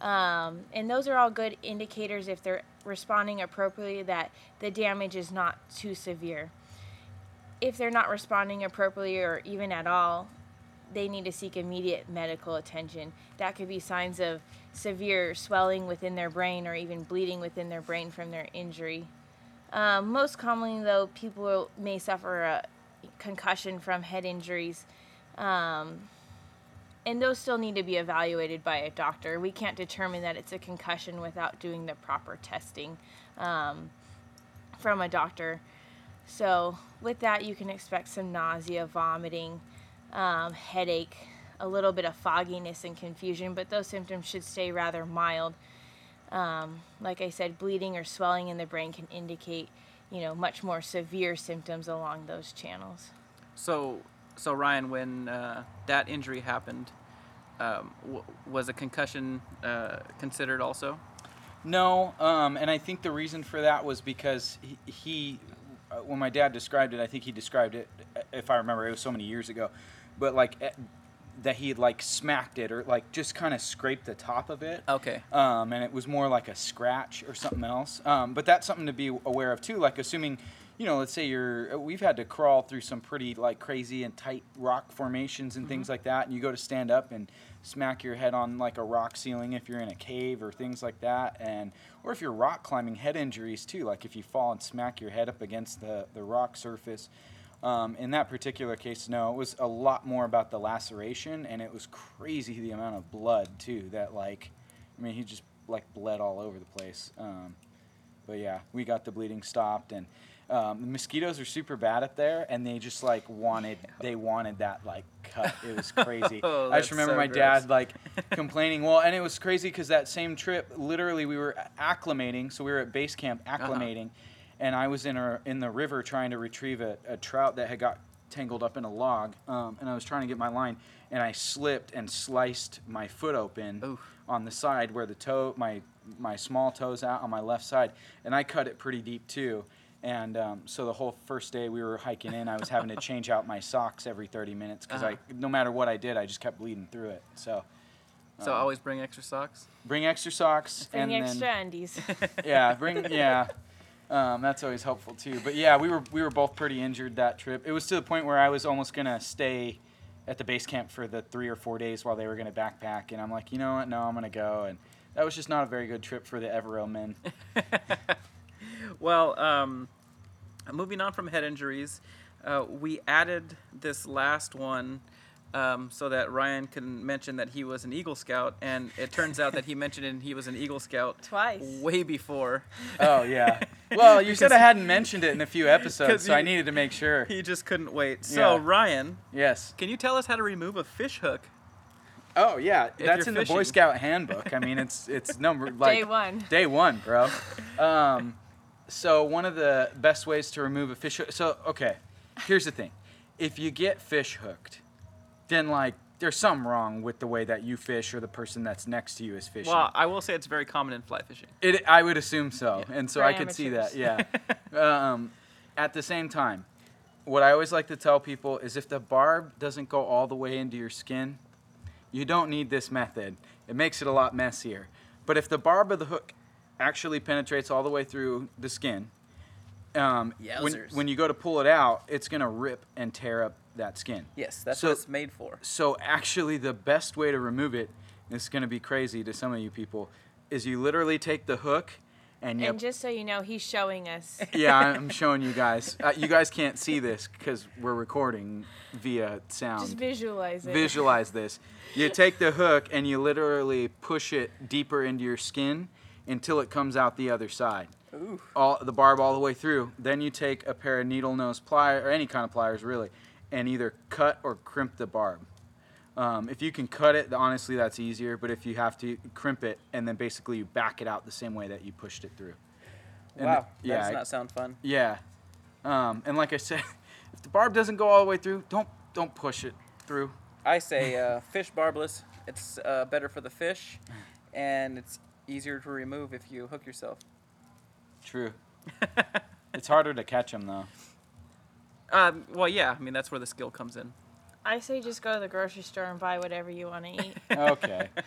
Um, 0.00 0.60
and 0.72 0.90
those 0.90 1.08
are 1.08 1.16
all 1.16 1.30
good 1.30 1.56
indicators 1.62 2.28
if 2.28 2.42
they're 2.42 2.62
responding 2.84 3.40
appropriately 3.40 4.02
that 4.02 4.30
the 4.60 4.70
damage 4.70 5.16
is 5.16 5.30
not 5.30 5.58
too 5.74 5.94
severe. 5.94 6.50
If 7.60 7.76
they're 7.76 7.90
not 7.90 8.10
responding 8.10 8.64
appropriately 8.64 9.18
or 9.18 9.40
even 9.44 9.72
at 9.72 9.86
all, 9.86 10.28
they 10.92 11.08
need 11.08 11.24
to 11.24 11.32
seek 11.32 11.56
immediate 11.56 12.08
medical 12.08 12.56
attention. 12.56 13.12
That 13.38 13.56
could 13.56 13.68
be 13.68 13.78
signs 13.78 14.20
of 14.20 14.42
severe 14.72 15.34
swelling 15.34 15.86
within 15.86 16.14
their 16.14 16.30
brain 16.30 16.66
or 16.66 16.74
even 16.74 17.04
bleeding 17.04 17.40
within 17.40 17.68
their 17.68 17.80
brain 17.80 18.10
from 18.10 18.30
their 18.30 18.48
injury. 18.52 19.06
Um, 19.72 20.12
most 20.12 20.38
commonly, 20.38 20.84
though, 20.84 21.08
people 21.14 21.70
may 21.76 21.98
suffer 21.98 22.42
a 22.42 22.64
concussion 23.18 23.78
from 23.78 24.02
head 24.02 24.24
injuries, 24.24 24.84
um, 25.38 26.08
and 27.06 27.20
those 27.20 27.38
still 27.38 27.58
need 27.58 27.74
to 27.74 27.82
be 27.82 27.96
evaluated 27.96 28.64
by 28.64 28.76
a 28.78 28.90
doctor. 28.90 29.38
We 29.38 29.52
can't 29.52 29.76
determine 29.76 30.22
that 30.22 30.36
it's 30.36 30.52
a 30.52 30.58
concussion 30.58 31.20
without 31.20 31.60
doing 31.60 31.86
the 31.86 31.94
proper 31.94 32.38
testing 32.42 32.96
um, 33.38 33.90
from 34.78 35.00
a 35.00 35.08
doctor. 35.08 35.60
So, 36.26 36.78
with 37.02 37.20
that, 37.20 37.44
you 37.44 37.54
can 37.54 37.68
expect 37.68 38.08
some 38.08 38.32
nausea, 38.32 38.86
vomiting, 38.86 39.60
um, 40.12 40.54
headache, 40.54 41.16
a 41.60 41.68
little 41.68 41.92
bit 41.92 42.04
of 42.04 42.16
fogginess 42.16 42.84
and 42.84 42.96
confusion, 42.96 43.54
but 43.54 43.70
those 43.70 43.86
symptoms 43.86 44.26
should 44.26 44.44
stay 44.44 44.72
rather 44.72 45.04
mild. 45.04 45.54
Um, 46.32 46.80
like 47.00 47.20
I 47.20 47.30
said, 47.30 47.58
bleeding 47.58 47.96
or 47.96 48.04
swelling 48.04 48.48
in 48.48 48.56
the 48.56 48.66
brain 48.66 48.92
can 48.92 49.06
indicate, 49.10 49.68
you 50.14 50.20
know, 50.20 50.32
much 50.32 50.62
more 50.62 50.80
severe 50.80 51.34
symptoms 51.34 51.88
along 51.88 52.26
those 52.26 52.52
channels. 52.52 53.10
So, 53.56 53.98
so 54.36 54.52
Ryan, 54.52 54.88
when 54.88 55.28
uh, 55.28 55.64
that 55.86 56.08
injury 56.08 56.38
happened, 56.38 56.92
um, 57.58 57.90
w- 58.02 58.24
was 58.46 58.68
a 58.68 58.72
concussion 58.72 59.42
uh, 59.64 59.98
considered 60.20 60.60
also? 60.60 61.00
No, 61.64 62.14
um, 62.20 62.56
and 62.56 62.70
I 62.70 62.78
think 62.78 63.02
the 63.02 63.10
reason 63.10 63.42
for 63.42 63.60
that 63.62 63.84
was 63.84 64.00
because 64.00 64.58
he, 64.62 64.78
he 64.86 65.40
uh, 65.90 65.96
when 65.96 66.20
my 66.20 66.30
dad 66.30 66.52
described 66.52 66.94
it, 66.94 67.00
I 67.00 67.08
think 67.08 67.24
he 67.24 67.32
described 67.32 67.74
it, 67.74 67.88
uh, 68.16 68.20
if 68.32 68.50
I 68.50 68.56
remember, 68.56 68.86
it 68.86 68.92
was 68.92 69.00
so 69.00 69.10
many 69.10 69.24
years 69.24 69.48
ago, 69.48 69.70
but 70.16 70.34
like 70.34 70.56
eh, 70.60 70.70
that 71.42 71.56
he 71.56 71.68
had 71.68 71.78
like 71.78 72.00
smacked 72.02 72.58
it 72.58 72.70
or 72.72 72.84
like 72.84 73.10
just 73.12 73.34
kind 73.34 73.54
of 73.54 73.60
scraped 73.60 74.06
the 74.06 74.14
top 74.14 74.50
of 74.50 74.62
it. 74.62 74.82
Okay. 74.88 75.22
Um, 75.32 75.72
and 75.72 75.82
it 75.84 75.92
was 75.92 76.06
more 76.06 76.28
like 76.28 76.48
a 76.48 76.54
scratch 76.54 77.24
or 77.26 77.34
something 77.34 77.64
else. 77.64 78.00
Um, 78.04 78.34
but 78.34 78.46
that's 78.46 78.66
something 78.66 78.86
to 78.86 78.92
be 78.92 79.08
aware 79.08 79.52
of 79.52 79.60
too. 79.60 79.76
Like 79.76 79.98
assuming, 79.98 80.38
you 80.78 80.86
know, 80.86 80.98
let's 80.98 81.12
say 81.12 81.26
you're, 81.26 81.78
we've 81.78 82.00
had 82.00 82.16
to 82.16 82.24
crawl 82.24 82.62
through 82.62 82.80
some 82.80 83.00
pretty 83.00 83.34
like 83.34 83.58
crazy 83.58 84.04
and 84.04 84.16
tight 84.16 84.42
rock 84.56 84.92
formations 84.92 85.56
and 85.56 85.68
things 85.68 85.88
like 85.88 86.04
that, 86.04 86.26
and 86.26 86.34
you 86.34 86.40
go 86.40 86.50
to 86.50 86.56
stand 86.56 86.90
up 86.90 87.12
and 87.12 87.30
smack 87.62 88.04
your 88.04 88.14
head 88.14 88.34
on 88.34 88.58
like 88.58 88.76
a 88.76 88.82
rock 88.82 89.16
ceiling 89.16 89.52
if 89.54 89.68
you're 89.68 89.80
in 89.80 89.88
a 89.88 89.94
cave 89.94 90.42
or 90.42 90.52
things 90.52 90.82
like 90.82 91.00
that, 91.00 91.36
and 91.40 91.72
or 92.02 92.12
if 92.12 92.20
you're 92.20 92.32
rock 92.32 92.62
climbing, 92.62 92.96
head 92.96 93.16
injuries 93.16 93.64
too. 93.64 93.84
Like 93.84 94.04
if 94.04 94.16
you 94.16 94.22
fall 94.22 94.52
and 94.52 94.62
smack 94.62 95.00
your 95.00 95.10
head 95.10 95.28
up 95.28 95.42
against 95.42 95.80
the 95.80 96.06
the 96.14 96.22
rock 96.22 96.56
surface. 96.56 97.08
Um, 97.64 97.96
in 97.98 98.10
that 98.10 98.28
particular 98.28 98.76
case, 98.76 99.08
no, 99.08 99.30
it 99.30 99.36
was 99.36 99.56
a 99.58 99.66
lot 99.66 100.06
more 100.06 100.26
about 100.26 100.50
the 100.50 100.60
laceration, 100.60 101.46
and 101.46 101.62
it 101.62 101.72
was 101.72 101.88
crazy 101.90 102.60
the 102.60 102.72
amount 102.72 102.96
of 102.96 103.10
blood 103.10 103.48
too 103.58 103.88
that 103.92 104.14
like 104.14 104.50
I 104.98 105.02
mean, 105.02 105.14
he 105.14 105.24
just 105.24 105.42
like 105.66 105.90
bled 105.94 106.20
all 106.20 106.40
over 106.40 106.58
the 106.58 106.66
place. 106.66 107.10
Um, 107.18 107.56
but 108.26 108.38
yeah, 108.38 108.60
we 108.74 108.84
got 108.84 109.06
the 109.06 109.10
bleeding 109.12 109.42
stopped, 109.42 109.92
and 109.92 110.04
um, 110.50 110.82
the 110.82 110.86
mosquitoes 110.86 111.40
are 111.40 111.44
super 111.46 111.76
bad 111.76 112.02
up 112.02 112.16
there, 112.16 112.46
and 112.50 112.66
they 112.66 112.78
just 112.78 113.02
like 113.02 113.26
wanted 113.30 113.78
they 114.00 114.14
wanted 114.14 114.58
that 114.58 114.84
like 114.84 115.04
cut. 115.22 115.54
It 115.66 115.74
was 115.74 115.90
crazy. 115.96 116.40
Oh, 116.42 116.70
I 116.70 116.80
just 116.80 116.90
remember 116.90 117.14
so 117.14 117.16
my 117.16 117.26
gross. 117.26 117.36
dad 117.36 117.70
like 117.70 117.94
complaining. 118.30 118.82
Well, 118.82 119.00
and 119.00 119.16
it 119.16 119.20
was 119.20 119.38
crazy 119.38 119.68
because 119.68 119.88
that 119.88 120.06
same 120.06 120.36
trip, 120.36 120.70
literally, 120.76 121.24
we 121.24 121.38
were 121.38 121.56
acclimating. 121.80 122.52
So 122.52 122.62
we 122.62 122.72
were 122.72 122.80
at 122.80 122.92
base 122.92 123.14
camp 123.16 123.42
Uh-huh. 123.46 123.72
Acclimating, 124.58 124.66
and 124.66 124.74
I 124.76 124.88
was 124.88 125.06
in 125.06 125.16
a 125.16 125.40
in 125.44 125.60
the 125.60 125.70
river 125.70 126.02
trying 126.02 126.30
to 126.30 126.38
retrieve 126.38 126.80
a, 126.80 126.96
a 127.08 127.16
trout 127.16 127.56
that 127.56 127.68
had 127.68 127.78
got 127.78 127.98
tangled 128.30 128.62
up 128.62 128.76
in 128.76 128.84
a 128.84 128.90
log, 128.92 129.34
um, 129.48 129.76
and 129.80 129.88
I 129.88 129.94
was 129.94 130.04
trying 130.04 130.22
to 130.22 130.26
get 130.26 130.38
my 130.38 130.48
line, 130.48 130.76
and 131.10 131.22
I 131.22 131.32
slipped 131.32 131.92
and 131.92 132.10
sliced 132.10 132.80
my 132.88 133.06
foot 133.06 133.34
open 133.34 133.80
Oof. 133.84 134.00
on 134.28 134.44
the 134.44 134.50
side 134.50 134.90
where 134.92 135.06
the 135.06 135.14
toe 135.14 135.54
my 135.56 135.80
my 136.18 136.36
small 136.36 136.70
toes 136.72 137.02
out 137.02 137.22
on 137.22 137.30
my 137.30 137.40
left 137.40 137.64
side, 137.64 137.92
and 138.24 138.34
I 138.34 138.42
cut 138.42 138.66
it 138.68 138.78
pretty 138.78 139.00
deep 139.00 139.26
too. 139.26 139.64
And 140.02 140.36
um, 140.36 140.60
so 140.66 140.84
the 140.84 140.92
whole 140.92 141.16
first 141.24 141.50
day 141.50 141.70
we 141.70 141.82
were 141.82 141.96
hiking 141.96 142.34
in, 142.34 142.46
I 142.46 142.58
was 142.58 142.68
having 142.68 142.90
to 142.90 142.96
change 143.00 143.30
out 143.30 143.46
my 143.46 143.58
socks 143.60 144.06
every 144.06 144.26
30 144.26 144.54
minutes 144.54 144.84
because 144.84 145.02
Uh-huh. 145.02 145.16
I, 145.30 145.32
no 145.32 145.48
matter 145.48 145.72
what 145.72 145.88
I 145.88 145.96
did, 145.96 146.18
I 146.18 146.26
just 146.26 146.40
kept 146.40 146.58
bleeding 146.58 146.86
through 146.92 147.08
it. 147.08 147.22
So 147.36 147.64
So 148.38 148.52
Um, 148.52 148.60
always 148.60 148.78
bring 148.78 149.00
extra 149.00 149.22
socks. 149.22 149.66
bring 149.86 150.04
extra 150.04 150.30
socks 150.30 150.88
Bring 150.92 151.04
and 151.14 151.24
extra 151.24 151.40
then 151.40 151.56
undies. 151.62 151.98
yeah, 152.44 152.74
bring 152.74 153.10
yeah. 153.10 153.46
Um, 154.14 154.42
that's 154.42 154.62
always 154.62 154.84
helpful 154.84 155.12
too. 155.16 155.40
But 155.42 155.56
yeah, 155.56 155.76
we 155.76 155.88
were 155.88 156.04
we 156.12 156.22
were 156.22 156.30
both 156.30 156.54
pretty 156.54 156.80
injured 156.80 157.16
that 157.16 157.36
trip. 157.36 157.66
It 157.66 157.72
was 157.72 157.88
to 157.88 157.96
the 157.96 158.02
point 158.02 158.24
where 158.26 158.38
I 158.38 158.48
was 158.48 158.64
almost 158.64 158.94
gonna 158.94 159.18
stay 159.18 159.80
at 160.28 160.38
the 160.38 160.44
base 160.44 160.66
camp 160.66 160.92
for 160.92 161.08
the 161.08 161.22
three 161.22 161.48
or 161.48 161.56
four 161.56 161.78
days 161.78 162.04
while 162.04 162.14
they 162.14 162.28
were 162.28 162.36
gonna 162.36 162.52
backpack, 162.52 163.10
and 163.10 163.20
I'm 163.20 163.32
like, 163.32 163.50
you 163.50 163.58
know 163.58 163.74
what? 163.74 163.88
No, 163.88 164.02
I'm 164.02 164.14
gonna 164.14 164.30
go. 164.30 164.66
And 164.68 164.78
that 165.14 165.24
was 165.24 165.34
just 165.34 165.48
not 165.48 165.64
a 165.64 165.66
very 165.66 165.88
good 165.88 166.00
trip 166.00 166.28
for 166.28 166.38
the 166.38 166.46
Evero 166.46 166.88
men. 166.88 167.16
well, 169.00 169.36
um, 169.36 169.88
moving 170.72 171.00
on 171.00 171.12
from 171.12 171.26
head 171.26 171.42
injuries, 171.42 172.00
uh, 172.44 172.64
we 172.68 173.00
added 173.08 173.56
this 173.72 174.06
last 174.06 174.54
one 174.54 175.00
um, 175.54 175.88
so 175.90 176.08
that 176.10 176.30
Ryan 176.32 176.66
can 176.66 177.04
mention 177.06 177.36
that 177.36 177.50
he 177.50 177.64
was 177.64 177.84
an 177.84 177.92
Eagle 177.92 178.14
Scout, 178.14 178.56
and 178.60 178.90
it 178.98 179.12
turns 179.12 179.38
out 179.40 179.52
that 179.54 179.64
he 179.64 179.74
mentioned 179.74 180.04
it, 180.06 180.16
he 180.22 180.34
was 180.34 180.46
an 180.48 180.56
Eagle 180.56 180.80
Scout 180.80 181.22
Twice. 181.22 181.62
way 181.80 182.02
before. 182.02 182.64
Oh 183.00 183.22
yeah. 183.22 183.60
Well, 183.96 184.20
you 184.20 184.34
said 184.34 184.50
I 184.50 184.58
hadn't 184.58 184.88
mentioned 184.88 185.22
it 185.22 185.30
in 185.30 185.40
a 185.40 185.46
few 185.46 185.68
episodes, 185.68 186.24
so 186.24 186.34
I 186.34 186.42
needed 186.42 186.66
to 186.66 186.72
make 186.72 186.90
sure. 186.90 187.26
He 187.26 187.42
just 187.42 187.64
couldn't 187.64 187.92
wait. 187.92 188.24
So, 188.24 188.56
Yeah. 188.56 188.60
Ryan, 188.60 189.18
Yes. 189.32 189.72
can 189.78 189.88
you 189.88 189.96
tell 189.96 190.16
us 190.16 190.26
how 190.26 190.34
to 190.34 190.42
remove 190.42 190.76
a 190.76 190.82
fish 190.82 191.20
hook? 191.20 191.42
Oh 192.36 192.56
yeah, 192.56 192.88
that's 192.98 193.26
you're 193.26 193.28
in 193.28 193.34
the 193.34 193.44
Boy. 193.44 193.62
Scout 193.62 193.98
handbook. 193.98 194.52
I 194.52 194.58
mean, 194.58 194.80
it's 194.80 195.08
it's 195.08 195.38
number 195.46 195.70
like 195.70 195.98
Day 195.98 196.02
one. 196.04 196.44
Day 196.50 196.66
one, 196.66 197.00
bro. 197.04 197.28
Um, 197.78 198.36
so 198.88 199.22
one 199.22 199.44
of 199.44 199.54
the 199.54 199.90
best 199.96 200.26
ways 200.26 200.50
to 200.52 200.62
remove 200.62 200.90
a 200.90 200.96
fish 200.96 201.18
hook. 201.18 201.30
So 201.30 201.56
okay, 201.66 201.96
here's 202.48 202.64
the 202.64 202.70
thing: 202.72 202.90
if 203.38 203.58
you 203.60 203.70
get 203.70 204.00
fish 204.02 204.34
hooked, 204.42 204.80
then 205.48 205.68
like 205.68 205.94
there's 206.18 206.36
something 206.36 206.66
wrong 206.66 207.02
with 207.02 207.18
the 207.18 207.26
way 207.26 207.44
that 207.44 207.64
you 207.64 207.76
fish 207.76 208.14
or 208.14 208.20
the 208.20 208.28
person 208.28 208.62
that's 208.62 208.86
next 208.86 209.16
to 209.16 209.24
you 209.24 209.36
is 209.36 209.48
fishing. 209.48 209.72
Well, 209.72 209.90
I 209.94 210.06
will 210.06 210.20
say 210.20 210.34
it's 210.34 210.46
very 210.46 210.64
common 210.64 210.94
in 210.94 211.02
fly 211.02 211.22
fishing. 211.22 211.48
It, 211.60 211.82
I 211.86 212.02
would 212.02 212.16
assume 212.16 212.50
so, 212.50 212.84
Yeah. 212.88 212.96
and 212.96 213.10
so 213.10 213.20
For 213.20 213.24
I 213.24 213.32
could 213.32 213.52
see 213.52 213.70
that. 213.70 213.94
Yeah. 213.94 214.24
um, 214.72 215.32
at 215.76 215.92
the 215.92 216.02
same 216.02 216.28
time, 216.28 216.64
what 217.24 217.42
I 217.42 217.52
always 217.52 217.72
like 217.72 217.88
to 217.88 217.96
tell 217.96 218.20
people 218.20 218.58
is 218.58 218.76
if 218.76 218.88
the 218.88 219.00
barb 219.00 219.58
doesn't 219.58 219.88
go 219.88 220.04
all 220.04 220.26
the 220.26 220.34
way 220.34 220.58
into 220.58 220.76
your 220.76 220.90
skin, 220.90 221.38
you 222.12 222.24
don't 222.24 222.48
need 222.48 222.70
this 222.70 222.90
method. 222.90 223.36
It 223.66 223.74
makes 223.74 224.00
it 224.00 224.08
a 224.08 224.12
lot 224.12 224.34
messier. 224.34 224.88
But 225.26 225.36
if 225.36 225.48
the 225.48 225.58
barb 225.58 225.90
of 225.90 225.98
the 225.98 226.04
hook 226.04 226.32
actually 226.78 227.18
penetrates 227.18 227.70
all 227.70 227.82
the 227.82 227.90
way 227.90 228.04
through 228.04 228.48
the 228.58 228.68
skin, 228.68 229.10
um, 229.94 230.34
when, 230.60 230.86
when 230.92 231.08
you 231.08 231.16
go 231.16 231.26
to 231.26 231.34
pull 231.34 231.60
it 231.60 231.66
out, 231.66 232.02
it's 232.08 232.28
gonna 232.28 232.48
rip 232.48 232.84
and 232.96 233.12
tear 233.12 233.42
up 233.42 233.56
that 233.76 233.98
skin. 233.98 234.26
Yes, 234.36 234.62
that's 234.62 234.80
So- 234.80 234.88
what 234.88 234.92
it's 234.98 235.08
made 235.08 235.32
for. 235.32 235.58
So 235.62 235.96
actually, 236.00 236.56
the 236.56 236.72
best 236.72 237.16
way 237.16 237.30
to 237.30 237.38
remove 237.40 237.74
it, 237.74 237.90
this 238.30 238.44
is 238.44 238.48
going 238.48 238.62
to 238.62 238.68
be 238.68 238.80
crazy 238.80 239.22
to 239.24 239.32
some 239.32 239.52
of 239.52 239.60
you 239.60 239.70
people, 239.70 240.10
is 240.50 240.66
you 240.66 240.80
literally 240.80 241.18
take 241.18 241.46
the 241.46 241.56
hook 241.56 241.92
and 242.42 242.60
you. 242.60 242.68
And 242.68 242.78
just 242.78 243.00
so 243.00 243.08
you 243.08 243.24
know, 243.24 243.40
he's 243.42 243.62
showing 243.62 244.08
us. 244.08 244.40
yeah, 244.52 244.76
I'm 244.76 245.08
showing 245.20 245.42
you 245.42 245.52
guys. 245.52 245.96
Uh, 246.02 246.12
you 246.16 246.28
guys 246.28 246.50
can't 246.50 246.78
see 246.78 246.98
this 246.98 247.28
because 247.28 247.66
we're 247.80 247.94
recording 247.94 248.64
via 248.92 249.40
sound. 249.48 249.80
Just 249.86 249.96
visualize 249.96 250.66
it. 250.66 250.72
Visualize 250.72 251.30
this. 251.30 251.58
You 251.94 252.08
take 252.10 252.38
the 252.38 252.52
hook 252.52 252.88
and 252.92 253.06
you 253.08 253.20
literally 253.20 253.88
push 253.88 254.32
it 254.32 254.68
deeper 254.68 255.02
into 255.04 255.24
your 255.24 255.36
skin 255.36 255.88
until 256.26 256.60
it 256.60 256.70
comes 256.70 256.96
out 256.96 257.16
the 257.16 257.30
other 257.30 257.48
side. 257.48 257.88
Ooh. 258.14 258.40
All 258.54 258.78
the 258.80 258.92
barb 258.92 259.18
all 259.20 259.32
the 259.34 259.40
way 259.40 259.54
through. 259.54 259.92
Then 259.98 260.20
you 260.20 260.30
take 260.30 260.66
a 260.66 260.74
pair 260.74 261.00
of 261.00 261.06
needle 261.06 261.34
nose 261.34 261.58
pliers 261.60 262.04
or 262.04 262.10
any 262.10 262.26
kind 262.26 262.44
of 262.44 262.52
pliers 262.52 262.84
really, 262.84 263.08
and 263.54 263.68
either 263.68 263.94
cut 264.10 264.38
or 264.42 264.56
crimp 264.56 264.96
the 264.96 265.06
barb. 265.06 265.40
Um, 266.16 266.48
if 266.48 266.60
you 266.62 266.70
can 266.72 266.86
cut 266.86 267.14
it, 267.14 267.32
honestly, 267.32 267.76
that's 267.76 267.98
easier. 267.98 268.36
But 268.36 268.50
if 268.50 268.66
you 268.66 268.74
have 268.76 268.98
to 268.98 269.16
crimp 269.34 269.64
it, 269.64 269.78
and 269.92 270.06
then 270.06 270.16
basically 270.16 270.58
you 270.58 270.64
back 270.64 271.00
it 271.00 271.08
out 271.08 271.24
the 271.24 271.32
same 271.32 271.54
way 271.54 271.68
that 271.68 271.84
you 271.84 271.92
pushed 271.92 272.24
it 272.24 272.32
through. 272.36 272.54
And 273.36 273.46
wow, 273.46 273.66
the- 273.82 273.88
that 273.88 273.94
yeah, 273.94 273.98
does 273.98 274.08
I- 274.08 274.12
not 274.12 274.26
sound 274.28 274.52
fun. 274.52 274.76
yeah. 274.82 275.18
Um, 275.84 276.22
and 276.26 276.36
like 276.36 276.52
I 276.52 276.56
said, 276.56 276.82
if 277.32 277.42
the 277.42 277.48
barb 277.48 277.74
doesn't 277.74 277.96
go 277.96 278.08
all 278.08 278.18
the 278.20 278.28
way 278.28 278.36
through, 278.38 278.64
don't 278.68 278.88
don't 279.12 279.34
push 279.34 279.64
it 279.64 279.74
through. 280.06 280.30
I 280.64 280.78
say 280.78 281.16
uh, 281.16 281.40
fish 281.52 281.70
barbless. 281.70 282.24
It's 282.48 282.78
uh, 282.84 283.04
better 283.06 283.28
for 283.28 283.40
the 283.40 283.50
fish, 283.50 283.98
and 284.52 284.96
it's 284.98 285.18
easier 285.46 285.78
to 285.80 285.90
remove 285.90 286.32
if 286.34 286.50
you 286.50 286.66
hook 286.68 286.86
yourself. 286.86 287.18
True. 288.24 288.52
It's 289.74 289.88
harder 289.88 290.14
to 290.14 290.22
catch 290.22 290.52
them 290.52 290.66
though. 290.66 290.84
Um, 292.12 292.44
well, 292.52 292.68
yeah. 292.68 292.94
I 292.98 293.02
mean, 293.02 293.14
that's 293.14 293.30
where 293.30 293.38
the 293.38 293.46
skill 293.46 293.70
comes 293.70 293.96
in. 293.96 294.12
I 294.64 294.78
say 294.78 295.00
just 295.00 295.20
go 295.20 295.34
to 295.34 295.40
the 295.40 295.48
grocery 295.48 295.82
store 295.82 296.04
and 296.04 296.18
buy 296.18 296.38
whatever 296.38 296.70
you 296.70 296.86
want 296.86 297.04
to 297.04 297.10
eat. 297.10 297.36
Okay. 297.56 298.08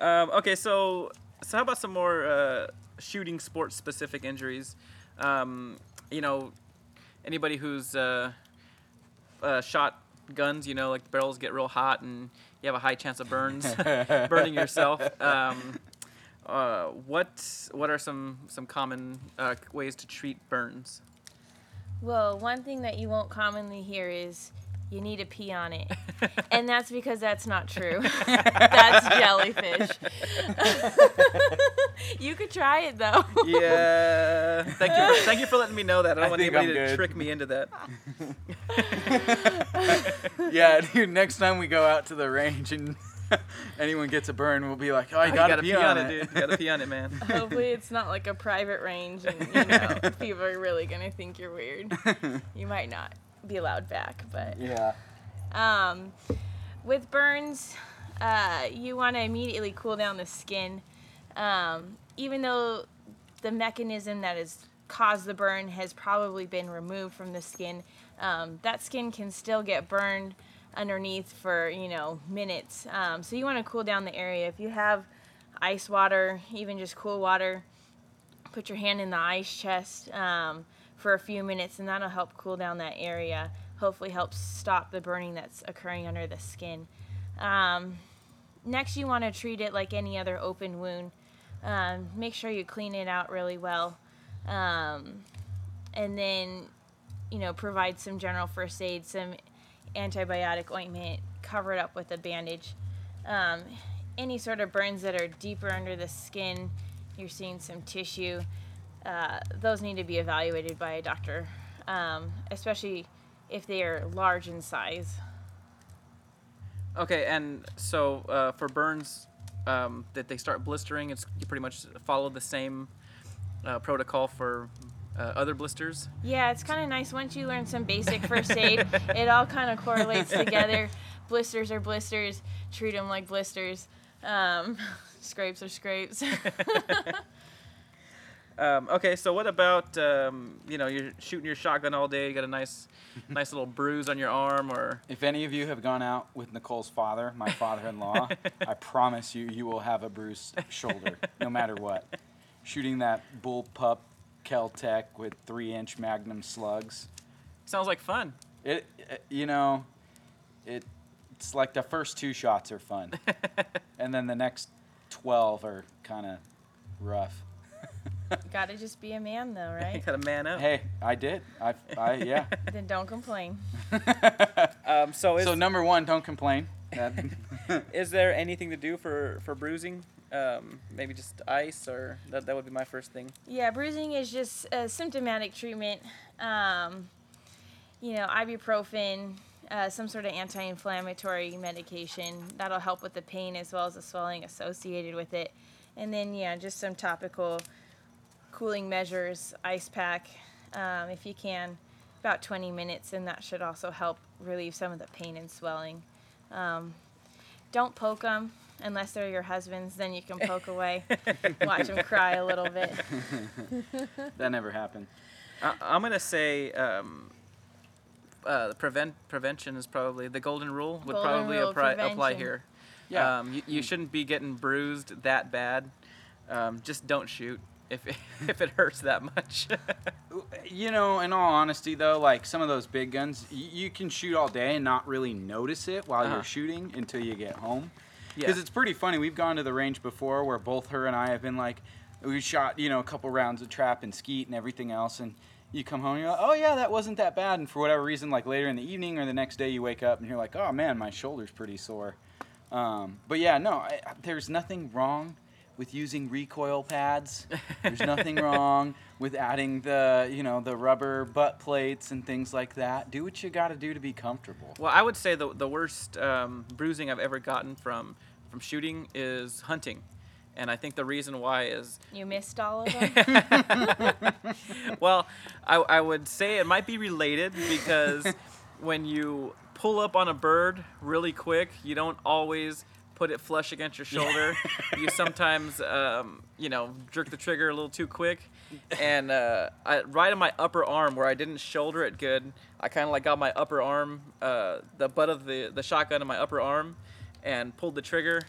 Um, 0.00 0.30
okay, 0.30 0.54
so 0.54 1.10
so 1.42 1.58
how 1.58 1.62
about 1.62 1.76
some 1.76 1.92
more 1.92 2.24
uh, 2.26 2.68
shooting 2.98 3.38
sports 3.38 3.76
specific 3.76 4.24
injuries? 4.24 4.74
Um, 5.18 5.76
you 6.10 6.22
know, 6.22 6.52
anybody 7.22 7.58
who's 7.58 7.94
uh, 7.94 8.32
uh, 9.42 9.60
shot 9.60 10.02
guns, 10.34 10.66
you 10.66 10.74
know, 10.74 10.88
like 10.88 11.04
the 11.04 11.10
barrels 11.10 11.36
get 11.36 11.52
real 11.52 11.68
hot 11.68 12.00
and 12.00 12.30
you 12.62 12.68
have 12.68 12.74
a 12.74 12.78
high 12.78 12.94
chance 12.94 13.20
of 13.20 13.28
burns, 13.28 13.74
burning 14.30 14.54
yourself. 14.54 15.02
Um, 15.20 15.78
uh, 16.46 16.84
what 17.06 17.68
what 17.72 17.90
are 17.90 17.98
some 17.98 18.38
some 18.48 18.64
common 18.64 19.20
uh, 19.38 19.54
ways 19.72 19.94
to 19.96 20.06
treat 20.06 20.36
burns? 20.48 21.02
Well, 22.00 22.38
one 22.38 22.62
thing 22.62 22.82
that 22.82 22.98
you 22.98 23.08
won't 23.08 23.30
commonly 23.30 23.82
hear 23.82 24.08
is 24.08 24.52
you 24.90 25.00
need 25.00 25.18
to 25.18 25.24
pee 25.24 25.52
on 25.52 25.72
it. 25.72 25.90
and 26.50 26.68
that's 26.68 26.90
because 26.90 27.20
that's 27.20 27.46
not 27.46 27.68
true. 27.68 28.00
that's 28.26 29.08
jellyfish. 29.16 29.90
you 32.20 32.34
could 32.34 32.50
try 32.50 32.80
it 32.80 32.98
though. 32.98 33.24
Yeah, 33.46 34.64
thank 34.64 34.92
you. 34.92 35.16
For, 35.16 35.24
thank 35.26 35.40
you 35.40 35.46
for 35.46 35.56
letting 35.56 35.76
me 35.76 35.84
know 35.84 36.02
that. 36.02 36.12
I 36.18 36.22
don't 36.22 36.24
I 36.24 36.30
want 36.30 36.42
anybody 36.42 36.68
I'm 36.68 36.74
to 36.74 36.80
good. 36.86 36.96
trick 36.96 37.16
me 37.16 37.30
into 37.30 37.46
that. 37.46 37.68
yeah, 40.52 40.80
dude. 40.80 41.10
Next 41.10 41.38
time 41.38 41.58
we 41.58 41.68
go 41.68 41.86
out 41.86 42.06
to 42.06 42.14
the 42.14 42.28
range 42.28 42.72
and 42.72 42.96
anyone 43.78 44.08
gets 44.08 44.28
a 44.28 44.32
burn, 44.32 44.66
we'll 44.66 44.76
be 44.76 44.92
like, 44.92 45.12
"Oh, 45.12 45.22
you 45.22 45.28
You 45.30 45.34
gotta, 45.34 45.50
gotta 45.50 45.62
pee, 45.62 45.70
pee 45.70 45.76
on, 45.76 45.98
it, 45.98 46.08
dude. 46.08 46.28
You 46.34 46.40
gotta 46.40 46.56
pee 46.56 46.68
on 46.68 46.80
it, 46.80 46.88
man. 46.88 47.10
Hopefully 47.30 47.68
it's 47.68 47.90
not 47.90 48.08
like 48.08 48.26
a 48.26 48.34
private 48.34 48.80
range 48.82 49.24
and 49.24 49.40
you 49.54 49.64
know 49.64 50.10
people 50.18 50.42
are 50.42 50.58
really 50.58 50.86
gonna 50.86 51.10
think 51.10 51.38
you're 51.38 51.52
weird. 51.52 51.92
You 52.54 52.66
might 52.66 52.90
not 52.90 53.14
be 53.46 53.56
allowed 53.56 53.88
back, 53.88 54.24
but 54.30 54.60
yeah. 54.60 54.92
Um, 55.52 56.12
with 56.84 57.10
burns, 57.10 57.76
uh, 58.20 58.66
you 58.70 58.96
want 58.96 59.16
to 59.16 59.22
immediately 59.22 59.72
cool 59.74 59.96
down 59.96 60.16
the 60.16 60.26
skin. 60.26 60.82
Um, 61.36 61.96
even 62.16 62.42
though 62.42 62.84
the 63.42 63.50
mechanism 63.50 64.20
that 64.20 64.36
has 64.36 64.66
caused 64.88 65.24
the 65.24 65.34
burn 65.34 65.68
has 65.68 65.92
probably 65.92 66.46
been 66.46 66.68
removed 66.68 67.14
from 67.14 67.32
the 67.32 67.42
skin, 67.42 67.82
um, 68.20 68.58
that 68.62 68.82
skin 68.82 69.10
can 69.10 69.30
still 69.30 69.62
get 69.62 69.88
burned 69.88 70.34
underneath 70.74 71.32
for 71.32 71.68
you 71.68 71.88
know 71.88 72.20
minutes. 72.28 72.86
Um, 72.90 73.22
so 73.22 73.36
you 73.36 73.44
want 73.44 73.58
to 73.58 73.64
cool 73.64 73.84
down 73.84 74.04
the 74.04 74.14
area. 74.14 74.48
If 74.48 74.60
you 74.60 74.68
have 74.68 75.04
ice 75.60 75.88
water, 75.88 76.40
even 76.52 76.78
just 76.78 76.96
cool 76.96 77.20
water, 77.20 77.62
put 78.52 78.68
your 78.68 78.78
hand 78.78 79.00
in 79.00 79.10
the 79.10 79.18
ice 79.18 79.54
chest 79.54 80.12
um, 80.12 80.64
for 80.96 81.14
a 81.14 81.18
few 81.18 81.42
minutes, 81.42 81.78
and 81.78 81.88
that'll 81.88 82.08
help 82.08 82.36
cool 82.36 82.56
down 82.56 82.78
that 82.78 82.94
area. 82.96 83.50
Hopefully, 83.78 84.10
helps 84.10 84.38
stop 84.38 84.90
the 84.90 85.00
burning 85.00 85.34
that's 85.34 85.62
occurring 85.66 86.06
under 86.06 86.26
the 86.26 86.38
skin. 86.38 86.86
Um, 87.38 87.98
next, 88.64 88.96
you 88.96 89.06
want 89.06 89.24
to 89.24 89.32
treat 89.32 89.60
it 89.60 89.72
like 89.72 89.92
any 89.92 90.18
other 90.18 90.38
open 90.38 90.80
wound. 90.80 91.12
Um, 91.62 92.08
make 92.16 92.34
sure 92.34 92.50
you 92.50 92.64
clean 92.64 92.94
it 92.94 93.08
out 93.08 93.30
really 93.30 93.58
well, 93.58 93.98
um, 94.46 95.24
and 95.92 96.16
then 96.16 96.66
you 97.30 97.38
know 97.38 97.52
provide 97.52 98.00
some 98.00 98.18
general 98.18 98.46
first 98.46 98.80
aid, 98.80 99.04
some 99.04 99.34
antibiotic 99.94 100.70
ointment, 100.70 101.20
cover 101.42 101.72
it 101.72 101.78
up 101.78 101.94
with 101.94 102.10
a 102.10 102.18
bandage. 102.18 102.74
Um, 103.26 103.62
any 104.18 104.38
sort 104.38 104.60
of 104.60 104.72
burns 104.72 105.02
that 105.02 105.20
are 105.20 105.28
deeper 105.28 105.70
under 105.70 105.96
the 105.96 106.08
skin, 106.08 106.70
you're 107.16 107.28
seeing 107.28 107.58
some 107.58 107.82
tissue, 107.82 108.40
uh, 109.06 109.38
those 109.60 109.80
need 109.80 109.96
to 109.96 110.04
be 110.04 110.18
evaluated 110.18 110.78
by 110.78 110.92
a 110.92 111.02
doctor, 111.02 111.48
um, 111.88 112.30
especially 112.50 113.06
if 113.48 113.66
they 113.66 113.82
are 113.82 114.06
large 114.12 114.48
in 114.48 114.60
size. 114.60 115.14
Okay, 116.96 117.24
and 117.24 117.64
so 117.76 118.24
uh, 118.28 118.52
for 118.52 118.68
burns 118.68 119.26
um, 119.66 120.04
that 120.14 120.28
they 120.28 120.36
start 120.36 120.64
blistering, 120.64 121.10
it's 121.10 121.24
you 121.38 121.46
pretty 121.46 121.62
much 121.62 121.86
follow 122.04 122.28
the 122.28 122.40
same 122.40 122.88
uh, 123.64 123.78
protocol 123.78 124.26
for 124.26 124.68
uh, 125.20 125.32
other 125.36 125.54
blisters. 125.54 126.08
Yeah, 126.24 126.50
it's 126.50 126.62
kind 126.62 126.82
of 126.82 126.88
nice 126.88 127.12
once 127.12 127.36
you 127.36 127.46
learn 127.46 127.66
some 127.66 127.84
basic 127.84 128.24
first 128.24 128.56
aid. 128.56 128.86
it 129.14 129.28
all 129.28 129.46
kind 129.46 129.70
of 129.70 129.84
correlates 129.84 130.30
together. 130.30 130.88
Blisters 131.28 131.70
are 131.70 131.78
blisters. 131.78 132.42
Treat 132.72 132.92
them 132.92 133.08
like 133.08 133.28
blisters. 133.28 133.86
Um, 134.24 134.76
scrapes 135.20 135.62
are 135.62 135.68
scrapes. 135.68 136.24
Um, 138.58 138.90
okay, 138.90 139.16
so 139.16 139.32
what 139.32 139.46
about 139.46 139.96
um, 139.96 140.60
you 140.68 140.76
know 140.76 140.86
you're 140.86 141.12
shooting 141.18 141.46
your 141.46 141.54
shotgun 141.54 141.94
all 141.94 142.08
day, 142.08 142.28
you 142.28 142.34
got 142.34 142.44
a 142.44 142.46
nice, 142.46 142.88
nice 143.26 143.54
little 143.54 143.64
bruise 143.64 144.10
on 144.10 144.18
your 144.18 144.28
arm, 144.28 144.70
or 144.70 145.00
If 145.08 145.22
any 145.22 145.46
of 145.46 145.54
you 145.54 145.66
have 145.66 145.82
gone 145.82 146.02
out 146.02 146.28
with 146.34 146.52
Nicole's 146.52 146.90
father, 146.90 147.32
my 147.38 147.50
father-in-law, 147.50 148.28
I 148.68 148.74
promise 148.74 149.34
you, 149.34 149.48
you 149.50 149.64
will 149.64 149.80
have 149.80 150.02
a 150.02 150.10
bruised 150.10 150.56
shoulder, 150.68 151.16
no 151.40 151.48
matter 151.48 151.74
what. 151.74 152.06
Shooting 152.62 152.98
that 152.98 153.24
bull 153.40 153.66
pup 153.72 154.02
Keltec 154.44 155.04
with 155.16 155.34
three-inch 155.46 155.98
Magnum 155.98 156.42
slugs, 156.42 157.08
sounds 157.64 157.86
like 157.86 158.00
fun. 158.00 158.32
it, 158.64 158.84
it 158.98 159.24
you 159.28 159.46
know, 159.46 159.84
it, 160.66 160.84
it's 161.36 161.54
like 161.54 161.72
the 161.72 161.82
first 161.82 162.18
two 162.18 162.32
shots 162.32 162.72
are 162.72 162.78
fun, 162.78 163.12
and 163.98 164.12
then 164.12 164.26
the 164.26 164.34
next 164.34 164.68
twelve 165.10 165.64
are 165.64 165.84
kind 166.02 166.26
of 166.26 166.38
rough. 167.00 167.42
Gotta 168.52 168.76
just 168.76 169.00
be 169.00 169.12
a 169.12 169.20
man, 169.20 169.54
though, 169.54 169.72
right? 169.82 169.96
You 169.96 170.00
got 170.00 170.20
to 170.20 170.26
man 170.26 170.46
up. 170.46 170.60
Hey, 170.60 170.82
I 171.02 171.14
did. 171.14 171.42
I, 171.60 171.74
I 171.96 172.14
yeah. 172.14 172.46
then 172.72 172.86
don't 172.86 173.06
complain. 173.06 173.58
Um, 174.86 175.12
so 175.12 175.38
is, 175.38 175.44
so 175.44 175.54
number 175.54 175.82
one, 175.82 176.04
don't 176.04 176.24
complain. 176.24 176.68
That, 176.92 177.12
is 177.92 178.10
there 178.10 178.34
anything 178.34 178.70
to 178.70 178.76
do 178.76 178.96
for 178.96 179.40
for 179.44 179.54
bruising? 179.54 180.04
Um, 180.32 180.78
maybe 180.90 181.12
just 181.12 181.42
ice, 181.48 181.88
or 181.88 182.18
that 182.30 182.46
that 182.46 182.54
would 182.54 182.64
be 182.64 182.70
my 182.70 182.84
first 182.84 183.12
thing. 183.12 183.30
Yeah, 183.46 183.70
bruising 183.70 184.12
is 184.12 184.30
just 184.30 184.66
a 184.72 184.88
symptomatic 184.88 185.54
treatment. 185.54 186.00
Um, 186.38 187.08
you 188.00 188.14
know, 188.14 188.26
ibuprofen, 188.28 189.34
uh, 189.70 189.88
some 189.88 190.08
sort 190.08 190.24
of 190.24 190.32
anti-inflammatory 190.32 191.56
medication 191.56 192.42
that'll 192.56 192.80
help 192.80 193.02
with 193.02 193.12
the 193.12 193.22
pain 193.22 193.56
as 193.56 193.72
well 193.72 193.86
as 193.86 193.94
the 193.94 194.02
swelling 194.02 194.44
associated 194.44 195.14
with 195.14 195.34
it. 195.34 195.52
And 195.96 196.12
then 196.12 196.34
yeah, 196.34 196.56
just 196.56 196.78
some 196.78 196.94
topical 196.94 197.60
cooling 198.52 198.88
measures, 198.88 199.54
ice 199.64 199.88
pack, 199.88 200.28
um, 200.74 201.10
if 201.10 201.26
you 201.26 201.34
can, 201.34 201.76
about 202.20 202.42
20 202.42 202.70
minutes, 202.70 203.12
and 203.12 203.26
that 203.26 203.42
should 203.44 203.62
also 203.62 203.90
help 203.90 204.18
relieve 204.40 204.74
some 204.74 204.92
of 204.92 204.98
the 204.98 205.06
pain 205.12 205.36
and 205.36 205.50
swelling. 205.50 206.02
Um, 206.50 206.94
don't 207.72 207.94
poke 207.94 208.20
them 208.20 208.52
unless 208.82 209.12
they're 209.12 209.28
your 209.28 209.42
husband's. 209.42 209.94
Then 209.94 210.12
you 210.12 210.22
can 210.22 210.38
poke 210.38 210.66
away, 210.68 211.04
watch 211.62 211.86
them 211.86 212.02
cry 212.04 212.32
a 212.32 212.44
little 212.44 212.68
bit. 212.68 212.92
that 214.38 214.50
never 214.50 214.70
happened. 214.70 215.06
I, 215.62 215.74
I'm 215.80 216.02
gonna 216.02 216.18
say 216.20 216.72
um, 216.72 217.30
uh, 218.44 218.72
prevent 218.78 219.14
prevention 219.28 219.76
is 219.76 219.86
probably 219.86 220.28
the 220.28 220.40
golden 220.40 220.70
rule 220.70 221.02
would 221.06 221.14
Golden 221.14 221.30
probably 221.30 221.58
rule, 221.58 221.70
apply, 221.70 221.92
apply 221.92 222.34
here. 222.34 222.64
Yeah. 223.08 223.40
Um, 223.40 223.52
you, 223.52 223.62
you 223.66 223.82
shouldn't 223.82 224.12
be 224.12 224.24
getting 224.24 224.54
bruised 224.54 225.22
that 225.22 225.50
bad. 225.50 225.90
Um, 226.48 226.80
just 226.82 227.06
don't 227.06 227.28
shoot 227.28 227.60
if 227.90 228.06
it, 228.06 228.16
if 228.48 228.60
it 228.60 228.70
hurts 228.70 229.00
that 229.02 229.22
much. 229.22 229.68
You 230.72 230.92
know, 230.92 231.18
in 231.20 231.32
all 231.32 231.52
honesty, 231.52 231.94
though, 231.96 232.18
like 232.20 232.46
some 232.46 232.62
of 232.62 232.68
those 232.68 232.86
big 232.86 233.10
guns, 233.10 233.44
y- 233.50 233.58
you 233.72 233.90
can 233.90 234.08
shoot 234.08 234.36
all 234.36 234.46
day 234.48 234.76
and 234.76 234.84
not 234.84 235.06
really 235.06 235.34
notice 235.34 235.88
it 235.88 236.06
while 236.06 236.24
Uh-huh. 236.24 236.36
you're 236.36 236.44
shooting 236.44 236.92
until 236.96 237.20
you 237.20 237.34
get 237.34 237.56
home. 237.56 237.90
yeah. 238.36 238.46
Because 238.46 238.58
it's 238.60 238.70
pretty 238.70 238.92
funny. 238.92 239.18
We've 239.18 239.34
gone 239.34 239.56
to 239.56 239.64
the 239.64 239.72
range 239.72 240.00
before 240.02 240.44
where 240.44 240.58
both 240.60 240.90
her 240.90 241.06
and 241.06 241.16
I 241.16 241.30
have 241.30 241.42
been 241.42 241.56
like, 241.56 241.82
we 242.22 242.40
shot, 242.40 242.78
you 242.78 242.88
know, 242.88 243.00
a 243.00 243.02
couple 243.02 243.28
rounds 243.30 243.62
of 243.62 243.68
trap 243.68 244.04
and 244.04 244.14
skeet 244.14 244.46
and 244.46 244.54
everything 244.54 244.92
else, 244.92 245.18
and 245.18 245.34
you 245.72 245.82
come 245.82 246.00
home 246.02 246.12
and 246.14 246.20
you're 246.20 246.30
like, 246.30 246.40
oh 246.40 246.52
yeah, 246.54 246.76
that 246.76 246.92
wasn't 246.92 247.16
that 247.16 247.34
bad. 247.34 247.58
And 247.58 247.68
for 247.68 247.80
whatever 247.80 248.02
reason, 248.02 248.30
like 248.30 248.46
later 248.46 248.68
in 248.68 248.76
the 248.76 248.82
evening 248.88 249.18
or 249.18 249.26
the 249.26 249.34
next 249.34 249.56
day, 249.56 249.70
you 249.70 249.82
wake 249.82 250.02
up 250.04 250.20
and 250.20 250.28
you're 250.28 250.38
like, 250.38 250.54
oh 250.54 250.70
man, 250.70 250.96
my 250.98 251.10
shoulder's 251.10 251.50
pretty 251.50 251.76
sore. 251.76 252.14
Um, 252.70 253.18
but 253.26 253.40
yeah, 253.40 253.58
no, 253.58 253.72
I, 253.72 254.00
there's 254.22 254.48
nothing 254.48 254.90
wrong 254.92 255.34
with 255.80 255.94
using 255.94 256.28
recoil 256.28 256.82
pads. 256.82 257.46
There's 257.82 258.00
nothing 258.14 258.36
wrong 258.36 258.94
with 259.18 259.34
adding 259.34 259.80
the, 259.80 260.28
you 260.30 260.42
know, 260.42 260.60
the 260.60 260.76
rubber 260.76 261.24
butt 261.24 261.58
plates 261.58 262.10
and 262.10 262.24
things 262.24 262.52
like 262.52 262.74
that. 262.74 263.10
Do 263.10 263.24
what 263.24 263.42
you 263.42 263.48
got 263.48 263.68
to 263.68 263.76
do 263.76 263.94
to 263.94 263.98
be 263.98 264.12
comfortable. 264.12 264.74
Well, 264.78 264.92
I 264.94 265.00
would 265.00 265.16
say 265.16 265.36
the 265.36 265.54
the 265.54 265.66
worst 265.66 266.18
um, 266.18 266.66
bruising 266.76 267.10
I've 267.10 267.18
ever 267.18 267.38
gotten 267.38 267.76
from 267.76 268.14
from 268.50 268.60
shooting 268.60 269.08
is 269.14 269.62
hunting, 269.62 270.02
and 270.54 270.70
I 270.70 270.76
think 270.76 270.96
the 270.96 271.04
reason 271.06 271.40
why 271.40 271.68
is 271.68 271.98
You 272.12 272.26
missed 272.26 272.60
all 272.60 272.82
of 272.82 272.92
them. 272.92 274.12
well, 275.00 275.26
I, 275.66 275.76
I 275.76 276.00
would 276.02 276.28
say 276.28 276.58
it 276.58 276.66
might 276.66 276.86
be 276.86 276.98
related 276.98 277.54
because 277.70 278.26
when 278.80 279.06
you 279.06 279.54
pull 279.72 279.98
up 279.98 280.14
on 280.14 280.28
a 280.28 280.34
bird 280.34 280.84
really 281.00 281.32
quick, 281.32 281.70
you 281.82 281.94
don't 281.94 282.18
always 282.26 282.84
put 283.20 283.30
it 283.30 283.38
flush 283.38 283.70
against 283.70 283.98
your 283.98 284.04
shoulder. 284.16 284.56
you 284.96 285.10
sometimes, 285.10 285.78
um, 285.82 286.42
you 286.56 286.70
know, 286.70 286.94
jerk 287.10 287.28
the 287.28 287.36
trigger 287.36 287.68
a 287.68 287.74
little 287.74 287.90
too 287.90 288.06
quick. 288.06 288.40
And 288.98 289.30
uh, 289.30 289.68
I, 289.84 290.00
right 290.04 290.32
on 290.32 290.38
my 290.38 290.52
upper 290.58 290.82
arm, 290.86 291.16
where 291.16 291.26
I 291.26 291.34
didn't 291.34 291.58
shoulder 291.58 292.02
it 292.02 292.16
good, 292.16 292.50
I 292.80 292.88
kind 292.88 293.04
of 293.04 293.10
like 293.10 293.24
got 293.24 293.38
my 293.38 293.52
upper 293.52 293.82
arm, 293.82 294.22
uh, 294.40 294.78
the 294.96 295.06
butt 295.10 295.28
of 295.28 295.44
the, 295.44 295.70
the 295.74 295.82
shotgun 295.82 296.22
in 296.22 296.28
my 296.28 296.38
upper 296.38 296.62
arm, 296.62 296.96
and 297.42 297.76
pulled 297.76 297.94
the 297.94 298.00
trigger. 298.00 298.40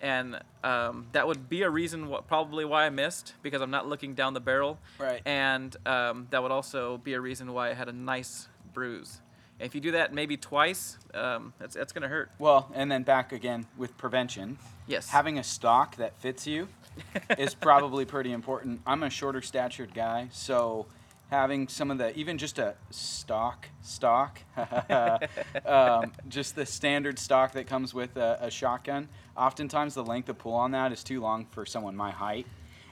And 0.00 0.38
um, 0.62 1.06
that 1.10 1.26
would 1.26 1.48
be 1.48 1.62
a 1.62 1.70
reason 1.70 2.08
wh- 2.12 2.24
probably 2.28 2.64
why 2.64 2.86
I 2.86 2.90
missed 2.90 3.34
because 3.42 3.60
I'm 3.62 3.70
not 3.72 3.88
looking 3.88 4.14
down 4.14 4.32
the 4.34 4.40
barrel 4.40 4.78
Right. 5.00 5.22
and 5.24 5.74
um, 5.86 6.28
that 6.30 6.40
would 6.40 6.52
also 6.52 6.98
be 6.98 7.14
a 7.14 7.20
reason 7.20 7.52
why 7.52 7.70
I 7.70 7.74
had 7.74 7.88
a 7.88 7.92
nice 7.92 8.46
bruise. 8.72 9.20
If 9.60 9.74
you 9.74 9.80
do 9.80 9.92
that 9.92 10.12
maybe 10.12 10.36
twice, 10.36 10.98
um, 11.14 11.52
that's 11.58 11.74
that's 11.74 11.92
gonna 11.92 12.08
hurt. 12.08 12.30
Well, 12.38 12.70
and 12.74 12.90
then 12.90 13.02
back 13.02 13.32
again 13.32 13.66
with 13.76 13.96
prevention. 13.96 14.58
Yes. 14.86 15.08
Having 15.08 15.38
a 15.38 15.44
stock 15.44 15.96
that 15.96 16.18
fits 16.18 16.46
you 16.46 16.68
is 17.38 17.54
probably 17.54 18.04
pretty 18.04 18.32
important. 18.32 18.80
I'm 18.86 19.02
a 19.02 19.10
shorter 19.10 19.40
statured 19.42 19.94
guy, 19.94 20.28
so 20.32 20.86
having 21.30 21.68
some 21.68 21.90
of 21.90 21.98
the 21.98 22.16
even 22.18 22.38
just 22.38 22.58
a 22.58 22.74
stock 22.90 23.68
stock 23.82 24.40
um, 25.66 26.12
just 26.28 26.54
the 26.54 26.66
standard 26.66 27.18
stock 27.18 27.52
that 27.52 27.66
comes 27.66 27.94
with 27.94 28.16
a, 28.16 28.38
a 28.42 28.50
shotgun 28.50 29.08
oftentimes 29.36 29.94
the 29.94 30.04
length 30.04 30.28
of 30.28 30.38
pull 30.38 30.54
on 30.54 30.70
that 30.72 30.92
is 30.92 31.02
too 31.02 31.20
long 31.20 31.46
for 31.46 31.64
someone 31.64 31.96
my 31.96 32.10
height 32.10 32.46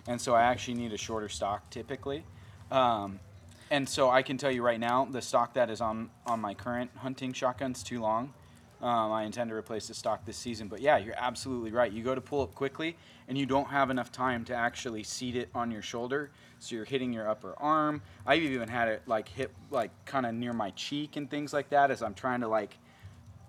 and 0.08 0.20
so 0.20 0.34
i 0.34 0.42
actually 0.42 0.74
need 0.74 0.92
a 0.92 0.96
shorter 0.96 1.28
stock 1.28 1.68
typically 1.70 2.24
um, 2.70 3.20
and 3.72 3.88
so 3.88 4.08
i 4.10 4.22
can 4.22 4.36
tell 4.38 4.52
you 4.52 4.62
right 4.62 4.78
now 4.78 5.04
the 5.10 5.20
stock 5.20 5.54
that 5.54 5.68
is 5.68 5.80
on 5.80 6.10
on 6.26 6.40
my 6.40 6.54
current 6.54 6.90
hunting 6.98 7.32
shotgun's 7.32 7.82
too 7.82 8.00
long 8.00 8.32
um, 8.82 9.12
I 9.12 9.22
intend 9.22 9.48
to 9.50 9.54
replace 9.54 9.86
the 9.86 9.94
stock 9.94 10.24
this 10.24 10.36
season. 10.36 10.66
But 10.66 10.80
yeah, 10.80 10.98
you're 10.98 11.14
absolutely 11.16 11.70
right. 11.70 11.92
You 11.92 12.02
go 12.02 12.16
to 12.16 12.20
pull 12.20 12.42
up 12.42 12.54
quickly, 12.54 12.96
and 13.28 13.38
you 13.38 13.46
don't 13.46 13.68
have 13.68 13.90
enough 13.90 14.10
time 14.10 14.44
to 14.46 14.54
actually 14.54 15.04
seat 15.04 15.36
it 15.36 15.48
on 15.54 15.70
your 15.70 15.82
shoulder, 15.82 16.32
so 16.58 16.74
you're 16.74 16.84
hitting 16.84 17.12
your 17.12 17.28
upper 17.28 17.54
arm. 17.58 18.02
I've 18.26 18.42
even 18.42 18.68
had 18.68 18.88
it 18.88 19.02
like 19.06 19.28
hit 19.28 19.52
like 19.70 19.92
kind 20.04 20.26
of 20.26 20.34
near 20.34 20.52
my 20.52 20.70
cheek 20.70 21.16
and 21.16 21.30
things 21.30 21.52
like 21.52 21.70
that 21.70 21.92
as 21.92 22.02
I'm 22.02 22.14
trying 22.14 22.40
to 22.40 22.48
like 22.48 22.76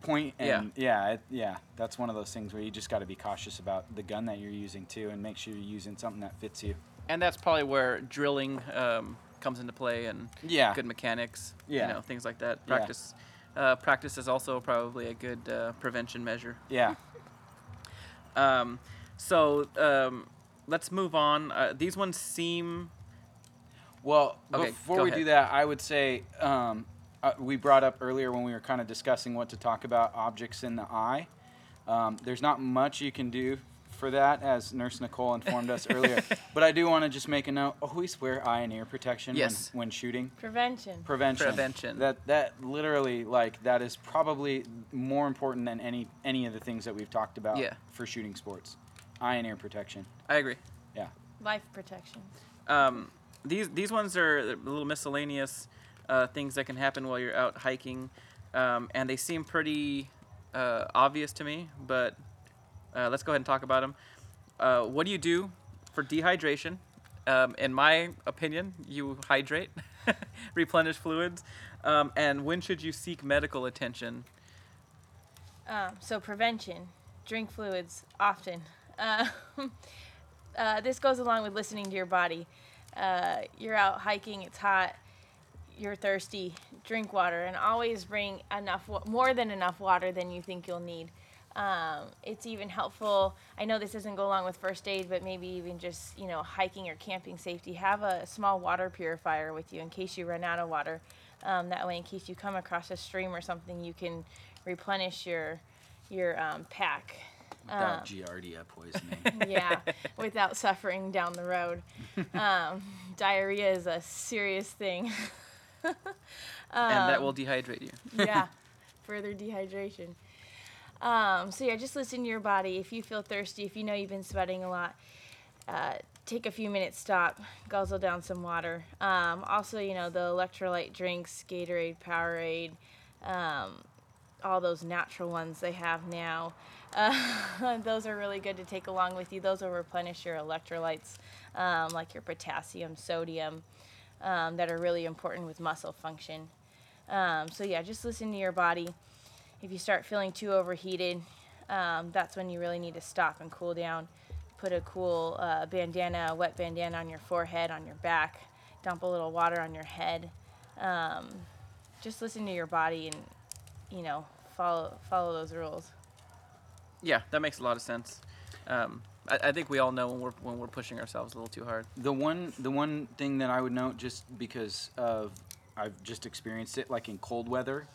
point 0.01 0.35
and 0.37 0.71
yeah, 0.75 1.13
it, 1.13 1.21
yeah. 1.31 1.57
That's 1.77 1.97
one 1.97 2.09
of 2.09 2.15
those 2.15 2.31
things 2.31 2.53
where 2.53 2.61
you 2.61 2.69
just 2.69 2.91
got 2.91 2.99
to 2.99 3.05
be 3.07 3.15
cautious 3.15 3.57
about 3.57 3.95
the 3.95 4.03
gun 4.03 4.27
that 4.27 4.37
you're 4.37 4.51
using 4.51 4.85
too, 4.85 5.09
and 5.09 5.23
make 5.23 5.37
sure 5.37 5.51
you're 5.53 5.63
using 5.63 5.97
something 5.97 6.21
that 6.21 6.39
fits 6.39 6.61
you. 6.61 6.75
and 7.09 7.19
that's 7.19 7.37
probably 7.37 7.63
where 7.63 8.01
drilling 8.01 8.61
um, 8.73 9.17
comes 9.43 9.59
into 9.59 9.73
play 9.73 10.05
and 10.05 10.29
Yeah. 10.41 10.73
good 10.73 10.85
mechanics. 10.85 11.53
Yeah. 11.67 11.87
You 11.87 11.93
know 11.95 12.01
things 12.01 12.25
like 12.25 12.39
that. 12.39 12.59
Yeah. 12.65 12.77
Practice. 12.77 13.13
Uh, 13.55 13.75
practice 13.75 14.17
is 14.17 14.27
also 14.27 14.59
probably 14.59 15.07
a 15.09 15.13
good 15.13 15.47
uh, 15.47 15.73
prevention 15.73 16.23
measure. 16.23 16.55
Yeah. 16.69 16.95
Um, 18.35 18.79
so 19.15 19.67
um, 19.77 20.27
let's 20.65 20.91
move 20.91 21.13
on. 21.13 21.51
Uh, 21.51 21.71
these 21.77 21.95
ones 21.95 22.17
seem 22.17 22.89
Well, 24.01 24.39
Okay, 24.51 24.71
before 24.71 25.03
we 25.03 25.09
ahead. 25.09 25.19
do 25.19 25.25
that, 25.25 25.51
I 25.53 25.63
would 25.63 25.79
say 25.79 26.23
um, 26.39 26.87
uh, 27.21 27.33
we 27.37 27.55
brought 27.57 27.83
up 27.83 27.97
earlier 28.01 28.31
when 28.31 28.41
we 28.41 28.51
were 28.51 28.59
kind 28.59 28.81
of 28.81 28.87
discussing 28.87 29.35
what 29.35 29.49
to 29.49 29.57
talk 29.57 29.83
about 29.83 30.15
objects 30.15 30.63
in 30.63 30.75
the 30.75 30.81
eye. 30.89 31.27
Um, 31.87 32.17
there's 32.23 32.41
not 32.41 32.59
much 32.59 33.01
you 33.01 33.11
can 33.11 33.29
do 33.29 33.59
for 33.93 34.11
that, 34.11 34.43
as 34.43 34.73
Nurse 34.73 34.99
Nicole 34.99 35.33
informed 35.35 35.69
us 35.69 35.87
earlier. 35.89 36.21
But 36.53 36.61
I 36.63 36.71
do 36.71 36.87
want 36.87 37.03
to 37.03 37.09
just 37.09 37.27
make 37.27 37.47
a 37.47 37.51
note. 37.51 37.75
Always 37.81 38.19
wear 38.21 38.47
eye 38.47 38.61
and 38.61 38.71
ear 38.73 38.85
protection 38.85 39.35
Yes. 39.35 39.69
when, 39.73 39.79
when 39.79 39.89
shooting. 39.89 40.31
Prevention. 40.37 41.01
Prevention. 41.03 41.47
Prevention. 41.47 41.99
That 41.99 42.17
that 42.27 42.53
literally 42.61 43.23
like 43.25 43.61
that 43.63 43.81
is 43.81 43.95
probably 43.95 44.65
more 44.91 45.25
important 45.27 45.65
than 45.65 45.79
any 45.79 46.07
any 46.23 46.45
of 46.45 46.53
the 46.53 46.59
things 46.59 46.85
that 46.85 46.93
we've 46.95 47.09
talked 47.09 47.37
about 47.39 47.57
Yeah. 47.57 47.73
for 47.91 48.05
shooting 48.05 48.35
sports. 48.35 48.77
Eye 49.19 49.35
and 49.37 49.47
ear 49.47 49.55
protection. 49.55 50.05
I 50.29 50.35
agree. 50.35 50.55
Yeah. 50.95 51.07
Life 51.41 51.63
protection. 51.73 52.21
Um, 52.67 53.09
these 53.43 53.69
these 53.69 53.91
ones 53.91 54.15
are 54.15 54.37
a 54.39 54.43
little 54.55 54.85
miscellaneous 54.85 55.67
uh, 56.09 56.27
things 56.27 56.53
that 56.55 56.65
can 56.65 56.75
happen 56.75 57.07
while 57.07 57.17
you're 57.17 57.35
out 57.35 57.57
hiking, 57.57 58.09
um, 58.53 58.89
and 58.93 59.09
they 59.09 59.15
seem 59.17 59.43
pretty 59.43 60.09
uh, 60.53 60.85
obvious 60.93 61.33
to 61.33 61.43
me. 61.43 61.69
But 61.87 62.15
uh, 62.95 63.09
let's 63.09 63.23
go 63.23 63.31
ahead 63.31 63.37
and 63.37 63.45
talk 63.45 63.63
about 63.63 63.81
them. 63.81 63.95
Uh, 64.59 64.83
what 64.83 65.05
do 65.05 65.11
you 65.11 65.17
do 65.17 65.51
for 65.93 66.03
dehydration? 66.03 66.77
Um, 67.25 67.55
in 67.57 67.73
my 67.73 68.09
opinion, 68.25 68.73
you 68.87 69.17
hydrate, 69.27 69.69
replenish 70.55 70.97
fluids, 70.97 71.43
um, 71.83 72.11
and 72.15 72.43
when 72.43 72.59
should 72.61 72.81
you 72.81 72.91
seek 72.91 73.23
medical 73.23 73.65
attention? 73.65 74.25
Um, 75.67 75.95
so 75.99 76.19
prevention, 76.19 76.89
drink 77.25 77.49
fluids 77.49 78.03
often. 78.19 78.61
Uh, 78.99 79.27
uh, 80.57 80.81
this 80.81 80.99
goes 80.99 81.19
along 81.19 81.43
with 81.43 81.53
listening 81.53 81.85
to 81.85 81.95
your 81.95 82.05
body. 82.05 82.45
Uh, 82.97 83.37
you're 83.57 83.75
out 83.75 84.01
hiking, 84.01 84.43
it's 84.43 84.57
hot, 84.57 84.93
you're 85.77 85.95
thirsty, 85.95 86.53
drink 86.83 87.13
water, 87.13 87.43
and 87.45 87.55
always 87.55 88.03
bring 88.03 88.41
enough, 88.55 88.89
more 89.07 89.33
than 89.33 89.49
enough 89.49 89.79
water 89.79 90.11
than 90.11 90.29
you 90.29 90.41
think 90.41 90.67
you'll 90.67 90.79
need. 90.79 91.09
Um, 91.55 92.07
it's 92.23 92.45
even 92.47 92.67
helpful. 92.69 93.35
I 93.59 93.65
know 93.65 93.77
this 93.77 93.91
doesn't 93.91 94.15
go 94.15 94.25
along 94.25 94.45
with 94.45 94.57
first 94.57 94.87
aid, 94.87 95.07
but 95.09 95.23
maybe 95.23 95.47
even 95.47 95.77
just 95.79 96.17
you 96.17 96.27
know 96.27 96.41
hiking 96.41 96.89
or 96.89 96.95
camping 96.95 97.37
safety. 97.37 97.73
Have 97.73 98.01
a 98.01 98.25
small 98.25 98.59
water 98.59 98.89
purifier 98.89 99.53
with 99.53 99.71
you 99.71 99.81
in 99.81 99.89
case 99.89 100.17
you 100.17 100.25
run 100.25 100.43
out 100.43 100.57
of 100.59 100.69
water. 100.69 100.99
Um, 101.43 101.69
that 101.69 101.85
way, 101.85 101.97
in 101.97 102.03
case 102.03 102.27
you 102.27 102.35
come 102.35 102.55
across 102.55 102.89
a 102.89 102.97
stream 102.97 103.33
or 103.35 103.41
something, 103.41 103.83
you 103.83 103.93
can 103.93 104.25
replenish 104.65 105.25
your 105.27 105.59
your 106.09 106.39
um, 106.41 106.65
pack. 106.69 107.15
Without 107.65 107.99
Um, 107.99 108.03
Giardia 108.05 108.67
poisoning. 108.67 109.17
yeah, 109.49 109.79
without 110.17 110.57
suffering 110.57 111.11
down 111.11 111.33
the 111.33 111.43
road. 111.43 111.81
Um, 112.33 112.83
diarrhea 113.15 113.71
is 113.71 113.87
a 113.87 114.01
serious 114.01 114.69
thing. 114.69 115.11
and 115.83 115.95
that 116.71 117.17
Um, 117.17 117.23
will 117.23 117.33
dehydrate 117.33 117.81
you. 117.81 117.89
yeah, 118.17 118.47
further 119.03 119.33
dehydration. 119.33 120.09
Um, 121.03 121.51
so 121.51 121.65
yeah, 121.65 121.75
just 121.75 121.97
listen 121.97 122.23
to 122.23 122.29
your 122.29 122.39
body. 122.39 122.77
If 122.77 122.93
you 122.93 123.03
feel 123.03 123.21
thirsty, 123.21 123.65
if 123.65 123.75
you 123.75 123.83
know 123.83 123.93
you've 123.93 124.09
been 124.09 124.23
sweating 124.23 124.63
a 124.63 124.69
lot, 124.69 124.95
uh, 125.67 125.95
take 126.25 126.45
a 126.45 126.51
few 126.51 126.69
minutes, 126.69 126.97
stop, 126.97 127.41
guzzle 127.67 127.99
down 127.99 128.21
some 128.23 128.41
water. 128.41 128.85
Um, 129.01 129.43
also, 129.43 129.79
you 129.79 129.93
know 129.93 130.09
the 130.09 130.19
electrolyte 130.19 130.93
drinks, 130.93 131.43
Gatorade, 131.49 131.97
Powerade, 131.99 132.71
um, 133.21 133.83
all 134.45 134.61
those 134.61 134.81
natural 134.81 135.29
ones 135.29 135.59
they 135.59 135.73
have 135.73 136.07
now. 136.07 136.53
Uh, 136.95 137.77
those 137.83 138.07
are 138.07 138.15
really 138.15 138.39
good 138.39 138.55
to 138.55 138.63
take 138.63 138.87
along 138.87 139.17
with 139.17 139.33
you. 139.33 139.41
Those 139.41 139.61
will 139.61 139.71
replenish 139.71 140.25
your 140.25 140.37
electrolytes, 140.37 141.17
um, 141.55 141.89
like 141.89 142.13
your 142.13 142.21
potassium, 142.21 142.95
sodium, 142.95 143.63
um, 144.21 144.55
that 144.55 144.71
are 144.71 144.77
really 144.77 145.03
important 145.03 145.47
with 145.47 145.59
muscle 145.59 145.91
function. 145.91 146.47
Um, 147.09 147.49
so 147.49 147.65
yeah, 147.65 147.81
just 147.81 148.05
listen 148.05 148.31
to 148.31 148.37
your 148.37 148.53
body. 148.53 148.87
If 149.63 149.71
you 149.71 149.79
start 149.79 150.05
feeling 150.05 150.33
too 150.33 150.51
overheated, 150.51 151.21
um, 151.69 152.11
that's 152.11 152.35
when 152.35 152.49
you 152.49 152.59
really 152.59 152.79
need 152.79 152.95
to 152.95 153.01
stop 153.01 153.39
and 153.39 153.49
cool 153.49 153.73
down. 153.73 154.09
Put 154.57 154.73
a 154.73 154.81
cool 154.81 155.37
uh, 155.39 155.67
bandana, 155.67 156.27
a 156.31 156.35
wet 156.35 156.57
bandana 156.57 156.97
on 156.97 157.09
your 157.09 157.19
forehead, 157.19 157.71
on 157.71 157.85
your 157.85 157.95
back. 157.95 158.41
Dump 158.83 159.03
a 159.03 159.07
little 159.07 159.31
water 159.31 159.61
on 159.61 159.73
your 159.73 159.85
head. 159.85 160.29
Um, 160.81 161.29
just 162.01 162.21
listen 162.21 162.45
to 162.45 162.51
your 162.51 162.67
body 162.67 163.07
and 163.07 163.15
you 163.89 164.03
know 164.03 164.25
follow 164.57 164.97
follow 165.09 165.31
those 165.31 165.53
rules. 165.53 165.91
Yeah, 167.01 167.21
that 167.31 167.41
makes 167.41 167.59
a 167.59 167.63
lot 167.63 167.77
of 167.77 167.81
sense. 167.81 168.19
Um, 168.67 169.01
I, 169.29 169.39
I 169.43 169.51
think 169.53 169.69
we 169.69 169.79
all 169.79 169.93
know 169.93 170.09
when 170.09 170.19
we're 170.19 170.31
when 170.41 170.59
we're 170.59 170.67
pushing 170.67 170.99
ourselves 170.99 171.35
a 171.35 171.37
little 171.37 171.47
too 171.47 171.63
hard. 171.63 171.85
The 171.95 172.11
one 172.11 172.51
the 172.59 172.71
one 172.71 173.07
thing 173.17 173.37
that 173.37 173.49
I 173.49 173.61
would 173.61 173.71
note 173.71 173.95
just 173.95 174.25
because 174.37 174.89
of 174.97 175.31
I've 175.77 176.03
just 176.03 176.25
experienced 176.25 176.77
it 176.77 176.89
like 176.89 177.07
in 177.07 177.17
cold 177.19 177.47
weather, 177.47 177.87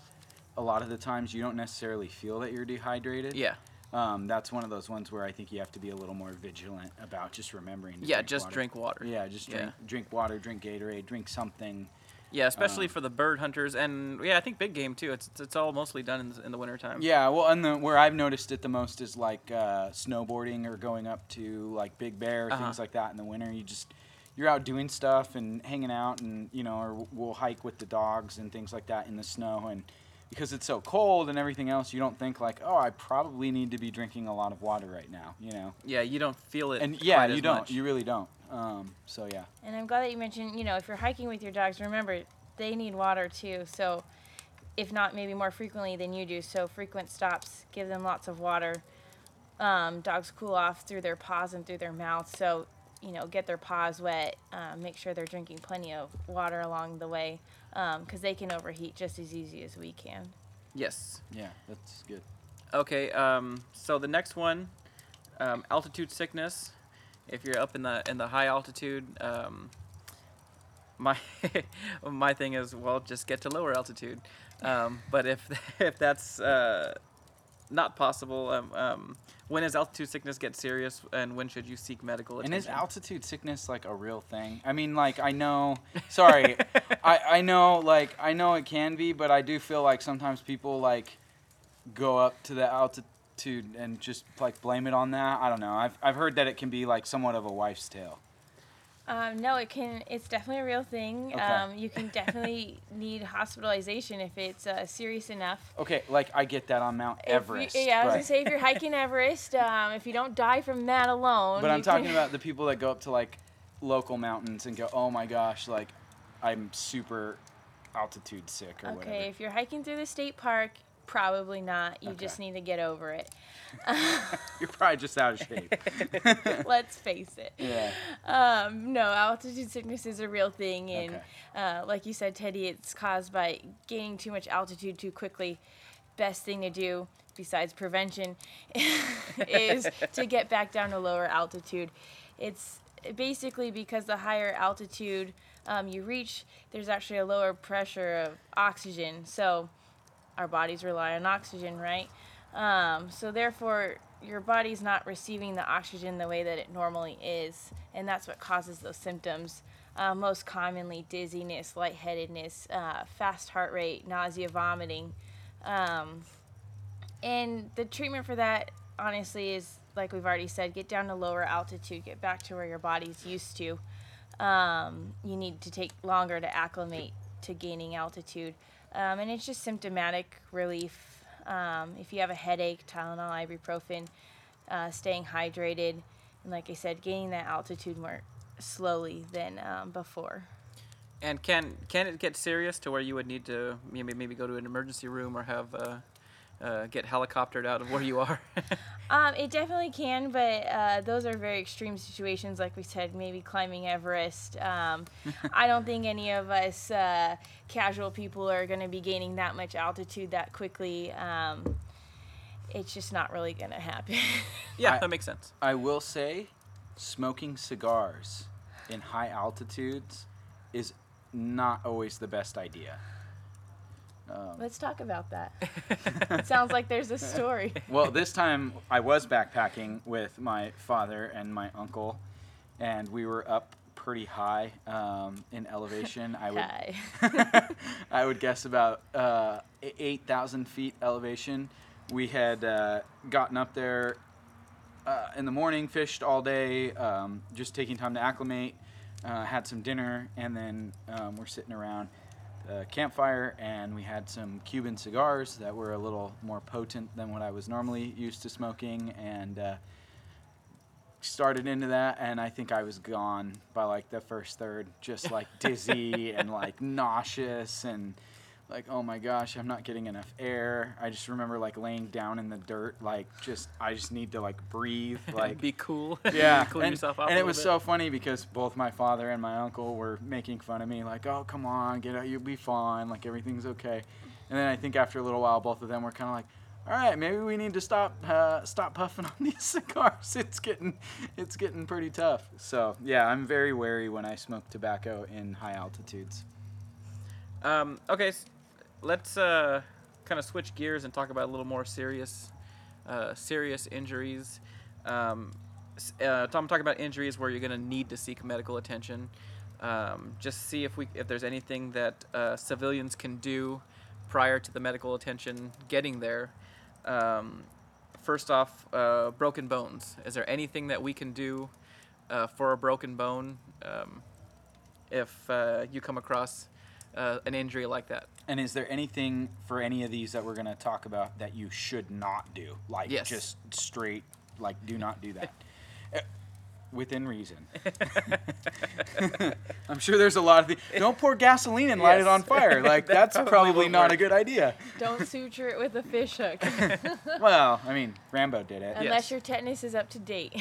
a 0.58 0.62
lot 0.62 0.82
of 0.82 0.88
the 0.88 0.98
times 0.98 1.32
you 1.32 1.40
don't 1.40 1.54
necessarily 1.56 2.08
feel 2.08 2.40
that 2.40 2.52
you're 2.52 2.64
dehydrated. 2.64 3.34
Yeah, 3.34 3.54
Um, 3.92 4.26
that's 4.26 4.50
one 4.52 4.64
of 4.64 4.70
those 4.70 4.90
ones 4.90 5.10
where 5.12 5.24
I 5.24 5.30
think 5.32 5.52
you 5.52 5.60
have 5.60 5.70
to 5.72 5.78
be 5.78 5.90
a 5.90 5.94
little 5.96 6.14
more 6.16 6.32
vigilant 6.32 6.90
about 7.00 7.30
just 7.32 7.54
remembering. 7.54 8.00
To 8.00 8.06
yeah, 8.06 8.16
drink 8.16 8.28
just 8.28 8.44
water. 8.46 8.54
drink 8.54 8.74
water. 8.74 9.04
Yeah, 9.06 9.28
just 9.28 9.48
drink 9.48 9.66
Yeah. 9.66 9.86
drink 9.86 10.12
water, 10.12 10.38
drink 10.38 10.62
Gatorade, 10.62 11.06
drink 11.06 11.28
something. 11.28 11.88
Yeah, 12.32 12.48
especially 12.48 12.86
Um, 12.86 12.90
for 12.90 13.00
the 13.00 13.08
bird 13.08 13.38
hunters 13.38 13.74
and 13.74 14.22
yeah, 14.22 14.36
I 14.36 14.40
think 14.40 14.58
big 14.58 14.74
game 14.74 14.94
too. 14.96 15.12
It's 15.12 15.30
it's 15.40 15.54
all 15.56 15.72
mostly 15.72 16.02
done 16.02 16.20
in, 16.20 16.28
the- 16.30 16.44
in 16.44 16.52
the 16.52 16.58
wintertime. 16.58 17.00
Yeah, 17.00 17.28
well, 17.28 17.46
and 17.46 17.64
the 17.64 17.78
where 17.78 17.96
I've 17.96 18.12
noticed 18.14 18.50
it 18.52 18.60
the 18.60 18.68
most 18.68 19.00
is 19.00 19.16
like 19.16 19.50
uh, 19.50 19.88
snowboarding 19.90 20.66
or 20.66 20.76
going 20.76 21.06
up 21.06 21.26
to 21.28 21.72
like 21.74 21.96
Big 21.98 22.18
Bear, 22.18 22.52
Uh-huh. 22.52 22.62
things 22.64 22.78
like 22.80 22.92
that 22.92 23.12
in 23.12 23.16
the 23.16 23.24
winter. 23.24 23.50
You 23.50 23.62
just 23.62 23.94
you're 24.36 24.48
out 24.48 24.64
doing 24.64 24.88
stuff 24.90 25.34
and 25.36 25.64
hanging 25.64 25.90
out, 25.90 26.20
and 26.20 26.50
you 26.52 26.62
know, 26.64 26.76
or 26.78 27.06
we'll 27.12 27.32
hike 27.34 27.64
with 27.64 27.78
the 27.78 27.86
dogs 27.86 28.36
and 28.38 28.52
things 28.52 28.72
like 28.74 28.86
that 28.88 29.06
in 29.06 29.16
the 29.16 29.22
snow, 29.24 29.68
and 29.68 29.84
because 30.30 30.52
it's 30.52 30.66
so 30.66 30.80
cold 30.80 31.28
and 31.28 31.38
everything 31.38 31.70
else, 31.70 31.92
you 31.92 32.00
don't 32.00 32.18
think 32.18 32.40
like, 32.40 32.60
oh, 32.64 32.76
I 32.76 32.90
probably 32.90 33.50
need 33.50 33.70
to 33.70 33.78
be 33.78 33.90
drinking 33.90 34.26
a 34.26 34.34
lot 34.34 34.52
of 34.52 34.62
water 34.62 34.86
right 34.86 35.10
now, 35.10 35.34
you 35.40 35.52
know. 35.52 35.74
Yeah, 35.84 36.02
you 36.02 36.18
don't 36.18 36.36
feel 36.36 36.72
it. 36.72 36.82
And 36.82 37.00
yeah, 37.02 37.16
quite 37.16 37.30
you 37.30 37.36
as 37.36 37.42
don't. 37.42 37.56
much. 37.58 37.70
You 37.70 37.82
really 37.82 38.02
don't. 38.02 38.28
Um, 38.50 38.94
so 39.06 39.28
yeah. 39.32 39.44
And 39.64 39.74
I'm 39.74 39.86
glad 39.86 40.02
that 40.02 40.10
you 40.10 40.18
mentioned, 40.18 40.58
you 40.58 40.64
know, 40.64 40.76
if 40.76 40.88
you're 40.88 40.96
hiking 40.96 41.28
with 41.28 41.42
your 41.42 41.52
dogs, 41.52 41.80
remember 41.80 42.22
they 42.56 42.74
need 42.74 42.94
water 42.94 43.28
too. 43.28 43.62
So, 43.66 44.04
if 44.76 44.92
not 44.92 45.14
maybe 45.14 45.34
more 45.34 45.50
frequently 45.50 45.96
than 45.96 46.12
you 46.12 46.24
do, 46.24 46.40
so 46.40 46.68
frequent 46.68 47.10
stops, 47.10 47.64
give 47.72 47.88
them 47.88 48.04
lots 48.04 48.28
of 48.28 48.40
water. 48.40 48.74
Um, 49.58 50.00
dogs 50.00 50.30
cool 50.30 50.54
off 50.54 50.82
through 50.86 51.00
their 51.00 51.16
paws 51.16 51.52
and 51.52 51.66
through 51.66 51.78
their 51.78 51.92
mouths, 51.92 52.32
so 52.38 52.66
you 53.02 53.12
know, 53.12 53.26
get 53.26 53.46
their 53.46 53.56
paws 53.56 54.00
wet. 54.00 54.36
Um, 54.52 54.82
make 54.82 54.96
sure 54.96 55.14
they're 55.14 55.24
drinking 55.24 55.58
plenty 55.58 55.92
of 55.94 56.10
water 56.26 56.60
along 56.60 56.98
the 56.98 57.08
way, 57.08 57.38
because 57.72 58.20
they 58.20 58.34
can 58.34 58.52
overheat 58.52 58.94
just 58.94 59.18
as 59.18 59.34
easy 59.34 59.62
as 59.62 59.76
we 59.76 59.92
can. 59.92 60.28
Yes. 60.74 61.22
Yeah, 61.34 61.48
that's 61.68 62.04
good. 62.06 62.22
Okay. 62.72 63.10
Um, 63.12 63.62
so 63.72 63.98
the 63.98 64.08
next 64.08 64.36
one, 64.36 64.68
um, 65.40 65.64
altitude 65.70 66.10
sickness. 66.10 66.72
If 67.28 67.44
you're 67.44 67.58
up 67.58 67.74
in 67.74 67.82
the 67.82 68.02
in 68.08 68.16
the 68.16 68.28
high 68.28 68.46
altitude, 68.46 69.04
um, 69.20 69.70
my 70.96 71.16
my 72.10 72.34
thing 72.34 72.54
is 72.54 72.74
well, 72.74 73.00
just 73.00 73.26
get 73.26 73.40
to 73.42 73.48
lower 73.48 73.76
altitude. 73.76 74.20
Um, 74.62 75.00
but 75.10 75.26
if 75.26 75.48
if 75.80 75.98
that's 75.98 76.40
uh, 76.40 76.94
not 77.70 77.96
possible, 77.96 78.50
um, 78.50 78.72
um, 78.74 79.16
when 79.48 79.62
does 79.62 79.74
altitude 79.74 80.08
sickness 80.08 80.38
get 80.38 80.54
serious, 80.54 81.00
and 81.12 81.36
when 81.36 81.48
should 81.48 81.66
you 81.66 81.76
seek 81.76 82.02
medical 82.02 82.40
And 82.40 82.54
is 82.54 82.66
altitude 82.66 83.24
sickness 83.24 83.68
like 83.68 83.84
a 83.84 83.94
real 83.94 84.20
thing? 84.20 84.60
I 84.64 84.72
mean, 84.72 84.94
like 84.94 85.18
I 85.18 85.32
know. 85.32 85.76
Sorry, 86.08 86.56
I 87.02 87.18
I 87.26 87.40
know 87.40 87.78
like 87.78 88.14
I 88.20 88.32
know 88.32 88.54
it 88.54 88.64
can 88.64 88.96
be, 88.96 89.12
but 89.12 89.30
I 89.30 89.42
do 89.42 89.58
feel 89.58 89.82
like 89.82 90.02
sometimes 90.02 90.40
people 90.40 90.80
like 90.80 91.16
go 91.94 92.18
up 92.18 92.42
to 92.44 92.54
the 92.54 92.70
altitude 92.70 93.74
and 93.76 94.00
just 94.00 94.24
like 94.40 94.60
blame 94.60 94.86
it 94.86 94.94
on 94.94 95.12
that. 95.12 95.40
I 95.40 95.48
don't 95.48 95.60
know. 95.60 95.72
I've 95.72 95.96
I've 96.02 96.16
heard 96.16 96.36
that 96.36 96.46
it 96.46 96.56
can 96.56 96.70
be 96.70 96.86
like 96.86 97.06
somewhat 97.06 97.34
of 97.34 97.46
a 97.46 97.52
wife's 97.52 97.88
tale. 97.88 98.18
Um, 99.08 99.38
no, 99.38 99.56
it 99.56 99.70
can. 99.70 100.02
It's 100.06 100.28
definitely 100.28 100.60
a 100.62 100.66
real 100.66 100.82
thing. 100.84 101.32
Okay. 101.34 101.42
Um, 101.42 101.76
you 101.78 101.88
can 101.88 102.08
definitely 102.08 102.78
need 102.94 103.22
hospitalization 103.22 104.20
if 104.20 104.36
it's 104.36 104.66
uh, 104.66 104.84
serious 104.86 105.30
enough. 105.30 105.72
Okay, 105.78 106.02
like 106.08 106.28
I 106.34 106.44
get 106.44 106.66
that 106.68 106.82
on 106.82 106.96
Mount 106.98 107.20
If 107.24 107.28
you- 107.30 107.34
Everest. 107.34 107.74
yeah, 107.76 108.00
I 108.02 108.04
was 108.04 108.12
but, 108.12 108.14
gonna 108.16 108.24
say 108.24 108.42
if 108.42 108.48
you're 108.50 108.58
hiking 108.58 108.92
Everest, 109.04 109.54
um, 109.54 109.92
if 109.92 110.06
you 110.06 110.12
don't 110.12 110.34
die 110.34 110.60
from 110.60 110.86
that 110.86 111.08
alone. 111.08 111.62
but 111.62 111.70
I'm 111.70 111.82
talking 111.82 112.04
can- 112.04 112.12
about 112.12 112.32
the 112.32 112.38
people 112.38 112.66
that 112.66 112.76
go 112.76 112.90
up 112.90 113.00
to 113.00 113.10
like 113.10 113.38
local 113.80 114.18
mountains 114.18 114.66
and 114.66 114.76
go, 114.76 114.88
oh 114.92 115.10
my 115.10 115.24
gosh, 115.24 115.68
like 115.68 115.88
I'm 116.42 116.70
super 116.72 117.38
altitude 117.94 118.48
sick 118.50 118.84
or 118.84 118.88
Okay, 118.88 118.96
whatever. 118.96 119.14
Okay, 119.16 119.28
if 119.28 119.40
you're 119.40 119.50
hiking 119.50 119.82
through 119.82 119.96
the 119.96 120.06
state 120.06 120.36
park, 120.36 120.72
probably 121.08 121.60
not. 121.60 122.00
You 122.02 122.12
just 122.12 122.38
need 122.38 122.52
to 122.52 122.60
get 122.60 122.78
over 122.78 123.10
it. 123.12 123.28
You're 124.60 124.68
probably 124.68 124.96
just 124.98 125.18
out 125.18 125.40
of 125.40 125.46
shape. 125.48 125.74
Let's 126.66 126.96
face 126.96 127.34
it. 127.36 127.52
yeah. 127.58 127.90
Um, 128.24 128.92
no, 128.92 129.00
altitude 129.02 129.70
sickness 129.70 130.06
is 130.06 130.20
a 130.20 130.28
real 130.28 130.50
thing, 130.50 130.90
and 130.90 131.14
Okay. 131.16 131.22
uh, 131.56 131.84
like 131.86 132.06
you 132.06 132.12
said, 132.12 132.34
Teddy, 132.36 132.68
it's 132.68 132.94
caused 132.94 133.32
by 133.32 133.58
gaining 133.88 134.16
too 134.16 134.30
much 134.30 134.46
altitude 134.46 134.98
too 134.98 135.10
quickly. 135.10 135.58
Best 136.16 136.44
thing 136.44 136.60
to 136.62 136.70
do, 136.70 137.08
besides 137.36 137.72
prevention, 137.72 138.36
is 139.48 139.88
to 140.12 140.26
get 140.26 140.48
back 140.48 140.70
down 140.72 140.90
to 140.90 140.98
lower 140.98 141.26
altitude. 141.26 141.90
It's 142.38 142.78
basically 143.16 143.70
because 143.70 144.04
the 144.04 144.18
higher 144.18 144.52
altitude 144.52 145.32
um, 145.66 145.88
you 145.88 146.02
reach, 146.02 146.44
there's 146.70 146.88
actually 146.88 147.18
a 147.18 147.26
lower 147.26 147.52
pressure 147.54 148.16
of 148.26 148.38
oxygen. 148.56 149.24
So 149.26 149.68
our 150.38 150.48
bodies 150.48 150.84
rely 150.84 151.16
on 151.16 151.26
oxygen, 151.26 151.78
right? 151.78 152.08
Um, 152.54 153.10
so 153.10 153.30
therefore, 153.30 153.96
your 154.22 154.40
body's 154.40 154.80
not 154.80 155.06
receiving 155.06 155.54
the 155.54 155.66
oxygen 155.66 156.16
the 156.16 156.28
way 156.28 156.42
that 156.42 156.58
it 156.58 156.72
normally 156.72 157.18
is, 157.22 157.70
and 157.94 158.08
that's 158.08 158.26
what 158.26 158.38
causes 158.38 158.78
those 158.78 158.96
symptoms. 158.96 159.62
Uh, 159.96 160.14
most 160.14 160.46
commonly, 160.46 161.04
dizziness, 161.08 161.76
lightheadedness, 161.76 162.68
uh, 162.70 163.04
fast 163.18 163.50
heart 163.50 163.72
rate, 163.72 164.06
nausea, 164.06 164.48
vomiting. 164.48 165.12
Um, 165.64 166.22
and 167.22 167.70
the 167.74 167.84
treatment 167.84 168.24
for 168.24 168.36
that, 168.36 168.70
honestly, 168.98 169.54
is 169.54 169.80
like 169.96 170.12
we've 170.12 170.24
already 170.24 170.46
said 170.46 170.72
get 170.72 170.88
down 170.88 171.08
to 171.08 171.14
lower 171.14 171.42
altitude, 171.42 172.04
get 172.04 172.20
back 172.20 172.42
to 172.44 172.54
where 172.54 172.66
your 172.66 172.78
body's 172.78 173.26
used 173.26 173.56
to. 173.56 173.78
Um, 174.38 175.14
you 175.24 175.36
need 175.36 175.60
to 175.62 175.70
take 175.70 175.90
longer 176.04 176.40
to 176.40 176.56
acclimate 176.56 177.12
to 177.42 177.54
gaining 177.54 177.96
altitude. 177.96 178.54
Um, 178.94 179.18
and 179.18 179.30
it's 179.30 179.46
just 179.46 179.62
symptomatic 179.62 180.36
relief. 180.52 181.22
Um, 181.46 181.94
if 181.98 182.12
you 182.12 182.20
have 182.20 182.30
a 182.30 182.34
headache, 182.34 182.86
Tylenol, 182.86 183.30
ibuprofen, 183.30 184.06
uh, 184.70 184.90
staying 184.90 185.24
hydrated, 185.24 185.94
and 186.44 186.52
like 186.52 186.70
I 186.70 186.74
said, 186.74 187.00
gaining 187.00 187.30
that 187.30 187.46
altitude 187.46 187.96
more 187.96 188.22
slowly 188.58 189.24
than 189.32 189.60
um, 189.60 189.90
before. 189.90 190.44
And 191.20 191.42
can 191.42 191.76
can 191.88 192.06
it 192.06 192.18
get 192.18 192.36
serious 192.36 192.78
to 192.80 192.90
where 192.90 193.00
you 193.00 193.14
would 193.16 193.26
need 193.26 193.44
to 193.46 193.78
maybe 193.90 194.14
maybe 194.14 194.34
go 194.34 194.46
to 194.46 194.56
an 194.56 194.66
emergency 194.66 195.08
room 195.08 195.36
or 195.36 195.42
have 195.42 195.74
uh, 195.74 195.96
uh, 196.60 196.86
get 196.86 197.06
helicoptered 197.06 197.66
out 197.66 197.80
of 197.80 197.90
where 197.90 198.02
you 198.02 198.20
are? 198.20 198.40
Um, 199.10 199.34
it 199.36 199.50
definitely 199.50 199.90
can, 199.90 200.30
but 200.32 200.66
uh, 200.66 201.00
those 201.00 201.24
are 201.24 201.34
very 201.34 201.60
extreme 201.60 201.96
situations. 201.96 202.58
Like 202.58 202.76
we 202.76 202.82
said, 202.82 203.14
maybe 203.14 203.40
climbing 203.40 203.88
Everest. 203.88 204.60
Um, 204.60 205.06
I 205.50 205.66
don't 205.66 205.86
think 205.86 206.04
any 206.04 206.30
of 206.32 206.50
us 206.50 206.90
uh, 206.90 207.36
casual 207.68 208.10
people 208.10 208.50
are 208.50 208.66
going 208.66 208.80
to 208.80 208.88
be 208.88 209.00
gaining 209.00 209.36
that 209.36 209.56
much 209.56 209.74
altitude 209.74 210.32
that 210.32 210.52
quickly. 210.52 211.10
Um, 211.12 211.76
it's 212.68 212.92
just 212.92 213.10
not 213.12 213.32
really 213.32 213.54
going 213.54 213.70
to 213.70 213.80
happen. 213.80 214.16
yeah, 214.76 214.96
I- 214.96 214.98
that 214.98 215.08
makes 215.08 215.24
sense. 215.24 215.54
I 215.62 215.74
will 215.74 216.00
say, 216.00 216.48
smoking 216.96 217.56
cigars 217.56 218.44
in 218.90 219.00
high 219.00 219.28
altitudes 219.28 220.26
is 220.74 220.92
not 221.32 221.80
always 221.82 222.18
the 222.18 222.28
best 222.28 222.58
idea. 222.58 222.98
Um, 224.30 224.58
Let's 224.58 224.78
talk 224.78 225.00
about 225.00 225.30
that. 225.30 225.52
it 226.30 226.46
sounds 226.46 226.72
like 226.72 226.88
there's 226.88 227.10
a 227.10 227.18
story. 227.18 227.72
well, 227.88 228.10
this 228.10 228.32
time 228.32 228.72
I 228.90 229.00
was 229.00 229.26
backpacking 229.26 230.00
with 230.04 230.38
my 230.38 230.72
father 230.76 231.26
and 231.26 231.52
my 231.52 231.70
uncle, 231.74 232.18
and 232.78 233.08
we 233.08 233.26
were 233.26 233.48
up 233.50 233.74
pretty 233.94 234.24
high 234.26 234.72
um, 234.86 235.44
in 235.52 235.66
elevation. 235.66 236.36
I 236.40 236.50
would. 237.20 237.76
I 238.10 238.24
would 238.26 238.40
guess 238.40 238.64
about 238.64 239.00
uh, 239.14 239.60
e- 239.82 239.92
8,000 239.98 240.66
feet 240.68 240.94
elevation. 241.02 241.68
We 242.12 242.26
had 242.26 242.64
uh, 242.64 243.00
gotten 243.28 243.56
up 243.56 243.74
there 243.74 244.16
uh, 245.06 245.28
in 245.36 245.44
the 245.44 245.50
morning, 245.50 245.88
fished 245.88 246.22
all 246.22 246.42
day, 246.42 246.92
um, 246.92 247.42
just 247.54 247.74
taking 247.74 247.96
time 247.96 248.14
to 248.14 248.20
acclimate, 248.20 248.74
uh, 249.24 249.44
had 249.44 249.66
some 249.66 249.82
dinner, 249.82 250.28
and 250.36 250.56
then 250.56 250.92
um, 251.08 251.36
we're 251.36 251.46
sitting 251.46 251.72
around 251.74 252.08
the 252.68 252.86
campfire 252.90 253.56
and 253.58 253.94
we 253.94 254.02
had 254.02 254.28
some 254.28 254.60
Cuban 254.64 254.96
cigars 254.96 255.56
that 255.56 255.74
were 255.74 255.94
a 255.94 255.98
little 255.98 256.34
more 256.42 256.60
potent 256.60 257.08
than 257.16 257.32
what 257.32 257.40
I 257.40 257.50
was 257.50 257.68
normally 257.68 258.14
used 258.16 258.42
to 258.42 258.50
smoking. 258.50 259.14
And 259.18 259.58
uh, 259.58 259.74
started 261.22 261.66
into 261.66 261.88
that 261.88 262.18
and 262.20 262.40
I 262.40 262.50
think 262.50 262.70
I 262.70 262.82
was 262.82 262.98
gone 262.98 263.54
by 263.72 263.84
like 263.84 264.10
the 264.10 264.20
first 264.20 264.58
third, 264.58 264.86
just 265.00 265.30
like 265.30 265.46
dizzy 265.58 266.32
and 266.36 266.50
like 266.50 266.80
nauseous 266.80 267.84
and 267.84 268.14
like 268.70 268.84
oh 268.90 269.02
my 269.02 269.18
gosh, 269.18 269.56
I'm 269.56 269.66
not 269.66 269.82
getting 269.82 270.06
enough 270.06 270.32
air. 270.38 270.94
I 271.00 271.08
just 271.08 271.28
remember 271.28 271.58
like 271.58 271.78
laying 271.78 272.06
down 272.06 272.38
in 272.38 272.50
the 272.50 272.58
dirt, 272.58 272.96
like 273.00 273.26
just 273.40 273.68
I 273.80 273.94
just 273.94 274.12
need 274.12 274.32
to 274.32 274.40
like 274.40 274.56
breathe, 274.68 275.20
like 275.32 275.60
be 275.60 275.72
cool. 275.72 276.18
yeah, 276.32 276.64
cool 276.70 276.82
and, 276.82 277.02
and 277.02 277.38
it 277.38 277.46
was 277.46 277.56
little 277.56 277.80
so 277.80 277.84
funny 277.84 278.10
because 278.10 278.44
both 278.44 278.76
my 278.76 278.90
father 278.90 279.30
and 279.30 279.40
my 279.40 279.56
uncle 279.56 279.96
were 279.96 280.18
making 280.22 280.60
fun 280.60 280.82
of 280.82 280.88
me, 280.88 281.02
like, 281.02 281.26
"Oh, 281.26 281.44
come 281.44 281.64
on, 281.64 282.00
get 282.00 282.14
out, 282.14 282.28
you'll 282.28 282.40
be 282.40 282.56
fine, 282.56 283.08
like 283.08 283.24
everything's 283.24 283.64
okay." 283.64 284.02
And 284.50 284.58
then 284.58 284.68
I 284.68 284.76
think 284.76 284.96
after 284.96 285.18
a 285.18 285.22
little 285.22 285.40
while, 285.40 285.60
both 285.60 285.82
of 285.82 285.88
them 285.88 286.02
were 286.02 286.12
kind 286.12 286.28
of 286.28 286.34
like, 286.36 286.46
"All 286.86 286.92
right, 286.92 287.18
maybe 287.18 287.38
we 287.38 287.56
need 287.56 287.72
to 287.72 287.80
stop, 287.80 288.16
uh, 288.26 288.64
stop 288.64 288.92
puffing 288.92 289.24
on 289.24 289.32
these 289.40 289.62
cigars. 289.62 290.36
It's 290.36 290.60
getting, 290.60 290.98
it's 291.38 291.56
getting 291.56 291.86
pretty 291.86 292.10
tough." 292.10 292.46
So 292.58 292.96
yeah, 293.02 293.26
I'm 293.26 293.46
very 293.46 293.72
wary 293.72 294.10
when 294.10 294.26
I 294.26 294.34
smoke 294.34 294.68
tobacco 294.68 295.24
in 295.34 295.54
high 295.54 295.72
altitudes. 295.72 296.44
Um, 297.62 298.00
okay, 298.08 298.32
let's 299.02 299.36
uh, 299.36 299.82
kind 300.24 300.38
of 300.38 300.44
switch 300.44 300.74
gears 300.74 301.04
and 301.04 301.12
talk 301.12 301.30
about 301.30 301.44
a 301.44 301.50
little 301.50 301.66
more 301.66 301.84
serious, 301.84 302.50
uh, 303.06 303.34
serious 303.34 303.86
injuries. 303.88 304.60
Um, 305.04 305.52
uh, 306.20 306.46
I'm 306.52 306.68
talking 306.68 306.80
about 306.80 307.00
injuries 307.00 307.38
where 307.38 307.50
you're 307.50 307.60
going 307.60 307.70
to 307.70 307.78
need 307.78 308.08
to 308.10 308.16
seek 308.16 308.44
medical 308.44 308.76
attention. 308.76 309.28
Um, 309.80 310.34
just 310.40 310.68
see 310.68 310.84
if 310.84 310.96
we 310.96 311.08
if 311.14 311.28
there's 311.28 311.44
anything 311.44 311.92
that 311.92 312.24
uh, 312.34 312.56
civilians 312.56 313.14
can 313.14 313.36
do 313.36 313.80
prior 314.28 314.58
to 314.58 314.72
the 314.72 314.80
medical 314.80 315.14
attention 315.14 315.72
getting 315.88 316.20
there. 316.20 316.50
Um, 317.04 317.62
first 318.22 318.50
off, 318.50 318.86
uh, 318.92 319.30
broken 319.30 319.68
bones. 319.68 320.16
Is 320.26 320.34
there 320.34 320.48
anything 320.50 320.88
that 320.88 321.02
we 321.02 321.14
can 321.14 321.32
do 321.32 321.70
uh, 322.28 322.48
for 322.48 322.72
a 322.72 322.76
broken 322.76 323.14
bone 323.14 323.58
um, 323.82 324.22
if 325.10 325.48
uh, 325.48 325.86
you 325.92 326.00
come 326.00 326.18
across 326.18 326.68
uh, 327.18 327.40
an 327.44 327.54
injury 327.54 327.84
like 327.86 328.08
that? 328.08 328.26
And 328.46 328.58
is 328.58 328.72
there 328.72 328.90
anything 328.90 329.50
for 329.66 329.82
any 329.82 330.04
of 330.04 330.10
these 330.10 330.32
that 330.32 330.42
we're 330.44 330.54
going 330.54 330.66
to 330.66 330.74
talk 330.76 331.04
about 331.04 331.38
that 331.38 331.54
you 331.54 331.68
should 331.68 332.10
not 332.10 332.54
do? 332.54 332.76
Like 332.88 333.10
Yes. 333.10 333.28
just 333.28 333.56
straight, 333.74 334.22
like 334.58 334.76
do 334.86 334.96
not 334.96 335.20
do 335.20 335.34
that. 335.34 335.52
Uh, 336.14 336.20
Within 336.90 337.28
reason. 337.28 337.58
I'm 339.90 339.98
sure 339.98 340.16
there's 340.16 340.36
a 340.36 340.40
lot 340.40 340.60
of 340.60 340.66
things. 340.68 340.80
Don't 340.98 341.18
pour 341.18 341.34
gasoline 341.34 341.90
and 341.90 342.00
light 342.00 342.20
it 342.20 342.26
on 342.26 342.42
fire. 342.42 342.82
Like 342.88 343.06
That 343.06 343.14
that's 343.14 343.36
probably 343.36 343.50
probably 343.50 343.82
won't 343.84 343.92
not 343.92 344.12
a 344.12 344.16
good 344.16 344.32
idea. 344.32 344.74
Don't 344.98 345.26
suture 345.26 345.68
it 345.68 345.78
with 345.78 345.94
a 345.96 346.02
fish 346.02 346.38
hook. 346.38 346.62
Well, 347.40 347.80
I 347.86 347.92
mean, 347.92 348.14
Rambo 348.32 348.62
did 348.62 348.82
it, 348.82 348.96
Yeah. 348.96 349.02
Unless 349.02 349.30
your 349.30 349.40
tetanus 349.40 349.84
is 349.84 349.94
up 349.94 350.08
to 350.10 350.18
date. 350.18 350.54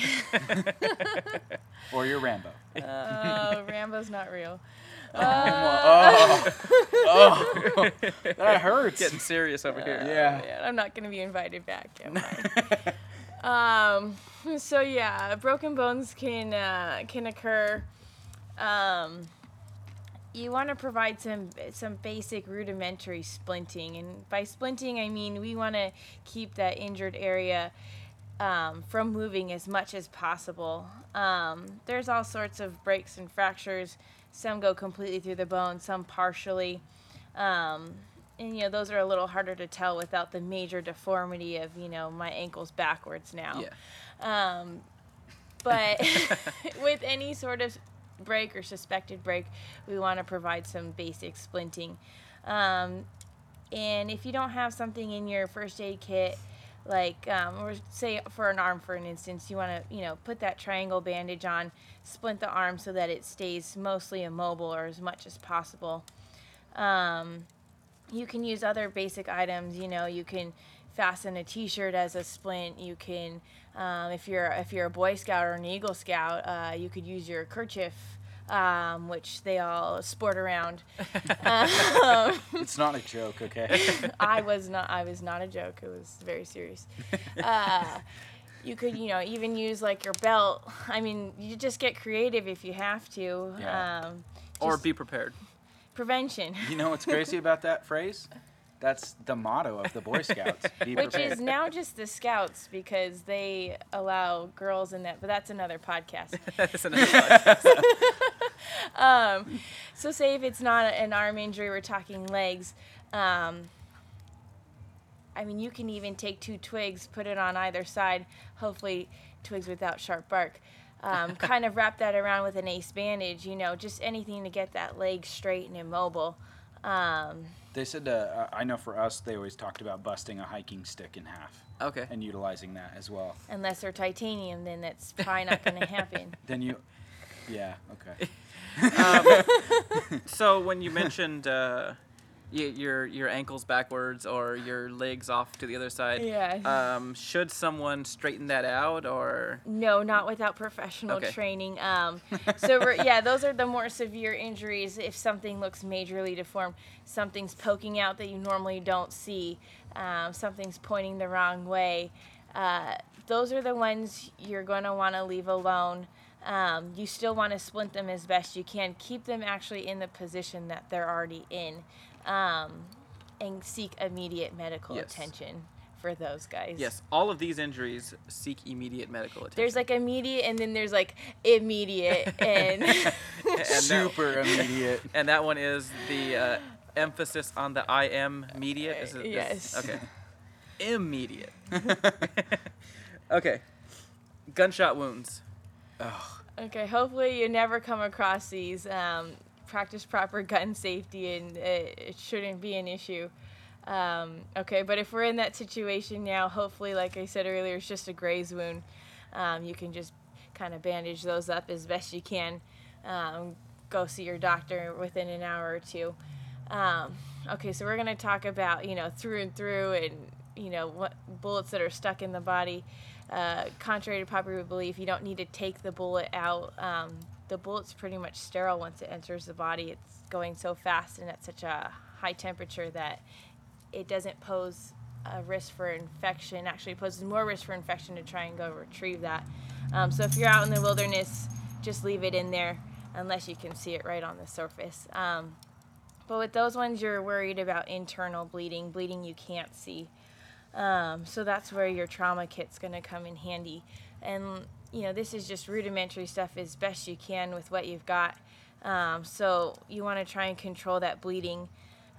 or 1.94 2.06
you're 2.06 2.20
Rambo. 2.20 2.50
Oh, 2.76 3.64
Rambo's 3.68 4.10
not 4.10 4.30
real. 4.32 4.60
Oh, 5.14 6.54
oh, 7.08 7.92
that 8.38 8.62
hurts. 8.62 9.00
Getting 9.00 9.20
serious 9.20 9.66
over 9.66 9.82
here. 9.82 10.04
Yeah. 10.06 10.42
Man, 10.46 10.64
I'm 10.64 10.76
not 10.76 10.96
gonna 10.96 11.10
be 11.10 11.22
invited 11.22 11.66
back. 11.66 11.90
am 12.04 12.18
I? 13.44 13.96
um, 13.98 14.16
so 14.58 14.82
yeah, 14.82 15.36
broken 15.36 15.76
bones 15.76 16.14
can 16.14 16.54
uh, 16.54 17.04
can 17.08 17.28
occur. 17.28 17.84
Um, 18.58 19.28
you 20.34 20.52
want 20.52 20.70
to 20.70 20.76
provide 20.76 21.20
some 21.20 21.50
some 21.72 21.96
basic 21.96 22.48
rudimentary 22.48 23.22
splinting, 23.22 24.00
and 24.00 24.30
by 24.30 24.44
splinting 24.44 25.04
I 25.04 25.10
mean 25.10 25.40
we 25.42 25.56
want 25.56 25.76
to 25.76 25.92
keep 26.26 26.56
that 26.56 26.78
injured 26.78 27.16
area 27.16 27.72
um, 28.40 28.84
from 28.88 29.12
moving 29.12 29.52
as 29.52 29.68
much 29.68 29.94
as 29.94 30.08
possible. 30.10 30.88
Um, 31.16 31.66
there's 31.86 32.08
all 32.10 32.24
sorts 32.24 32.60
of 32.60 32.84
breaks 32.84 33.18
and 33.18 33.32
fractures. 33.32 33.98
Some 34.32 34.60
go 34.60 34.74
completely 34.74 35.20
through 35.20 35.36
the 35.36 35.46
bone, 35.46 35.80
some 35.80 36.04
partially. 36.04 36.82
Um, 37.36 37.94
and 38.40 38.56
you 38.56 38.64
know 38.64 38.70
those 38.70 38.92
are 38.92 39.00
a 39.00 39.06
little 39.06 39.28
harder 39.28 39.56
to 39.56 39.68
tell 39.68 39.98
without 39.98 40.32
the 40.32 40.42
major 40.42 40.82
deformity 40.82 41.58
of 41.58 41.76
you 41.78 41.90
know 41.90 42.12
my 42.12 42.30
ankle's 42.30 42.72
backwards 42.72 43.34
now. 43.34 43.64
Yeah. 44.22 44.60
Um, 44.60 44.82
but 45.64 46.00
with 46.82 47.02
any 47.04 47.34
sort 47.34 47.62
of 47.62 47.78
break 48.24 48.56
or 48.56 48.64
suspected 48.64 49.24
break, 49.24 49.46
we 49.88 50.00
want 50.00 50.20
to 50.20 50.24
provide 50.24 50.66
some 50.68 50.92
basic 50.92 51.36
splinting. 51.36 51.96
Um, 52.46 53.06
and 53.72 54.10
if 54.10 54.26
you 54.26 54.32
don't 54.32 54.52
have 54.52 54.74
something 54.74 55.12
in 55.12 55.28
your 55.28 55.48
first 55.48 55.82
aid 55.82 56.00
kit, 56.00 56.38
like 56.88 57.28
um, 57.28 57.60
or 57.60 57.74
say 57.92 58.22
for 58.30 58.50
an 58.50 58.60
arm, 58.60 58.80
for 58.80 58.96
an 58.96 59.06
instance, 59.06 59.50
you 59.50 59.58
want 59.58 59.72
to 59.72 59.96
you 59.96 60.02
know 60.02 60.18
put 60.24 60.40
that 60.40 60.58
triangle 60.58 61.02
bandage 61.02 61.46
on, 61.46 61.72
splint 62.04 62.40
the 62.40 62.50
arm 62.50 62.78
so 62.78 62.92
that 62.94 63.10
it 63.10 63.26
stays 63.26 63.76
mostly 63.76 64.24
immobile 64.24 64.74
or 64.74 64.86
as 64.86 65.02
much 65.02 65.26
as 65.26 65.38
possible. 65.38 66.04
Um, 66.76 67.46
you 68.12 68.26
can 68.26 68.44
use 68.44 68.64
other 68.64 68.90
basic 68.90 69.28
items. 69.28 69.78
You 69.78 69.88
know, 69.88 70.06
you 70.06 70.24
can 70.24 70.54
fasten 70.96 71.38
a 71.38 71.44
T-shirt 71.44 71.94
as 71.94 72.16
a 72.16 72.24
splint. 72.24 72.80
You 72.80 72.96
can, 72.96 73.42
um, 73.76 74.12
if 74.12 74.28
you're 74.28 74.48
if 74.48 74.74
you're 74.74 74.86
a 74.86 74.90
Boy 74.90 75.16
Scout 75.16 75.46
or 75.46 75.54
an 75.54 75.66
Eagle 75.66 75.94
Scout, 75.94 76.42
uh, 76.46 76.76
you 76.76 76.90
could 76.90 77.06
use 77.06 77.28
your 77.30 77.46
kerchief, 77.46 77.94
um, 78.50 79.08
which 79.10 79.42
they 79.44 79.60
all 79.60 80.02
sport 80.02 80.38
around. 80.38 80.84
um, 81.46 82.40
It's 82.54 82.78
not 82.78 82.96
a 82.96 83.00
joke, 83.00 83.42
okay? 83.42 83.80
I 84.20 84.42
was 84.42 84.70
not. 84.70 84.90
I 84.90 85.04
was 85.04 85.22
not 85.22 85.42
a 85.42 85.48
joke. 85.48 85.80
It 85.84 85.88
was 85.90 86.18
very 86.26 86.46
serious. 86.46 86.88
Uh, 87.44 87.86
you 88.64 88.76
could, 88.76 88.98
you 88.98 89.08
know, 89.08 89.22
even 89.22 89.56
use 89.56 89.82
like 89.82 90.04
your 90.04 90.14
belt. 90.22 90.68
I 90.88 91.00
mean, 91.02 91.32
you 91.40 91.56
just 91.56 91.80
get 91.80 91.96
creative 91.96 92.48
if 92.48 92.66
you 92.66 92.74
have 92.74 93.08
to. 93.12 93.54
Yeah. 93.60 94.02
Um, 94.06 94.24
Or 94.60 94.78
be 94.78 94.92
prepared. 94.94 95.34
prevention. 95.94 96.56
You 96.70 96.76
know 96.76 96.90
what's 96.90 97.06
crazy 97.06 97.38
about 97.38 97.62
that 97.62 97.86
phrase? 97.86 98.28
That's 98.80 99.16
the 99.26 99.36
motto 99.36 99.80
of 99.80 99.92
the 99.94 100.02
Boy 100.02 100.22
Scouts. 100.22 100.68
Be 100.86 100.96
Which 100.96 101.16
is 101.16 101.40
now 101.40 101.68
just 101.68 101.96
the 101.96 102.06
Scouts 102.06 102.70
because 102.72 103.22
they 103.22 103.78
allow 103.92 104.50
girls 104.56 104.94
in 104.94 105.04
that, 105.04 105.20
but 105.20 105.28
that's 105.28 105.50
another 105.50 105.80
podcast. 105.80 106.38
That's 106.58 106.86
another 106.86 107.06
podcast. 107.06 107.84
um, 108.96 109.60
so 109.96 110.12
say 110.12 110.36
if 110.36 110.44
it's 110.44 110.62
not 110.62 110.94
an 110.94 111.12
arm 111.12 111.38
injury, 111.38 111.70
we're 111.70 111.82
talking 111.82 112.28
legs. 112.28 112.74
Um, 113.14 113.70
I 115.36 115.44
mean, 115.44 115.60
you 115.60 115.72
can 115.72 115.90
even 115.90 116.16
take 116.16 116.40
two 116.40 116.58
twigs, 116.58 117.08
put 117.08 117.26
it 117.28 117.38
on 117.38 117.58
either 117.58 117.84
side, 117.84 118.26
hopefully 118.56 119.10
twigs 119.44 119.68
without 119.68 120.00
sharp 120.00 120.30
bark. 120.30 120.60
Um, 121.04 121.36
kind 121.36 121.64
of 121.64 121.76
wrap 121.76 122.00
that 122.00 122.16
around 122.16 122.44
with 122.44 122.56
an 122.56 122.68
ace 122.68 122.92
bandage, 122.92 123.46
you 123.46 123.56
know, 123.56 123.76
just 123.76 124.02
anything 124.04 124.44
to 124.44 124.50
get 124.50 124.74
that 124.74 124.98
leg 124.98 125.26
straight 125.26 125.68
and 125.68 125.78
immobile. 125.78 126.38
Um, 126.88 127.46
They 127.74 127.86
said, 127.86 128.08
uh, 128.08 128.48
I 128.54 128.64
know 128.64 128.78
for 128.78 128.98
us, 128.98 129.20
they 129.20 129.36
always 129.36 129.56
talked 129.56 129.82
about 129.82 130.02
busting 130.04 130.40
a 130.40 130.44
hiking 130.46 130.86
stick 130.86 131.18
in 131.18 131.26
half 131.26 131.62
Okay. 131.82 132.08
and 132.10 132.24
utilizing 132.24 132.74
that 132.76 132.94
as 132.98 133.10
well. 133.10 133.36
unless 133.50 133.82
they're 133.82 133.92
titanium, 133.92 134.64
then 134.64 134.82
that's 134.82 135.12
probably 135.12 135.44
not 135.46 135.64
going 135.64 135.80
to 135.82 135.86
happen. 135.86 136.34
Then 136.48 136.62
you, 136.62 136.78
yeah, 137.50 137.74
okay. 137.94 138.30
So 140.26 140.60
when 140.60 140.82
you 140.82 140.92
mentioned 140.92 141.46
uh, 141.48 141.94
your 142.52 143.06
your 143.06 143.28
ankles 143.28 143.66
backwards 143.66 144.26
or 144.26 144.56
your 144.56 144.90
legs 144.90 145.30
off 145.30 145.52
to 145.58 145.68
the 145.68 145.76
other 145.76 145.90
side, 145.90 146.22
Yeah. 146.24 146.96
um, 146.96 147.14
should 147.14 147.52
someone 147.52 148.06
straighten 148.06 148.48
that 148.48 148.64
out 148.66 149.06
or? 149.06 149.62
No, 149.66 150.02
not 150.04 150.26
without 150.28 150.56
professional 150.56 151.18
Okay. 151.18 151.32
training. 151.32 151.80
Um, 151.80 152.22
so 152.58 152.90
yeah, 152.92 153.20
those 153.22 153.44
are 153.44 153.54
the 153.54 153.66
more 153.66 153.90
severe 153.90 154.34
injuries. 154.34 154.98
If 154.98 155.16
something 155.16 155.60
looks 155.60 155.84
majorly 155.84 156.36
deformed, 156.36 156.76
something's 157.06 157.54
poking 157.54 158.00
out 158.00 158.18
that 158.20 158.30
you 158.30 158.38
normally 158.38 158.80
don't 158.80 159.12
see, 159.12 159.58
um, 159.96 160.32
something's 160.34 160.78
pointing 160.78 161.18
the 161.18 161.28
wrong 161.28 161.66
way. 161.66 162.12
Uh, 162.56 162.96
those 163.28 163.52
are 163.52 163.62
the 163.62 163.76
ones 163.76 164.32
you're 164.40 164.64
going 164.64 164.84
to 164.84 164.94
want 164.94 165.16
to 165.16 165.24
leave 165.24 165.48
alone. 165.50 166.08
Um, 166.46 166.94
you 166.96 167.06
still 167.06 167.36
want 167.36 167.52
to 167.52 167.60
splint 167.60 167.92
them 167.92 168.08
as 168.10 168.26
best 168.26 168.56
you 168.56 168.64
can. 168.64 168.96
Keep 169.00 169.26
them 169.26 169.44
actually 169.44 169.86
in 169.86 170.00
the 170.00 170.08
position 170.08 170.70
that 170.70 170.86
they're 170.90 171.10
already 171.10 171.46
in, 171.50 171.84
um, 172.28 172.72
and 173.42 173.64
seek 173.64 173.92
immediate 174.02 174.56
medical 174.58 174.96
Yes. 174.96 175.12
attention 175.14 175.64
for 176.02 176.14
those 176.14 176.46
guys. 176.46 176.76
Yes, 176.78 177.02
all 177.12 177.32
of 177.32 177.40
these 177.40 177.58
injuries 177.58 178.14
seek 178.28 178.60
immediate 178.68 179.10
medical 179.10 179.42
attention. 179.44 179.56
There's 179.56 179.76
like 179.76 179.90
immediate 179.90 180.44
and 180.46 180.60
then 180.60 180.74
there's 180.74 180.92
like 180.92 181.16
immediate 181.44 182.36
and 182.40 182.84
and 182.84 183.14
that, 183.46 183.66
Super 183.82 184.40
immediate. 184.42 185.02
and 185.16 185.28
that 185.30 185.44
one 185.44 185.58
is 185.58 185.90
the 186.08 186.36
uh, 186.36 186.60
emphasis 186.96 187.52
on 187.58 187.74
the 187.74 187.90
I 187.90 188.06
am 188.06 188.46
immediate. 188.54 188.98
Is 189.02 189.16
it, 189.16 189.26
is- 189.26 189.34
Yes. 189.34 189.78
okay. 189.78 190.00
Immediate. 190.80 191.52
okay. 193.32 193.62
Gunshot 194.54 194.98
wounds. 194.98 195.42
Oh. 196.00 196.40
okay. 196.60 196.86
Hopefully 196.88 197.40
you 197.42 197.50
never 197.50 197.80
come 197.80 198.02
across 198.02 198.50
these. 198.50 198.86
Um, 198.88 199.32
practice 199.68 200.06
proper 200.06 200.42
gun 200.42 200.74
safety 200.74 201.36
and 201.36 201.58
it, 201.58 202.00
it 202.10 202.18
shouldn't 202.18 202.62
be 202.62 202.76
an 202.76 202.88
issue. 202.88 203.30
Um, 203.86 204.42
okay, 204.56 204.82
but 204.82 204.98
if 204.98 205.14
we're 205.14 205.24
in 205.24 205.38
that 205.38 205.56
situation 205.56 206.24
now, 206.24 206.50
hopefully, 206.50 206.94
like 206.94 207.16
I 207.16 207.26
said 207.26 207.46
earlier, 207.46 207.76
it's 207.76 207.88
just 207.88 208.08
a 208.08 208.14
graze 208.14 208.54
wound. 208.54 208.84
Um, 209.34 209.64
you 209.64 209.74
can 209.74 209.94
just 209.94 210.14
kind 210.54 210.74
of 210.74 210.82
bandage 210.82 211.24
those 211.24 211.50
up 211.50 211.70
as 211.70 211.86
best 211.86 212.12
you 212.12 212.22
can. 212.22 212.60
Um, 213.06 213.56
go 213.90 214.06
see 214.06 214.24
your 214.24 214.38
doctor 214.38 214.94
within 215.00 215.30
an 215.30 215.42
hour 215.42 215.74
or 215.74 215.80
two. 215.80 216.16
Um, 216.70 217.14
okay, 217.50 217.72
so 217.72 217.86
we're 217.86 217.96
going 217.96 218.08
to 218.08 218.16
talk 218.16 218.44
about, 218.44 218.88
you 218.88 218.96
know, 218.96 219.10
through 219.16 219.42
and 219.42 219.56
through 219.56 219.94
and, 219.94 220.14
you 220.56 220.70
know, 220.70 220.88
what 220.88 221.14
bullets 221.42 221.72
that 221.72 221.82
are 221.82 221.90
stuck 221.90 222.22
in 222.22 222.34
the 222.34 222.42
body. 222.42 222.84
Uh, 223.30 223.66
contrary 223.80 224.20
to 224.20 224.26
popular 224.26 224.64
belief, 224.64 225.00
you 225.00 225.06
don't 225.06 225.24
need 225.24 225.38
to 225.38 225.46
take 225.46 225.82
the 225.82 225.92
bullet 225.92 226.30
out. 226.34 226.74
The 227.48 227.58
bullet's 227.58 227.94
pretty 227.94 228.18
much 228.18 228.36
sterile 228.36 228.80
once 228.80 229.02
it 229.02 229.10
enters 229.12 229.46
the 229.46 229.54
body. 229.54 229.92
It's 229.92 230.24
going 230.30 230.56
so 230.56 230.76
fast 230.76 231.20
and 231.20 231.30
at 231.30 231.44
such 231.44 231.64
a 231.64 231.92
high 232.20 232.34
temperature 232.34 232.90
that 232.92 233.22
it 233.94 234.08
doesn't 234.08 234.40
pose 234.40 234.94
a 235.26 235.42
risk 235.44 235.76
for 235.76 235.90
infection. 235.90 236.68
Actually, 236.68 236.96
poses 236.96 237.24
more 237.24 237.46
risk 237.46 237.66
for 237.66 237.74
infection 237.74 238.16
to 238.16 238.24
try 238.24 238.46
and 238.46 238.58
go 238.58 238.72
retrieve 238.72 239.22
that. 239.22 239.46
Um, 239.94 240.12
so 240.12 240.24
if 240.24 240.36
you're 240.36 240.50
out 240.50 240.66
in 240.68 240.74
the 240.74 240.82
wilderness, 240.82 241.48
just 241.82 242.04
leave 242.04 242.24
it 242.24 242.36
in 242.36 242.52
there 242.52 242.78
unless 243.16 243.48
you 243.48 243.56
can 243.56 243.76
see 243.76 243.96
it 243.96 244.06
right 244.06 244.24
on 244.24 244.38
the 244.38 244.48
surface. 244.48 245.08
Um, 245.14 245.56
but 246.28 246.40
with 246.40 246.52
those 246.52 246.76
ones, 246.76 247.02
you're 247.02 247.22
worried 247.22 247.60
about 247.60 247.88
internal 247.88 248.46
bleeding, 248.46 248.92
bleeding 248.92 249.24
you 249.24 249.34
can't 249.34 249.74
see. 249.74 250.10
Um, 250.74 251.26
so 251.26 251.44
that's 251.44 251.72
where 251.72 251.88
your 251.88 252.06
trauma 252.06 252.46
kit's 252.46 252.78
going 252.78 252.94
to 252.94 253.02
come 253.02 253.26
in 253.26 253.38
handy. 253.38 253.84
And, 254.22 254.66
you 254.98 255.04
know, 255.04 255.14
this 255.14 255.36
is 255.36 255.48
just 255.48 255.68
rudimentary 255.68 256.26
stuff 256.26 256.58
as 256.58 256.76
best 256.76 257.08
you 257.08 257.16
can 257.16 257.54
with 257.54 257.70
what 257.70 257.86
you've 257.86 258.06
got. 258.08 258.36
Um, 258.82 259.24
so 259.24 259.76
you 259.88 260.04
want 260.04 260.26
to 260.26 260.32
try 260.32 260.48
and 260.48 260.58
control 260.58 261.00
that 261.02 261.22
bleeding. 261.22 261.70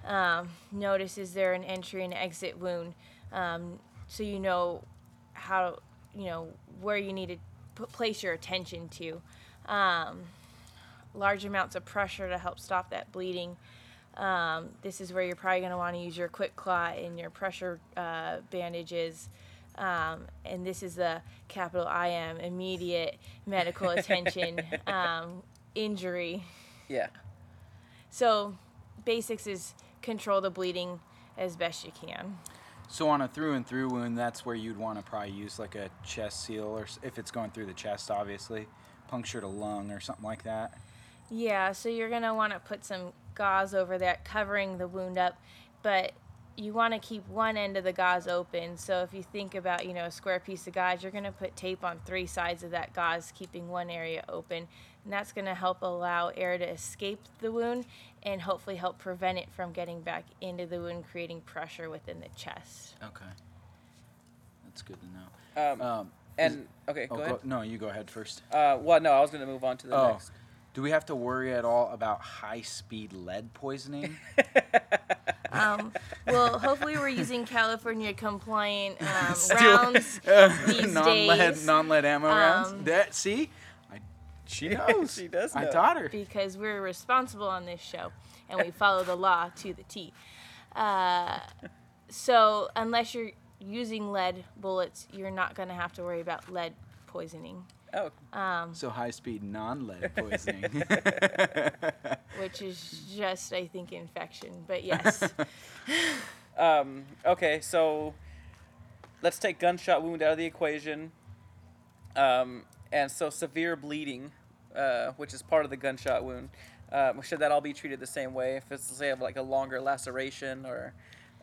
Um, 0.05 0.47
notice 0.71 1.17
is 1.17 1.33
there 1.33 1.51
an 1.51 1.65
entry 1.65 2.05
and 2.05 2.13
exit 2.13 2.57
wound, 2.57 2.93
um, 3.33 3.79
so 4.07 4.23
you 4.23 4.39
know 4.39 4.81
how 5.33 5.79
you 6.15 6.27
know 6.27 6.47
where 6.79 6.95
you 6.95 7.11
need 7.11 7.27
to 7.27 7.37
put, 7.75 7.91
place 7.91 8.23
your 8.23 8.31
attention 8.31 8.87
to. 8.89 9.21
Um, 9.65 10.21
large 11.13 11.43
amounts 11.43 11.75
of 11.75 11.83
pressure 11.83 12.29
to 12.29 12.37
help 12.37 12.61
stop 12.61 12.91
that 12.91 13.11
bleeding. 13.11 13.57
Um, 14.15 14.69
this 14.83 15.01
is 15.01 15.11
where 15.11 15.23
you're 15.23 15.35
probably 15.35 15.59
going 15.59 15.71
to 15.71 15.77
want 15.77 15.97
to 15.97 16.01
use 16.01 16.17
your 16.17 16.29
quick 16.29 16.55
clot 16.55 16.97
and 16.97 17.19
your 17.19 17.29
pressure 17.29 17.81
uh, 17.97 18.37
bandages. 18.51 19.27
Um, 19.79 20.27
and 20.45 20.65
this 20.65 20.83
is 20.83 20.95
the 20.95 21.21
capital 21.47 21.87
I 21.87 22.07
am 22.09 22.37
immediate 22.37 23.17
medical 23.47 23.89
attention 23.97 24.61
um, 24.85 25.41
injury. 25.73 26.43
Yeah. 26.87 27.07
So, 28.11 28.57
basics 29.05 29.47
is 29.47 29.73
control 30.01 30.41
the 30.41 30.49
bleeding 30.49 30.99
as 31.37 31.55
best 31.55 31.85
you 31.85 31.91
can. 31.91 32.37
So 32.91 33.07
on 33.07 33.21
a 33.21 33.27
through 33.27 33.53
and 33.53 33.65
through 33.65 33.89
wound, 33.89 34.17
that's 34.17 34.45
where 34.45 34.55
you'd 34.55 34.77
want 34.77 34.97
to 34.97 35.03
probably 35.07 35.31
use 35.31 35.59
like 35.59 35.75
a 35.75 35.89
chest 36.03 36.43
seal, 36.43 36.65
or 36.65 36.87
if 37.03 37.19
it's 37.19 37.29
going 37.29 37.51
through 37.51 37.67
the 37.67 37.73
chest, 37.73 38.09
obviously, 38.09 38.67
punctured 39.07 39.43
a 39.43 39.47
lung 39.47 39.91
or 39.91 39.99
something 39.99 40.25
like 40.25 40.43
that. 40.43 40.73
Yeah, 41.29 41.71
so 41.71 41.87
you're 41.87 42.09
going 42.09 42.23
to 42.23 42.33
want 42.33 42.53
to 42.53 42.59
put 42.59 42.83
some 42.83 43.13
gauze 43.35 43.75
over 43.75 43.99
that, 43.99 44.25
covering 44.25 44.79
the 44.79 44.87
wound 44.87 45.19
up, 45.19 45.39
but 45.83 46.13
you 46.59 46.73
want 46.73 46.93
to 46.93 46.99
keep 46.99 47.25
one 47.29 47.55
end 47.55 47.77
of 47.77 47.85
the 47.85 47.93
gauze 47.93 48.27
open. 48.27 48.77
So 48.77 49.01
if 49.01 49.13
you 49.13 49.23
think 49.23 49.55
about, 49.55 49.85
you 49.85 49.93
know, 49.93 50.03
a 50.05 50.11
square 50.11 50.39
piece 50.41 50.67
of 50.67 50.73
gauze, 50.73 51.01
you're 51.01 51.11
going 51.11 51.23
to 51.23 51.31
put 51.31 51.55
tape 51.55 51.85
on 51.85 51.99
three 52.05 52.25
sides 52.25 52.63
of 52.63 52.71
that 52.71 52.93
gauze, 52.93 53.31
keeping 53.33 53.69
one 53.69 53.89
area 53.89 54.25
open. 54.27 54.67
And 55.05 55.13
that's 55.13 55.31
going 55.31 55.45
to 55.45 55.55
help 55.55 55.81
allow 55.81 56.27
air 56.35 56.57
to 56.57 56.69
escape 56.69 57.21
the 57.39 57.51
wound 57.51 57.85
and 58.23 58.41
hopefully 58.41 58.75
help 58.75 58.97
prevent 58.99 59.37
it 59.37 59.47
from 59.55 59.71
getting 59.71 60.01
back 60.01 60.25
into 60.41 60.65
the 60.65 60.79
wound, 60.81 61.05
creating 61.09 61.41
pressure 61.41 61.89
within 61.89 62.19
the 62.19 62.27
chest. 62.35 62.95
Okay. 63.01 63.25
That's 64.65 64.81
good 64.81 64.97
to 64.99 65.07
know. 65.07 65.71
Um, 65.71 65.81
Um, 65.81 66.11
and 66.37 66.67
okay, 66.89 67.07
oh, 67.09 67.15
go 67.17 67.23
ahead. 67.23 67.45
no, 67.45 67.61
you 67.61 67.77
go 67.77 67.87
ahead 67.87 68.11
first. 68.11 68.43
Uh, 68.51 68.77
well, 68.81 68.99
no, 68.99 69.13
I 69.13 69.21
was 69.21 69.31
going 69.31 69.41
to 69.41 69.47
move 69.47 69.63
on 69.63 69.77
to 69.77 69.87
the 69.87 69.95
Oh. 69.95 70.07
next. 70.11 70.31
Do 70.73 70.81
we 70.81 70.91
have 70.91 71.05
to 71.07 71.15
worry 71.15 71.53
at 71.53 71.65
all 71.65 71.91
about 71.91 72.21
high 72.21 72.61
speed 72.61 73.13
lead 73.13 73.53
poisoning? 73.53 74.17
Um, 75.51 75.91
well, 76.27 76.59
hopefully 76.59 76.95
we're 76.95 77.09
using 77.09 77.43
California 77.43 78.13
compliant 78.13 79.01
um, 79.01 79.33
Still- 79.33 79.57
rounds 79.57 80.19
these 80.67 80.93
non-lead, 80.93 81.37
days. 81.37 81.65
non-lead 81.65 82.05
ammo 82.05 82.27
rounds. 82.27 82.71
Um, 82.71 82.83
That 82.83 83.15
see, 83.15 83.49
I, 83.91 83.97
she 84.45 84.69
knows. 84.69 85.15
She 85.15 85.27
does 85.27 85.55
I 85.55 85.63
know. 85.65 85.71
taught 85.71 85.97
her. 85.97 86.07
because 86.09 86.55
we're 86.55 86.81
responsible 86.81 87.47
on 87.47 87.65
this 87.65 87.81
show 87.81 88.11
and 88.47 88.59
we 88.63 88.69
follow 88.69 89.03
the 89.03 89.15
law 89.15 89.49
to 89.57 89.73
the 89.73 89.81
T. 89.83 90.13
Uh, 90.75 91.39
so 92.09 92.69
unless 92.75 93.15
you're 93.15 93.31
using 93.59 94.11
lead 94.11 94.43
bullets, 94.55 95.07
you're 95.11 95.31
not 95.31 95.55
going 95.55 95.69
to 95.69 95.75
have 95.75 95.93
to 95.93 96.03
worry 96.03 96.21
about 96.21 96.53
lead 96.53 96.73
poisoning, 97.07 97.63
Oh, 97.93 98.11
So 98.73 98.89
high 98.89 99.09
speed 99.09 99.43
non-lead 99.43 100.11
poisoning. 100.15 100.83
which 102.39 102.61
is 102.61 103.03
just, 103.15 103.53
I 103.53 103.65
think, 103.67 103.91
infection. 103.91 104.63
But 104.67 104.83
yes, 104.91 105.23
Um, 106.57 107.05
okay, 107.25 107.61
so 107.61 108.13
let's 109.21 109.39
take 109.39 109.59
gunshot 109.59 110.03
wound 110.03 110.21
out 110.21 110.33
of 110.33 110.37
the 110.37 110.45
equation. 110.45 111.11
Um, 112.15 112.63
and 112.91 113.09
so 113.09 113.29
severe 113.29 113.75
bleeding, 113.75 114.31
uh, 114.75 115.11
which 115.17 115.33
is 115.33 115.41
part 115.41 115.63
of 115.63 115.69
the 115.71 115.77
gunshot 115.77 116.23
wound, 116.25 116.49
um, 116.91 117.21
should 117.21 117.39
that 117.39 117.51
all 117.51 117.61
be 117.61 117.71
treated 117.73 117.99
the 117.99 118.07
same 118.07 118.33
way? 118.33 118.57
If 118.57 118.71
it's 118.71 118.83
say 118.83 119.13
like 119.13 119.37
a 119.37 119.41
longer 119.41 119.79
laceration, 119.79 120.65
or 120.65 120.93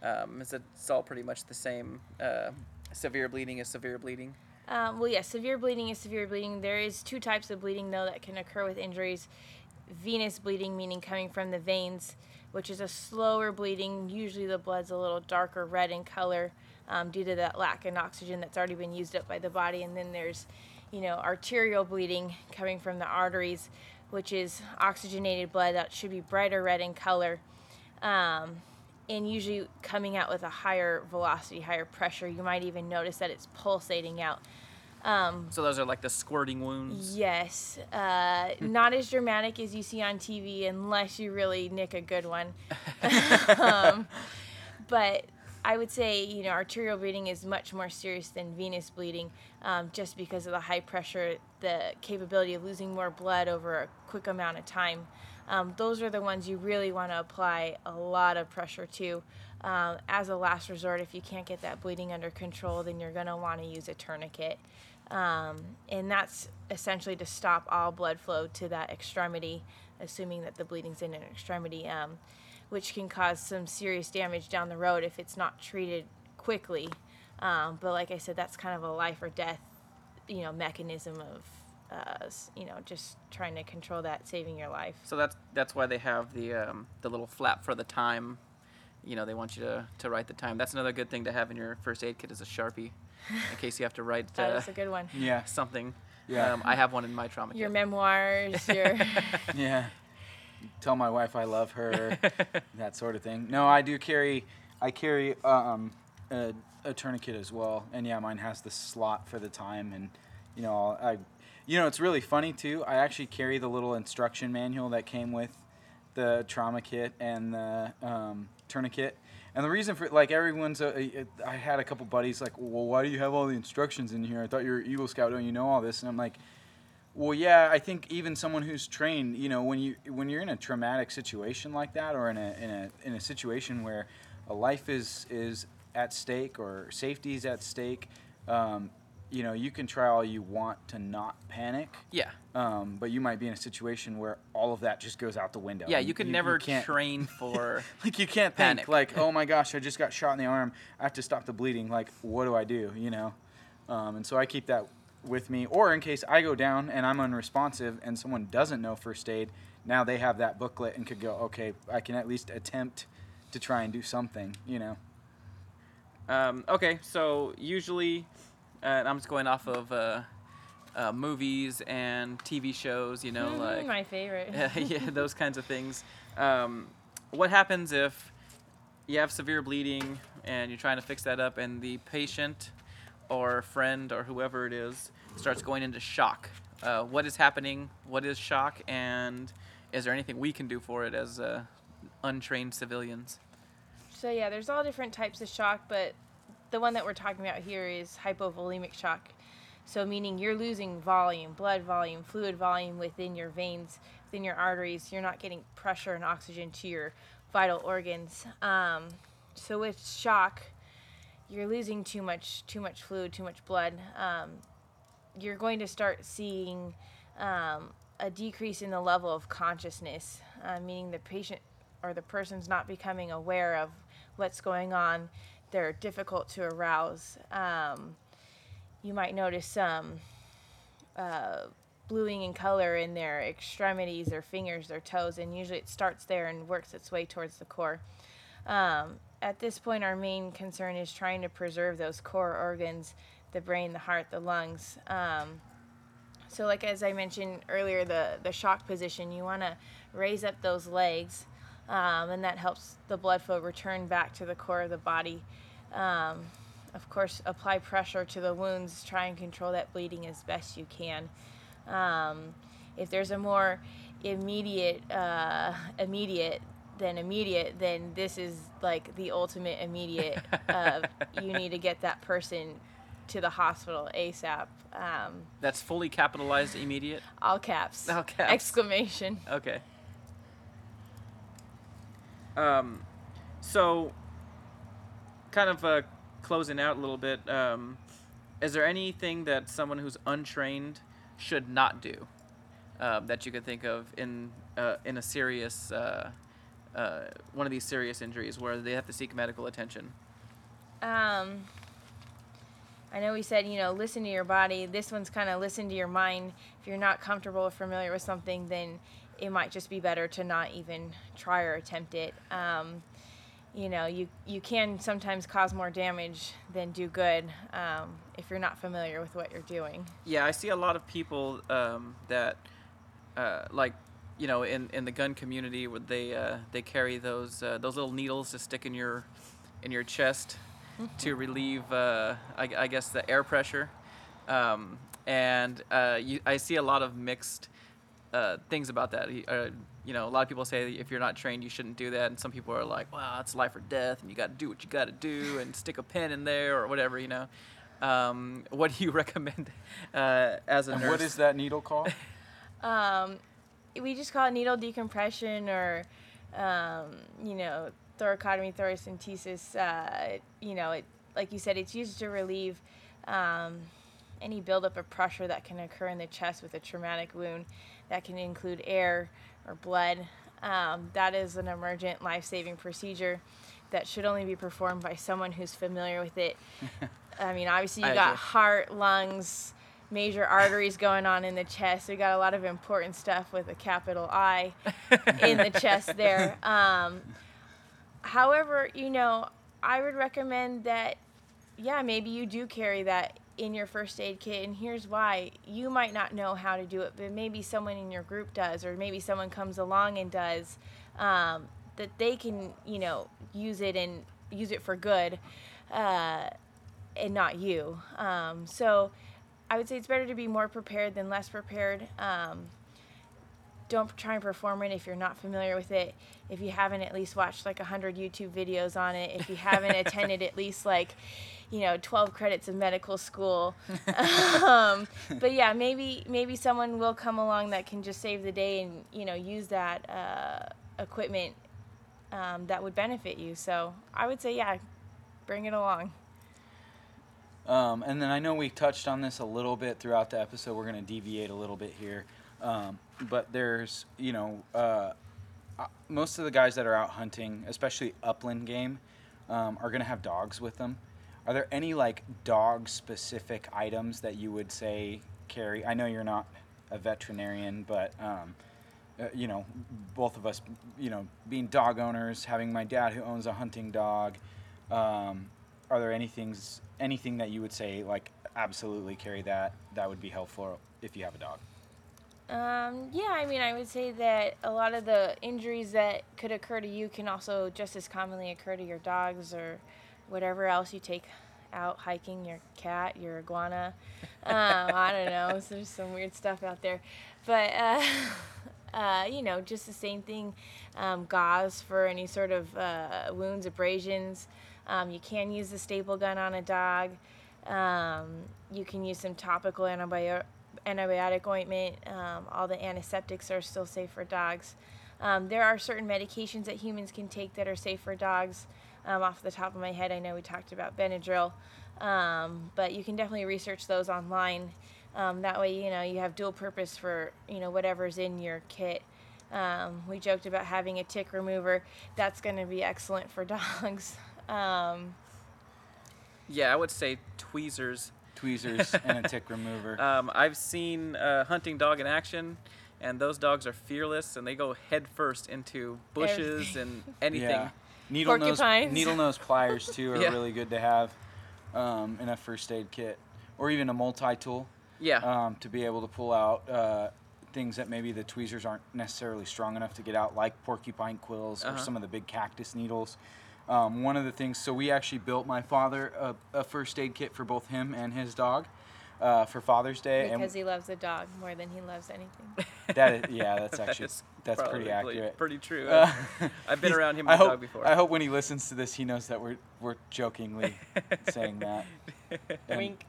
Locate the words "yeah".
95.17-95.45, 96.29-96.53, 99.55-99.87, 108.05-108.19, 127.33-127.71, 142.13-142.31, 145.89-145.99, 174.77-174.99, 194.31-194.49, 320.25-320.47, 391.77-392.03, 425.53-425.73, 434.57-434.79, 473.13-473.31, 526.49-526.73, 537.51-537.71, 540.23-540.31, 545.01-545.19, 563.35-563.57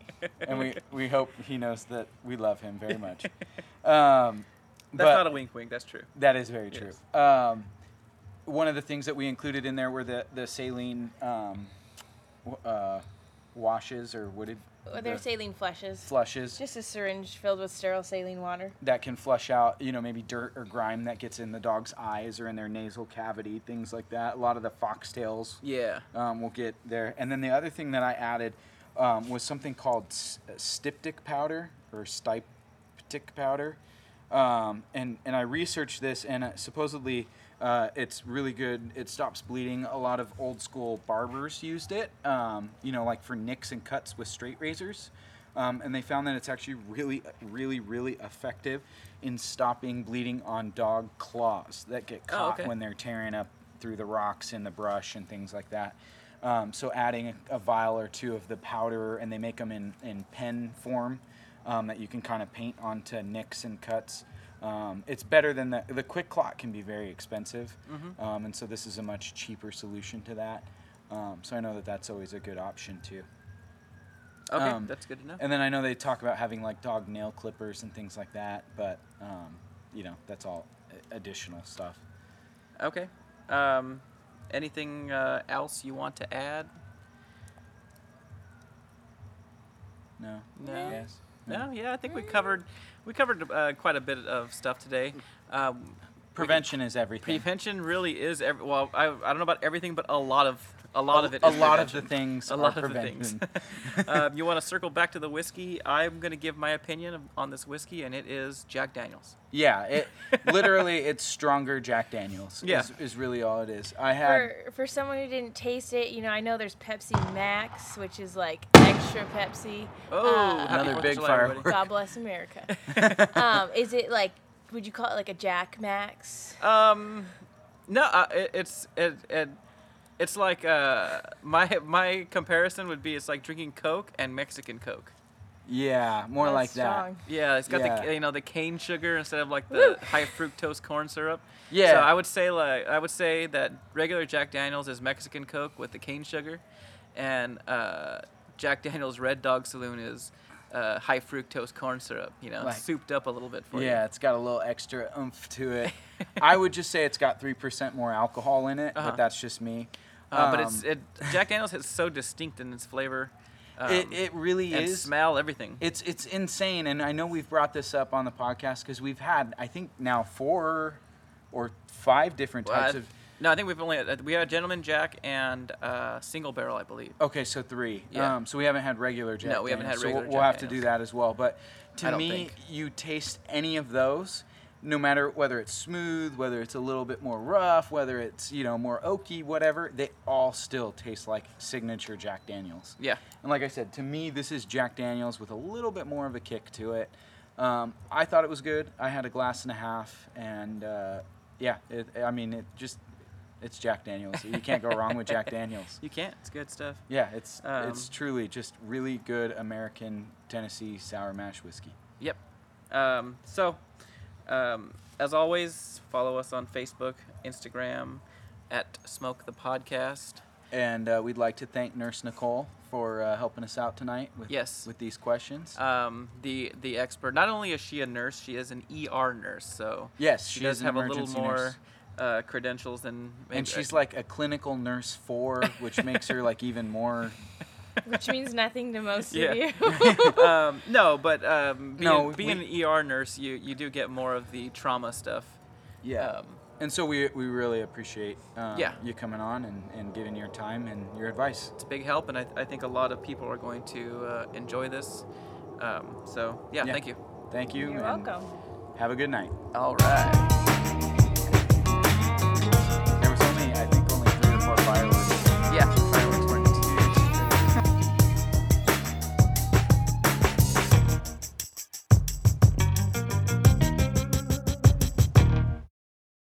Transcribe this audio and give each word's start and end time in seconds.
and 0.48 0.58
we 0.58 0.74
we 0.92 1.08
hope 1.08 1.32
he 1.48 1.58
knows 1.58 1.84
that 1.86 2.08
we 2.24 2.36
love 2.36 2.62
him 2.62 2.80
very 2.80 2.98
much. 2.98 3.26
Um, 3.86 4.46
That's 4.94 5.10
but 5.10 5.16
not 5.16 5.28
a 5.28 5.32
wink 5.32 5.54
wink. 5.54 5.70
That's 5.70 5.86
true. 5.86 6.02
That 6.16 6.36
is 6.36 6.50
very 6.50 6.72
true. 6.72 6.92
Um, 7.14 7.66
one 8.48 8.68
of 8.68 8.76
the 8.76 8.82
things 8.82 9.06
that 9.06 9.16
we 9.16 9.28
included 9.28 9.66
in 9.66 9.76
there 9.76 9.92
were 9.92 10.04
the 10.04 10.26
the 10.34 10.48
saline 10.48 11.12
um, 11.22 11.68
uh, 12.66 13.00
washes 13.56 14.16
or 14.16 14.30
what 14.30 14.48
did 14.48 14.58
Well, 14.86 15.02
they're 15.02 15.18
the 15.18 15.22
saline 15.22 15.54
flushes. 15.54 16.02
flushes 16.04 16.58
Just 16.58 16.78
a 16.78 16.82
syringe 16.82 17.38
filled 17.38 17.60
with 17.60 17.72
sterile 17.72 18.04
saline 18.04 18.40
water. 18.42 18.72
that 18.84 19.02
can 19.02 19.16
flush 19.18 19.50
out, 19.50 19.82
you 19.82 19.92
know, 19.92 20.00
maybe 20.02 20.22
dirt 20.22 20.54
or 20.56 20.64
grime 20.64 21.04
that 21.06 21.20
gets 21.20 21.40
in 21.40 21.52
the 21.52 21.60
dog's 21.60 21.94
eyes 21.98 22.40
or 22.40 22.48
in 22.48 22.56
their 22.56 22.70
nasal 22.70 23.06
cavity, 23.06 23.62
things 23.66 23.92
like 23.92 24.08
that. 24.10 24.36
A 24.36 24.38
lot 24.40 24.56
of 24.56 24.64
the 24.64 24.72
foxtails 24.72 25.56
Yeah. 25.62 26.00
um, 26.16 26.42
will 26.42 26.52
get 26.52 26.74
there. 26.86 27.16
And 27.18 27.30
then 27.32 27.42
the 27.42 27.50
other 27.50 27.70
thing 27.70 27.92
that 27.92 28.04
I 28.04 28.14
added 28.14 28.54
um, 28.96 29.28
was 29.30 29.44
something 29.44 29.74
called 29.76 30.06
s- 30.10 30.40
styptic 30.56 31.24
powder 31.26 31.70
or 31.92 32.06
styptic 32.06 33.36
powder. 33.36 33.76
Um, 34.32 34.84
and 34.94 35.18
and 35.26 35.36
I 35.38 35.42
researched 35.42 36.02
this, 36.02 36.26
and 36.26 36.44
uh, 36.44 36.56
supposedly 36.56 37.28
uh, 37.62 37.90
it's 37.96 38.26
really 38.26 38.54
good. 38.54 38.92
It 38.96 39.10
stops 39.10 39.42
bleeding. 39.42 39.86
A 39.86 39.98
lot 39.98 40.20
of 40.20 40.32
old 40.40 40.62
school 40.62 41.02
barbers 41.08 41.64
used 41.64 41.92
it, 41.92 42.12
um, 42.24 42.70
you 42.84 42.92
know, 42.92 43.04
like 43.04 43.24
for 43.24 43.36
nicks 43.36 43.72
and 43.72 43.84
cuts 43.84 44.18
with 44.18 44.28
straight 44.28 44.58
razors. 44.60 45.10
Um, 45.56 45.82
and 45.84 45.94
they 45.94 46.04
found 46.04 46.28
that 46.28 46.36
it's 46.36 46.50
actually 46.50 46.76
really, 46.88 47.24
really, 47.42 47.80
really 47.80 48.14
effective 48.24 48.82
in 49.24 49.40
stopping 49.40 50.04
bleeding 50.04 50.44
on 50.46 50.72
dog 50.76 51.10
claws 51.18 51.86
that 51.90 52.06
get 52.06 52.22
Oh, 52.30 52.32
caught 52.36 52.60
okay. 52.60 52.68
when 52.68 52.78
they're 52.78 52.94
tearing 52.94 53.34
up 53.34 53.48
through 53.80 53.96
the 53.96 54.06
rocks 54.06 54.54
in 54.54 54.64
the 54.64 54.70
brush 54.70 55.16
and 55.16 55.28
things 55.28 55.54
like 55.54 55.70
that. 55.72 55.96
Um, 56.44 56.74
so 56.74 56.92
adding 56.92 57.30
a, 57.50 57.56
a 57.56 57.60
vial 57.60 57.98
or 57.98 58.08
two 58.08 58.36
of 58.36 58.48
the 58.48 58.58
powder, 58.58 59.18
and 59.18 59.32
they 59.32 59.40
make 59.40 59.56
them 59.56 59.72
in, 59.72 59.96
in 60.04 60.24
pen 60.32 60.72
form 60.82 61.20
um, 61.66 61.88
that 61.88 62.00
you 62.00 62.08
can 62.08 62.22
kind 62.22 62.44
of 62.44 62.54
paint 62.54 62.76
onto 62.80 63.24
nicks 63.24 63.64
and 63.64 63.82
cuts. 63.82 64.26
Um, 64.62 65.04
it's 65.08 65.22
better 65.24 65.54
than 65.54 65.70
the 65.70 65.84
the 65.88 66.02
quick 66.04 66.30
clot 66.30 66.58
can 66.58 66.72
be 66.72 66.82
very 66.82 67.10
expensive, 67.10 67.76
Mm-hmm. 67.92 68.22
um, 68.24 68.46
and 68.46 68.56
so 68.56 68.66
this 68.66 68.88
is 68.88 68.98
a 68.98 69.04
much 69.04 69.34
cheaper 69.36 69.72
solution 69.72 70.22
to 70.24 70.36
that. 70.36 70.64
Um, 71.12 71.40
so 71.44 71.56
I 71.56 71.60
know 71.60 71.74
that 71.76 71.86
that's 71.86 72.10
always 72.10 72.34
a 72.34 72.40
good 72.40 72.58
option 72.58 73.00
too. 73.04 73.24
Okay, 74.52 74.64
Um, 74.70 74.88
that's 74.88 75.06
good 75.06 75.20
to 75.20 75.28
know. 75.28 75.36
And 75.40 75.52
then 75.52 75.62
I 75.62 75.70
know 75.70 75.82
they 75.82 75.94
talk 75.96 76.22
about 76.22 76.38
having 76.38 76.62
like 76.64 76.82
dog 76.82 77.08
nail 77.08 77.32
clippers 77.32 77.84
and 77.84 77.94
things 77.94 78.18
like 78.18 78.32
that, 78.34 78.64
but 78.76 79.00
um, 79.22 79.56
you 79.94 80.04
know 80.04 80.16
that's 80.26 80.46
all 80.46 80.66
additional 81.12 81.62
stuff. 81.64 82.00
Okay. 82.82 83.08
Um, 83.50 84.02
anything 84.52 85.12
uh, 85.12 85.44
else 85.50 85.86
you 85.86 85.94
want 85.94 86.16
to 86.18 86.34
add? 86.34 86.68
No. 90.20 90.42
No. 90.66 90.90
Yes. 90.90 91.18
No. 91.46 91.72
Yeah, 91.72 91.94
I 91.94 91.98
think 91.98 92.16
we 92.16 92.22
covered 92.24 92.64
we 93.08 93.14
covered 93.14 93.50
uh, 93.50 93.72
quite 93.74 93.96
a 93.96 94.02
bit 94.02 94.20
of 94.28 94.54
stuff 94.54 94.80
today. 94.80 95.14
Um, 95.50 95.96
Prevention 96.34 96.82
is 96.82 96.96
everything. 96.96 97.40
Prevention 97.40 97.82
really 97.82 98.20
is 98.20 98.42
every, 98.44 98.64
well. 98.64 98.92
I, 98.94 99.06
I 99.08 99.10
don't 99.10 99.38
know 99.38 99.44
about 99.44 99.64
everything, 99.64 99.96
but 99.96 100.06
a 100.10 100.20
lot 100.20 100.46
of 100.46 100.62
a 100.96 101.02
lot 101.02 101.26
of 101.26 101.34
it. 101.34 101.44
A 101.44 101.48
is 101.48 101.58
lot 101.58 101.80
of 101.80 101.92
the 101.92 102.02
things 102.02 102.50
A 102.50 102.54
are 102.54 102.58
lot 102.58 102.78
of 102.78 102.94
the 102.94 103.02
things. 103.02 103.36
um, 104.08 104.36
you 104.38 104.46
want 104.46 104.60
to 104.60 104.66
circle 104.66 104.90
back 104.90 105.12
to 105.14 105.20
the 105.20 105.30
whiskey? 105.30 105.80
I'm 105.86 106.20
going 106.20 106.32
to 106.32 106.38
give 106.38 106.58
my 106.58 106.72
opinion 106.72 107.30
on 107.38 107.50
this 107.50 107.68
whiskey, 107.68 108.04
and 108.04 108.16
it 108.16 108.28
is 108.28 108.66
Jack 108.68 108.94
Daniels. 108.94 109.36
Yeah, 109.52 109.84
it 109.84 110.08
literally 110.52 110.98
it's 110.98 111.24
stronger 111.24 111.80
Jack 111.80 112.12
Daniels. 112.12 112.64
Yeah. 112.66 112.80
is, 112.82 112.92
is 113.00 113.16
really 113.16 113.44
all 113.44 113.62
it 113.62 113.70
is. 113.70 113.94
I 114.00 114.14
had 114.14 114.28
For 114.66 114.72
for 114.72 114.88
someone 114.88 115.18
who 115.18 115.28
didn't 115.28 115.56
taste 115.56 115.94
it, 115.94 116.10
you 116.10 116.22
know, 116.22 116.30
I 116.30 116.40
know 116.40 116.58
there's 116.58 116.76
Pepsi 116.76 117.14
Max, 117.34 117.98
which 117.98 118.20
is 118.20 118.36
like 118.36 118.66
extra 118.76 119.26
Pepsi. 119.36 119.88
Oh, 120.12 120.36
Uh, 120.36 120.66
Another 120.70 121.02
big 121.02 121.16
July, 121.16 121.28
firework. 121.28 121.64
God 121.64 121.90
bless 121.90 122.18
America. 122.18 122.66
um, 123.36 123.70
is 123.76 123.94
it 123.94 124.10
like? 124.12 124.32
Would 124.74 124.86
you 124.86 124.92
call 124.92 125.06
it 125.06 125.16
like 125.16 125.30
a 125.30 125.34
Jack 125.34 125.80
Max? 125.80 126.56
Um, 126.62 127.28
no, 127.88 128.02
uh, 128.04 128.26
it, 128.32 128.52
it's 128.54 128.88
it, 128.98 129.16
it 129.30 129.50
it's 130.20 130.36
like 130.38 130.66
uh 130.66 131.22
my 131.44 131.70
my 131.86 132.28
comparison 132.32 132.88
would 132.88 133.04
be 133.04 133.16
it's 133.16 133.30
like 133.30 133.44
drinking 133.44 133.74
Coke 133.74 134.12
and 134.18 134.36
Mexican 134.36 134.80
Coke. 134.80 135.12
yeah, 135.70 136.26
more 136.30 136.46
That's 136.46 136.56
like 136.56 136.70
strong. 136.70 137.18
Yeah, 137.28 137.58
it's 137.58 137.68
got 137.68 137.82
the 138.06 138.14
you 138.14 138.20
know 138.20 138.32
the 138.32 138.42
cane 138.42 138.78
sugar 138.78 139.18
instead 139.18 139.42
of 139.42 139.50
like 139.50 139.68
the 139.70 139.98
high 140.12 140.26
fructose 140.26 140.82
corn 140.82 141.08
syrup. 141.10 141.42
Yeah. 141.72 141.92
So 141.92 141.98
I 141.98 142.14
would 142.14 142.26
say 142.26 142.50
like 142.52 142.88
I 142.88 143.00
would 143.00 143.12
say 143.12 143.46
that 143.48 143.74
regular 143.94 144.26
Jack 144.26 144.52
Daniels 144.52 144.88
is 144.88 145.02
Mexican 145.02 145.46
Coke 145.46 145.78
with 145.78 145.92
the 145.92 146.00
cane 146.00 146.24
sugar, 146.24 146.60
and 147.16 147.60
uh, 147.68 148.20
Jack 148.58 148.82
Daniels 148.84 149.20
Red 149.20 149.42
Dog 149.42 149.68
Saloon 149.68 150.00
is 150.00 150.32
uh, 150.74 151.00
high 151.00 151.20
fructose 151.20 151.74
corn 151.76 152.00
syrup. 152.00 152.32
You 152.42 152.50
know, 152.52 152.64
Like- 152.64 152.78
souped 152.78 153.12
up 153.12 153.28
a 153.28 153.30
little 153.30 153.50
bit 153.50 153.66
for 153.66 153.80
that. 153.80 153.86
Yeah, 153.86 154.00
you. 154.00 154.06
it's 154.06 154.18
got 154.20 154.36
a 154.36 154.38
little 154.38 154.62
extra 154.62 155.12
oomph 155.18 155.50
to 155.50 155.72
it. 155.74 155.92
I 156.42 156.56
would 156.56 156.72
just 156.74 156.90
say 156.92 157.04
it's 157.04 157.18
got 157.18 157.40
three 157.42 157.54
percent 157.54 157.94
more 157.94 158.12
alcohol 158.14 158.68
in 158.70 158.80
it, 158.80 158.96
Uh-huh. 158.96 159.10
but 159.10 159.18
that's 159.18 159.40
just 159.40 159.60
me. 159.62 159.90
Uh, 160.32 160.52
but 160.52 160.60
it's 160.62 160.84
Um, 160.84 160.90
it 160.90 161.00
Jack 161.32 161.50
Daniels 161.50 161.74
is 161.74 161.86
so 161.86 162.10
distinct 162.10 162.60
in 162.60 162.74
its 162.74 162.86
flavor. 162.86 163.32
Um, 163.80 163.92
it, 163.94 164.12
it 164.12 164.34
really 164.34 164.74
and 164.74 164.86
is. 164.86 165.02
smell 165.02 165.38
everything. 165.38 165.78
It's 165.80 166.02
it's 166.02 166.26
insane, 166.26 166.88
and 166.88 167.02
I 167.02 167.12
know 167.12 167.28
we've 167.28 167.50
brought 167.50 167.74
this 167.74 167.94
up 167.94 168.14
on 168.14 168.26
the 168.26 168.32
podcast 168.32 168.82
because 168.82 169.02
we've 169.02 169.20
had 169.20 169.54
I 169.58 169.68
think 169.68 169.92
now 170.00 170.24
four 170.24 171.00
or 171.52 171.72
five 171.88 172.36
different 172.36 172.68
Well, 172.68 172.80
types 172.80 172.96
I- 172.96 172.98
of. 173.00 173.08
no, 173.40 173.52
I 173.52 173.56
think 173.56 173.68
we've 173.68 173.80
only 173.80 174.00
we 174.24 174.34
had 174.34 174.50
Gentleman 174.50 174.82
Jack 174.82 175.18
and 175.24 175.72
uh, 175.82 176.20
Single 176.22 176.52
Barrel, 176.52 176.76
I 176.76 176.84
believe. 176.84 177.14
Okay, 177.22 177.44
so 177.44 177.62
three. 177.62 178.04
Yeah. 178.12 178.36
Um, 178.38 178.46
so 178.48 178.58
we 178.58 178.66
haven't 178.66 178.84
had 178.84 178.98
regular 179.00 179.38
Jack. 179.38 179.52
No, 179.52 179.62
we 179.64 179.70
haven't 179.70 179.86
had 179.86 179.98
Daniels, 179.98 180.02
so 180.02 180.08
regular 180.08 180.24
we'll, 180.28 180.32
we'll 180.34 180.42
Jack 180.42 180.60
have 180.62 180.70
to 180.70 180.76
do 180.76 180.82
that 180.82 181.00
as 181.02 181.14
well. 181.14 181.34
But 181.36 181.60
to 181.98 182.18
me, 182.18 182.30
think. 182.30 182.54
you 182.70 182.90
taste 182.90 183.40
any 183.48 183.78
of 183.78 183.92
those, 183.92 184.44
no 184.82 184.98
matter 184.98 185.30
whether 185.30 185.60
it's 185.60 185.74
smooth, 185.74 186.36
whether 186.36 186.62
it's 186.62 186.76
a 186.76 186.80
little 186.80 187.06
bit 187.06 187.22
more 187.22 187.40
rough, 187.40 187.92
whether 187.92 188.20
it's 188.20 188.52
you 188.52 188.64
know 188.64 188.78
more 188.78 189.02
oaky, 189.02 189.44
whatever, 189.44 189.92
they 189.96 190.10
all 190.28 190.54
still 190.54 190.92
taste 190.92 191.28
like 191.28 191.46
signature 191.58 192.16
Jack 192.16 192.46
Daniels. 192.46 192.96
Yeah. 193.00 193.16
And 193.42 193.50
like 193.50 193.64
I 193.64 193.68
said, 193.68 193.94
to 193.94 194.04
me, 194.04 194.30
this 194.30 194.52
is 194.52 194.66
Jack 194.66 194.96
Daniels 194.96 195.40
with 195.40 195.52
a 195.52 195.56
little 195.56 195.92
bit 195.92 196.08
more 196.08 196.26
of 196.26 196.36
a 196.36 196.40
kick 196.40 196.72
to 196.74 196.94
it. 196.94 197.10
Um, 197.58 197.94
I 198.12 198.26
thought 198.26 198.44
it 198.44 198.50
was 198.50 198.62
good. 198.62 198.92
I 199.00 199.10
had 199.10 199.26
a 199.26 199.30
glass 199.30 199.64
and 199.64 199.72
a 199.72 199.76
half, 199.76 200.30
and 200.36 200.84
uh, 200.84 201.20
yeah, 201.60 201.78
it, 201.90 202.08
I 202.24 202.30
mean, 202.30 202.54
it 202.54 202.66
just 202.76 203.00
it's 203.62 203.80
Jack 203.80 204.06
Daniels. 204.06 204.44
You 204.44 204.60
can't 204.60 204.84
go 204.84 204.90
wrong 204.90 205.18
with 205.18 205.28
Jack 205.28 205.50
Daniels. 205.50 206.00
You 206.04 206.10
can't. 206.10 206.36
It's 206.42 206.50
good 206.50 206.70
stuff. 206.70 206.96
Yeah, 207.08 207.30
it's 207.34 207.62
Um, 207.66 207.90
it's 207.90 208.08
truly 208.08 208.48
just 208.48 208.76
really 208.86 209.18
good 209.26 209.52
American 209.52 210.28
Tennessee 210.48 210.98
sour 211.00 211.34
mash 211.34 211.64
whiskey. 211.64 211.94
Yep. 212.20 212.38
Um, 212.92 213.38
so, 213.46 213.76
um, 214.50 214.94
as 215.20 215.34
always, 215.34 216.02
follow 216.12 216.38
us 216.38 216.54
on 216.54 216.66
Facebook, 216.68 217.16
Instagram, 217.46 218.20
at 218.70 218.98
Smoke 219.06 219.46
the 219.46 219.52
Podcast. 219.52 220.36
And 220.72 221.08
uh, 221.08 221.22
we'd 221.24 221.38
like 221.38 221.56
to 221.58 221.66
thank 221.66 221.96
Nurse 221.96 222.24
Nicole 222.24 222.68
for 222.92 223.22
uh, 223.22 223.38
helping 223.38 223.64
us 223.64 223.78
out 223.78 223.96
tonight 223.98 224.32
with 224.38 224.52
Yes. 224.52 224.86
with 224.86 224.98
these 224.98 225.16
questions. 225.18 225.78
Um, 225.80 226.28
the 226.42 226.72
the 226.82 226.98
expert. 226.98 227.34
Not 227.34 227.48
only 227.50 227.72
is 227.72 227.80
she 227.82 228.02
a 228.02 228.06
nurse, 228.06 228.40
she 228.42 228.56
is 228.58 228.72
an 228.72 228.84
ER 228.92 229.34
nurse. 229.34 229.66
So 229.66 230.10
yes, 230.18 230.48
she, 230.48 230.60
she 230.60 230.66
does 230.66 230.82
have 230.82 230.96
a 230.96 231.00
little 231.00 231.28
more 231.28 231.76
uh, 232.18 232.42
credentials 232.48 233.02
than. 233.02 233.32
maybe- 233.50 233.60
and 233.60 233.68
she's 233.68 233.94
like 233.94 234.16
a 234.18 234.24
clinical 234.24 234.76
nurse 234.76 235.18
four, 235.26 235.64
which 235.80 236.04
makes 236.04 236.28
her 236.28 236.44
like 236.44 236.62
even 236.64 236.90
more. 236.90 237.32
Which 238.06 238.28
means 238.30 238.54
nothing 238.54 238.94
to 238.94 239.02
most 239.02 239.34
Yeah. 239.34 239.52
of 239.54 239.58
you. 240.38 240.44
um, 240.44 240.82
no, 240.88 241.18
but 241.18 241.44
um, 241.46 241.96
being, 241.96 242.10
No, 242.10 242.32
being 242.32 242.60
we- 242.60 242.84
an 242.84 242.90
ER 242.90 243.04
nurse, 243.04 243.38
you, 243.38 243.56
you 243.56 243.76
do 243.76 243.90
get 243.90 244.10
more 244.10 244.36
of 244.36 244.52
the 244.52 244.70
trauma 244.70 245.12
stuff. 245.14 245.46
Yeah. 246.04 246.28
Um, 246.28 246.46
and 246.80 246.94
so 246.94 247.06
we, 247.06 247.28
we 247.34 247.46
really 247.48 247.82
appreciate 247.82 248.38
um, 248.56 248.78
Yeah. 248.78 248.94
you 249.04 249.14
coming 249.14 249.42
on 249.42 249.66
and, 249.66 249.82
and 249.96 250.14
giving 250.14 250.36
your 250.36 250.48
time 250.50 250.88
and 250.88 251.06
your 251.18 251.28
advice. 251.28 251.72
it's 251.74 251.84
a 251.84 251.88
big 251.88 252.06
help, 252.06 252.30
and 252.30 252.38
I, 252.38 252.46
I 252.56 252.66
think 252.66 252.84
a 252.84 252.88
lot 252.88 253.12
of 253.12 253.24
people 253.24 253.48
are 253.48 253.58
going 253.58 253.84
to 253.86 254.26
uh, 254.26 254.46
enjoy 254.54 254.88
this. 254.90 255.26
Um, 255.82 256.18
so, 256.26 256.70
yeah, 256.72 256.86
Yeah. 256.86 256.94
thank 256.94 257.08
you. 257.08 257.16
Thank 257.52 257.74
you. 257.74 257.90
You're 257.92 258.04
and 258.06 258.24
welcome. 258.26 258.48
Have 258.98 259.10
a 259.12 259.16
good 259.16 259.30
night. 259.30 259.50
All 259.74 259.96
right. 259.96 260.54